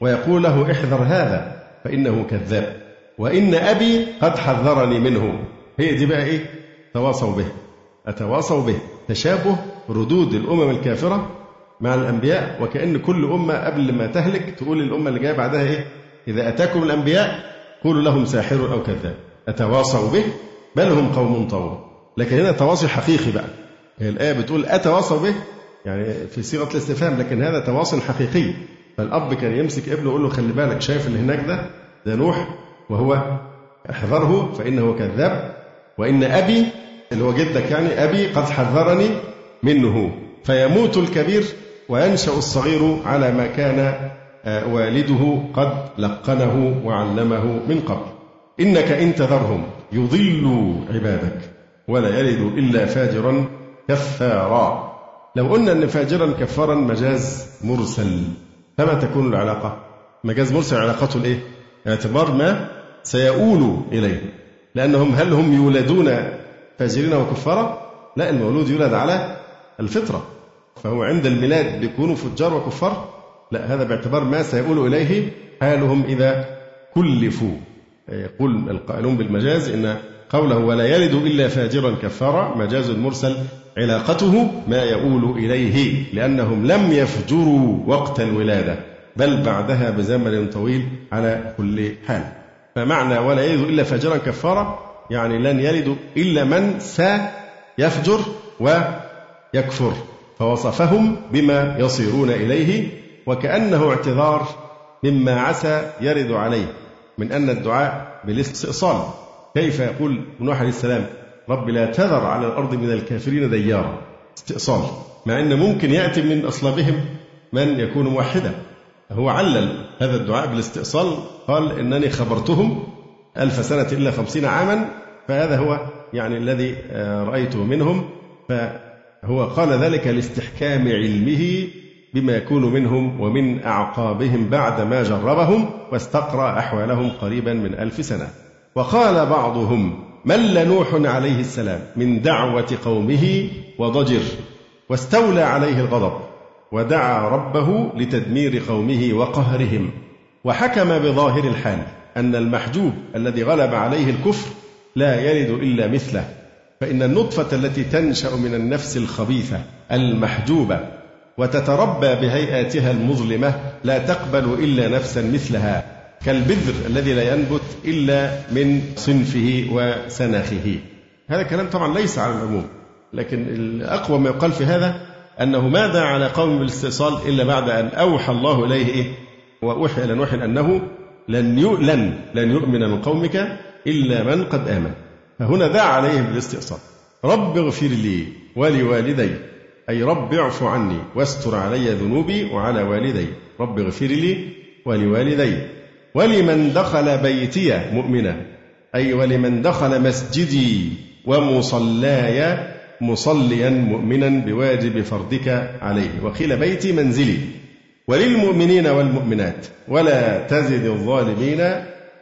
ويقول 0.00 0.42
له 0.42 0.70
احذر 0.72 1.02
هذا 1.02 1.62
فإنه 1.84 2.24
كذاب. 2.30 2.76
وإن 3.18 3.54
أبي 3.54 4.06
قد 4.22 4.38
حذرني 4.38 4.98
منه. 4.98 5.38
هي 5.78 5.94
دي 5.94 6.06
بقى 6.06 6.24
إيه؟ 6.24 6.40
تواصوا 6.94 7.36
به. 7.36 7.46
أتواصوا 8.06 8.62
به. 8.66 8.76
تشابه 9.08 9.56
ردود 9.90 10.34
الأمم 10.34 10.70
الكافرة 10.70 11.30
مع 11.80 11.94
الأنبياء 11.94 12.62
وكأن 12.62 12.98
كل 12.98 13.24
أمة 13.24 13.54
قبل 13.54 13.92
ما 13.94 14.06
تهلك 14.06 14.54
تقول 14.58 14.82
للأمة 14.82 15.08
اللي 15.08 15.20
جاية 15.20 15.32
بعدها 15.36 15.62
إيه؟ 15.62 15.84
إذا 16.28 16.48
أتاكم 16.48 16.82
الأنبياء 16.82 17.49
قولوا 17.84 18.02
لهم 18.02 18.24
ساحر 18.24 18.72
أو 18.72 18.82
كذاب. 18.82 19.14
أتواصوا 19.48 20.10
به؟ 20.10 20.24
بل 20.76 20.88
هم 20.88 21.12
قوم 21.12 21.48
طاغون 21.48 21.80
لكن 22.16 22.38
هنا 22.38 22.52
تواصي 22.52 22.88
حقيقي 22.88 23.30
بقى. 23.32 23.44
هي 23.98 24.08
الآية 24.08 24.32
بتقول 24.32 24.64
أتواصوا 24.66 25.18
به؟ 25.18 25.34
يعني 25.86 26.04
في 26.26 26.42
صيغة 26.42 26.70
الاستفهام 26.70 27.18
لكن 27.18 27.42
هذا 27.42 27.58
تواصل 27.60 28.00
حقيقي. 28.00 28.54
فالأب 28.96 29.34
كان 29.34 29.56
يمسك 29.56 29.88
ابنه 29.88 30.06
ويقول 30.06 30.22
له 30.22 30.28
خلي 30.28 30.52
بالك 30.52 30.80
شايف 30.80 31.06
اللي 31.06 31.18
هناك 31.18 31.46
ده؟ 31.46 31.66
ده 32.06 32.14
نوح 32.14 32.48
وهو 32.90 33.38
احذره 33.90 34.52
فإنه 34.58 34.94
كذاب. 34.98 35.54
وإن 35.98 36.24
أبي 36.24 36.66
اللي 37.12 37.24
هو 37.24 37.32
جدك 37.32 37.70
يعني 37.70 38.04
أبي 38.04 38.26
قد 38.26 38.44
حذرني 38.44 39.08
منه. 39.62 40.12
فيموت 40.44 40.96
الكبير 40.96 41.44
وينشأ 41.88 42.32
الصغير 42.32 42.96
على 43.04 43.32
ما 43.32 43.46
كان 43.46 44.10
والده 44.46 45.42
قد 45.54 45.72
لقنه 45.98 46.80
وعلمه 46.84 47.44
من 47.44 47.80
قبل. 47.86 48.06
إنك 48.60 48.92
إن 48.92 49.14
تذرهم 49.14 49.64
يضلوا 49.92 50.74
عبادك 50.94 51.38
ولا 51.88 52.18
يلد 52.18 52.40
إلا 52.58 52.86
فاجرا 52.86 53.44
كفارا. 53.88 54.90
لو 55.36 55.46
قلنا 55.46 55.72
أن 55.72 55.86
فاجرا 55.86 56.32
كفارا 56.32 56.74
مجاز 56.74 57.46
مرسل. 57.64 58.22
فما 58.78 58.94
تكون 58.94 59.28
العلاقة؟ 59.28 59.76
مجاز 60.24 60.52
مرسل 60.52 60.76
علاقته 60.76 61.16
الإيه؟ 61.16 61.38
اعتبار 61.86 62.32
ما 62.32 62.68
سيؤول 63.02 63.76
إليه. 63.92 64.20
لأنهم 64.74 65.14
هل 65.14 65.32
هم 65.32 65.52
يولدون 65.52 66.16
فاجرين 66.78 67.12
وكفارا 67.12 67.90
لا 68.16 68.30
المولود 68.30 68.68
يولد 68.68 68.94
على 68.94 69.36
الفطرة. 69.80 70.26
فهو 70.82 71.02
عند 71.02 71.26
الميلاد 71.26 71.80
بيكونوا 71.80 72.14
فجار 72.14 72.54
وكفار. 72.54 73.19
لا 73.52 73.74
هذا 73.74 73.84
باعتبار 73.84 74.24
ما 74.24 74.42
سيؤول 74.42 74.86
إليه 74.86 75.28
حالهم 75.60 76.04
إذا 76.08 76.44
كلفوا. 76.94 77.56
يقول 78.08 78.70
القائلون 78.70 79.16
بالمجاز 79.16 79.68
إن 79.68 79.96
قوله 80.30 80.58
ولا 80.58 80.86
يلد 80.86 81.14
إلا 81.14 81.48
فاجرا 81.48 81.96
كفارا 82.02 82.56
مجاز 82.56 82.90
مرسل 82.90 83.36
علاقته 83.78 84.50
ما 84.68 84.82
يؤول 84.82 85.38
إليه 85.38 86.04
لأنهم 86.12 86.66
لم 86.66 86.92
يفجروا 86.92 87.78
وقت 87.86 88.20
الولادة 88.20 88.76
بل 89.16 89.42
بعدها 89.42 89.90
بزمن 89.90 90.50
طويل 90.50 90.88
على 91.12 91.54
كل 91.56 91.92
حال. 92.06 92.22
فمعنى 92.74 93.18
ولا 93.18 93.44
يلد 93.44 93.60
إلا 93.60 93.82
فاجرا 93.82 94.16
كفارا 94.16 94.78
يعني 95.10 95.38
لن 95.38 95.60
يلد 95.60 95.96
إلا 96.16 96.44
من 96.44 96.80
سيفجر 96.80 98.20
ويكفر 98.60 99.92
فوصفهم 100.38 101.16
بما 101.32 101.76
يصيرون 101.78 102.30
إليه 102.30 102.88
وكأنه 103.26 103.90
اعتذار 103.90 104.48
مما 105.04 105.40
عسى 105.40 105.92
يرد 106.00 106.32
عليه 106.32 106.72
من 107.18 107.32
أن 107.32 107.50
الدعاء 107.50 108.20
بالاستئصال. 108.24 109.02
كيف 109.54 109.80
يقول 109.80 110.24
نوح 110.40 110.58
عليه 110.58 110.68
السلام 110.68 111.06
رب 111.48 111.68
لا 111.68 111.86
تذر 111.86 112.24
على 112.24 112.46
الأرض 112.46 112.74
من 112.74 112.92
الكافرين 112.92 113.50
ديارا. 113.50 113.98
استئصال. 114.38 114.82
مع 115.26 115.38
أن 115.40 115.58
ممكن 115.58 115.90
يأتي 115.90 116.22
من 116.22 116.44
أصلابهم 116.44 117.04
من 117.52 117.80
يكون 117.80 118.06
موحدا. 118.06 118.54
هو 119.12 119.28
علل 119.28 119.86
هذا 119.98 120.16
الدعاء 120.16 120.46
بالاستئصال 120.46 121.16
قال 121.48 121.78
إنني 121.78 122.10
خبرتهم 122.10 122.82
ألف 123.38 123.64
سنة 123.64 123.86
إلا 123.92 124.10
خمسين 124.10 124.44
عاما 124.44 124.88
فهذا 125.28 125.58
هو 125.58 125.80
يعني 126.12 126.36
الذي 126.36 126.76
آه، 126.90 127.24
رأيته 127.24 127.64
منهم. 127.64 128.10
فهو 128.48 129.44
قال 129.44 129.68
ذلك 129.68 130.06
لاستحكام 130.06 130.88
علمه 130.88 131.68
بما 132.14 132.36
يكون 132.36 132.72
منهم 132.72 133.20
ومن 133.20 133.64
أعقابهم 133.64 134.48
بعد 134.48 134.80
ما 134.80 135.02
جربهم 135.02 135.70
واستقرأ 135.92 136.58
أحوالهم 136.58 137.10
قريبا 137.10 137.52
من 137.52 137.74
ألف 137.74 138.04
سنة. 138.04 138.28
وقال 138.74 139.26
بعضهم 139.26 140.04
مل 140.24 140.68
نوح 140.68 140.86
عليه 140.94 141.40
السلام 141.40 141.80
من 141.96 142.22
دعوة 142.22 142.78
قومه 142.84 143.48
وضجر 143.78 144.22
واستولى 144.88 145.42
عليه 145.42 145.80
الغضب 145.80 146.12
ودعا 146.72 147.28
ربه 147.28 147.92
لتدمير 147.96 148.62
قومه 148.68 149.10
وقهرهم 149.12 149.90
وحكم 150.44 150.98
بظاهر 150.98 151.44
الحال 151.44 151.78
أن 152.16 152.34
المحجوب 152.34 152.92
الذي 153.14 153.42
غلب 153.42 153.74
عليه 153.74 154.10
الكفر 154.10 154.48
لا 154.96 155.20
يلد 155.20 155.50
إلا 155.50 155.88
مثله 155.88 156.24
فإن 156.80 157.02
النطفة 157.02 157.56
التي 157.56 157.84
تنشأ 157.84 158.36
من 158.36 158.54
النفس 158.54 158.96
الخبيثة 158.96 159.60
المحجوبة 159.92 160.80
وتتربى 161.38 162.14
بهيئاتها 162.14 162.90
المظلمة 162.90 163.54
لا 163.84 163.98
تقبل 163.98 164.44
إلا 164.64 164.88
نفسا 164.88 165.22
مثلها 165.22 165.84
كالبذر 166.24 166.86
الذي 166.86 167.14
لا 167.14 167.34
ينبت 167.34 167.62
إلا 167.84 168.30
من 168.52 168.80
صنفه 168.96 169.66
وسنخه 169.72 170.78
هذا 171.28 171.40
الكلام 171.40 171.70
طبعا 171.70 171.94
ليس 171.94 172.18
على 172.18 172.32
العموم 172.32 172.66
لكن 173.12 173.42
الأقوى 173.48 174.18
ما 174.18 174.28
يقال 174.28 174.52
في 174.52 174.64
هذا 174.64 175.00
أنه 175.40 175.68
ماذا 175.68 176.00
على 176.00 176.26
قوم 176.26 176.58
بالاستئصال 176.58 177.28
إلا 177.28 177.44
بعد 177.44 177.70
أن 177.70 177.86
أوحى 177.86 178.32
الله 178.32 178.64
إليه 178.64 178.86
إيه؟ 178.86 179.04
وأوحي 179.62 180.04
إلى 180.04 180.14
نوح 180.14 180.32
أنه 180.32 180.80
لن 181.28 181.58
لن 181.80 182.14
لن 182.34 182.50
يؤمن 182.50 182.80
من 182.80 183.02
قومك 183.02 183.58
إلا 183.86 184.22
من 184.22 184.44
قد 184.44 184.68
آمن 184.68 184.92
فهنا 185.38 185.68
دعا 185.68 185.86
عليهم 185.86 186.24
بالاستئصال 186.24 186.78
رب 187.24 187.58
اغفر 187.58 187.86
لي 187.86 188.26
ولوالدي 188.56 189.30
أي 189.90 190.02
رب 190.02 190.34
اعف 190.34 190.62
عني 190.62 190.98
واستر 191.14 191.56
علي 191.56 191.90
ذنوبي 191.90 192.44
وعلى 192.44 192.82
والدي. 192.82 193.26
رب 193.60 193.78
اغفر 193.78 194.06
لي 194.06 194.48
ولوالدي. 194.86 195.58
ولمن 196.14 196.72
دخل 196.72 197.18
بيتي 197.18 197.90
مؤمنا. 197.92 198.36
أي 198.94 199.12
ولمن 199.12 199.62
دخل 199.62 200.02
مسجدي 200.02 200.92
ومصلاي 201.26 202.58
مصليا 203.00 203.70
مؤمنا 203.70 204.28
بواجب 204.46 205.02
فرضك 205.02 205.70
عليه. 205.82 206.10
وقيل 206.22 206.56
بيتي 206.56 206.92
منزلي. 206.92 207.38
وللمؤمنين 208.08 208.86
والمؤمنات. 208.86 209.66
ولا 209.88 210.46
تزد 210.46 210.84
الظالمين 210.84 211.60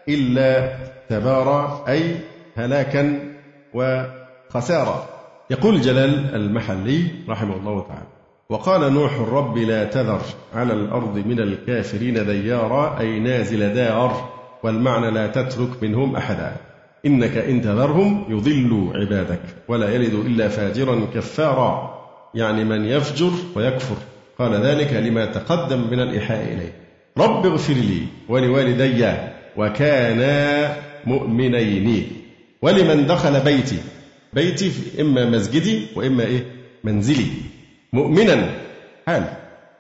إلا 0.09 0.77
تبارى 1.09 1.85
أي 1.89 2.15
هلاكا 2.57 3.19
وخسارة 3.75 5.18
يقول 5.51 5.81
جلال 5.81 6.35
المحلي 6.35 7.05
رحمه 7.29 7.57
الله 7.57 7.87
تعالى 7.89 8.07
وقال 8.51 8.93
نوح 8.93 9.19
رب 9.21 9.59
لا 9.59 9.85
تذر 9.85 10.21
على 10.55 10.73
الأرض 10.73 11.19
من 11.27 11.41
الكافرين 11.41 12.27
ديارا 12.27 13.01
أي 13.01 13.21
نازل 13.21 13.75
دار 13.75 14.29
والمعنى 14.63 15.11
لا 15.11 15.27
تترك 15.27 15.83
منهم 15.83 16.17
أحدا. 16.17 16.57
إنك 17.07 17.37
إن 17.37 17.63
تذرهم 17.63 18.25
يضلوا 18.29 18.93
عبادك 18.95 19.41
ولا 19.69 19.95
يلد 19.95 20.15
إلا 20.15 20.49
فاجرا 20.49 21.07
كفارا 21.15 21.99
يعني 22.35 22.65
من 22.65 22.85
يفجر 22.85 23.31
ويكفر. 23.55 23.97
قال 24.39 24.55
ذلك 24.55 24.93
لما 24.93 25.27
تقدم 25.27 25.91
من 25.91 26.01
الإيحاء 26.01 26.43
إليه. 26.43 26.73
رب 27.19 27.47
اغفر 27.47 27.75
لي 27.75 28.03
ولوالدي 28.29 29.13
وكانا 29.57 30.77
مؤمنين 31.07 32.07
ولمن 32.63 33.07
دخل 33.07 33.41
بيتي 33.41 33.79
بيتي 34.33 34.73
إما 35.01 35.31
مسجدي 35.31 35.87
وإما 35.97 36.25
إيه؟ 36.25 36.45
منزلي. 36.85 37.27
مؤمنا. 37.93 38.51
حال 39.07 39.25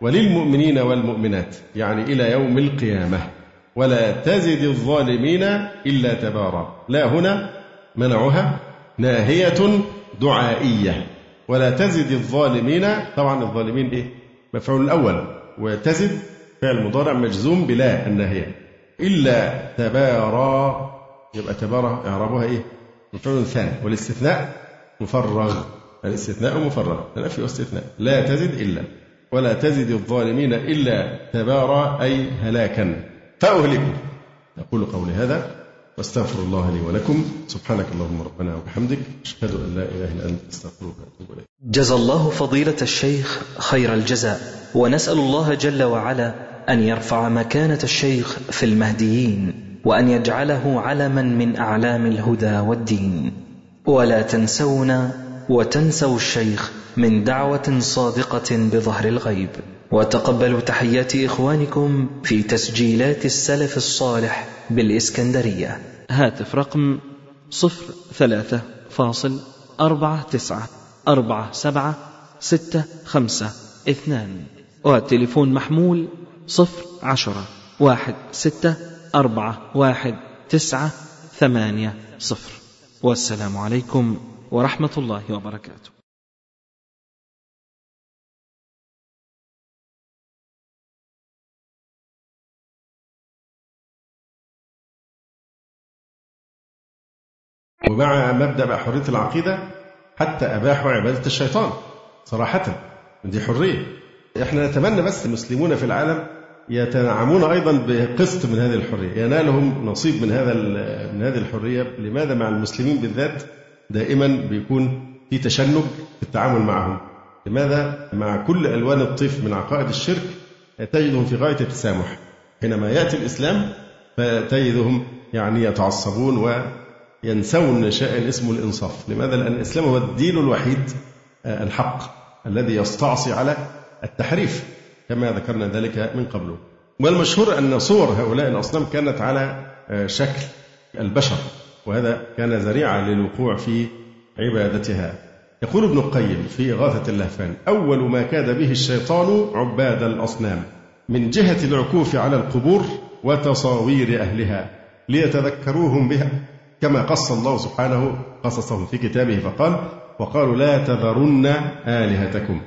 وللمؤمنين 0.01 0.79
والمؤمنات. 0.79 1.57
يعني 1.77 2.03
إلى 2.03 2.33
يوم 2.33 2.59
القيامة. 2.59 3.21
ولا 3.77 4.13
تزد 4.13 4.63
الظالمين 4.63 5.43
إلا 5.87 6.15
تبارا. 6.15 6.85
لا 6.89 7.07
هنا 7.07 7.51
منعها. 7.97 8.59
ناهية 8.99 9.81
دعائية. 10.21 11.07
ولا 11.49 11.71
تزد 11.71 12.13
الظالمين. 12.13 12.87
طبعا 13.17 13.43
الظالمين 13.43 13.91
إيه؟ 13.91 14.07
مفعول 14.55 14.85
الأول. 14.85 15.25
وتزد 15.59 16.19
فعل 16.63 16.83
مضارع 16.85 17.13
مجزوم 17.13 17.67
بلا 17.67 18.07
الناهية. 18.07 18.55
إلا 19.01 19.63
تبارا. 19.79 20.91
يبقى 21.35 21.55
تبارا 21.55 22.03
إعرابها 22.07 22.43
إيه؟ 22.45 22.78
مفعول 23.13 23.45
ثاني 23.45 23.71
والاستثناء 23.85 24.53
مفرغ. 25.01 25.65
الاستثناء 26.05 26.59
مفرغ. 26.59 27.01
النفي 27.17 27.43
واستثناء 27.43 27.85
لا 27.99 28.27
تزد 28.27 28.61
إلا 28.61 28.83
ولا 29.33 29.53
تزد 29.53 29.91
الظالمين 29.91 30.53
إلا 30.53 31.19
تبارى 31.33 32.03
أي 32.03 32.31
هلاكا. 32.31 33.05
فأهلكوا. 33.41 33.93
أقول 34.59 34.85
قولي 34.85 35.13
هذا 35.13 35.51
واستغفر 35.99 36.43
الله 36.43 36.71
لي 36.71 36.81
ولكم. 36.81 37.25
سبحانك 37.47 37.87
اللهم 37.95 38.23
ربنا 38.23 38.55
وبحمدك 38.57 38.99
أشهد 39.25 39.51
أن 39.55 39.75
لا 39.77 39.83
إله 39.83 40.13
إلا 40.13 40.29
أنت 40.29 40.41
أستغفرك 40.51 40.83
وأتوب 40.83 41.37
إليك. 41.37 41.47
جزى 41.63 41.95
الله 41.95 42.31
فضيلة 42.31 42.77
الشيخ 42.83 43.43
خير 43.59 43.95
الجزاء. 43.95 44.41
ونسأل 44.75 45.19
الله 45.19 45.55
جل 45.55 45.83
وعلا 45.83 46.35
أن 46.69 46.83
يرفع 46.83 47.29
مكانة 47.29 47.79
الشيخ 47.85 48.39
في 48.51 48.67
المهديين. 48.67 49.68
وأن 49.89 50.09
يجعله 50.09 50.81
علما 50.81 51.23
من 51.23 51.57
أعلام 51.57 52.07
الهدى 52.07 52.59
والدين. 52.59 53.33
ولا 53.87 54.23
تنسونا 54.23 55.11
وتنسوا 55.49 56.17
الشيخ 56.17 56.73
من 56.97 57.25
دعوة 57.25 57.79
صادقة 57.79 58.57
بظهر 58.73 59.09
الغيب. 59.09 59.49
وتقبلوا 59.93 60.61
تحيات 60.61 61.17
إخوانكم 61.17 62.09
في 62.25 62.43
تسجيلات 62.43 63.25
السلف 63.25 63.77
الصالح 63.77 64.49
بالإسكندرية. 64.71 65.81
هاتف 66.11 66.55
رقم 66.55 66.99
صفر 67.51 67.85
ثلاثة 68.15 68.61
فاصل 68.91 69.41
أربعة 69.81 70.23
تسعة 70.23 70.69
أربعة 71.09 71.53
سبعة 71.53 71.95
ستة 72.41 72.85
خمسة 73.05 73.51
اثنان. 73.89 74.29
والتليفون 74.85 75.53
محمول 75.53 76.09
صفر 76.47 76.85
عشرة 77.03 77.45
واحد 77.81 78.15
ستة 78.33 78.88
أربعة 79.15 79.77
واحد 79.77 80.15
تسعة 80.49 80.89
ثمانية 81.39 82.19
صفر. 82.19 82.53
والسلام 83.03 83.57
عليكم 83.57 84.35
ورحمة 84.51 84.91
الله 84.99 85.33
وبركاته. 85.35 85.91
ومع 97.91 98.33
مبدأ 98.33 98.77
حرية 98.77 99.09
العقيدة 99.09 99.69
حتى 100.17 100.47
أباحوا 100.47 100.91
عبادة 100.91 101.27
الشيطان. 101.27 101.73
صراحة 102.25 102.65
دي 103.25 103.41
حرية. 103.41 103.99
إحنا 104.43 104.71
نتمنى 104.71 105.03
بس 105.03 105.27
المسلمون 105.27 105.77
في 105.77 105.85
العالم 105.85 106.38
يتنعمون 106.71 107.45
أيضا 107.45 107.73
بقسط 107.89 108.47
من 108.47 108.59
هذه 108.59 108.75
الحرية، 108.75 109.25
ينالهم 109.25 109.87
نصيب 109.87 110.23
من 110.23 110.33
هذا 110.33 110.55
من 111.13 111.23
هذه 111.23 111.39
الحرية، 111.39 111.83
لماذا 111.99 112.35
مع 112.35 112.49
المسلمين 112.49 112.97
بالذات 112.97 113.43
دائما 113.91 114.27
بيكون 114.27 115.15
في 115.31 115.39
تشنج 115.39 115.83
في 116.21 116.23
التعامل 116.23 116.61
معهم؟ 116.61 116.99
لماذا 117.47 118.09
مع 118.13 118.37
كل 118.37 118.67
ألوان 118.67 119.01
الطيف 119.01 119.45
من 119.45 119.53
عقائد 119.53 119.89
الشرك 119.89 120.23
تجدهم 120.93 121.25
في 121.25 121.37
غاية 121.37 121.61
التسامح؟ 121.61 122.19
حينما 122.61 122.91
يأتي 122.91 123.17
الإسلام 123.17 123.69
فتجدهم 124.17 125.05
يعني 125.35 125.63
يتعصبون 125.63 126.63
وينسون 127.25 127.91
شيئا 127.91 128.29
اسمه 128.29 128.53
الإنصاف، 128.53 129.09
لماذا؟ 129.09 129.37
لأن 129.37 129.53
الإسلام 129.53 129.85
هو 129.85 129.97
الدين 129.97 130.39
الوحيد 130.39 130.91
الحق 131.47 132.03
الذي 132.47 132.77
يستعصي 132.77 133.33
على 133.33 133.57
التحريف 134.05 134.78
كما 135.09 135.31
ذكرنا 135.31 135.67
ذلك 135.69 136.13
من 136.15 136.25
قبل. 136.25 136.57
والمشهور 137.01 137.59
أن 137.59 137.79
صور 137.79 138.07
هؤلاء 138.07 138.49
الأصنام 138.49 138.85
كانت 138.93 139.21
على 139.21 139.67
آه، 139.91 140.07
شكل 140.07 140.43
البشر 140.99 141.37
وهذا 141.87 142.21
كان 142.37 142.53
ذريعة 142.55 143.09
للوقوع 143.09 143.57
في 143.57 143.87
عبادتها. 144.39 145.15
يقول 145.63 145.85
ابن 145.85 145.99
القيم 145.99 146.47
في 146.57 146.73
إغاثة 146.73 147.13
اللهفان 147.13 147.55
أول 147.69 148.11
ما 148.11 148.23
كاد 148.23 148.59
به 148.59 148.71
الشيطان 148.71 149.51
عباد 149.55 150.03
الأصنام 150.03 150.63
من 151.09 151.31
جهة 151.31 151.65
العكوف 151.65 152.17
على 152.17 152.37
القبور 152.37 152.83
وتصاوير 153.25 154.23
أهلها 154.23 154.71
ليتذكروهم 155.09 156.09
بها. 156.09 156.31
كما 156.81 157.03
قص 157.03 157.33
الله 157.33 157.59
سبحانه 157.59 158.19
قصصهم 158.45 158.87
في 158.87 158.99
كتابه 158.99 159.39
فقال 159.39 159.81
وقالوا 160.19 160.57
لا 160.57 160.85
تذرن 160.85 161.47
آلهتكم. 161.87 162.61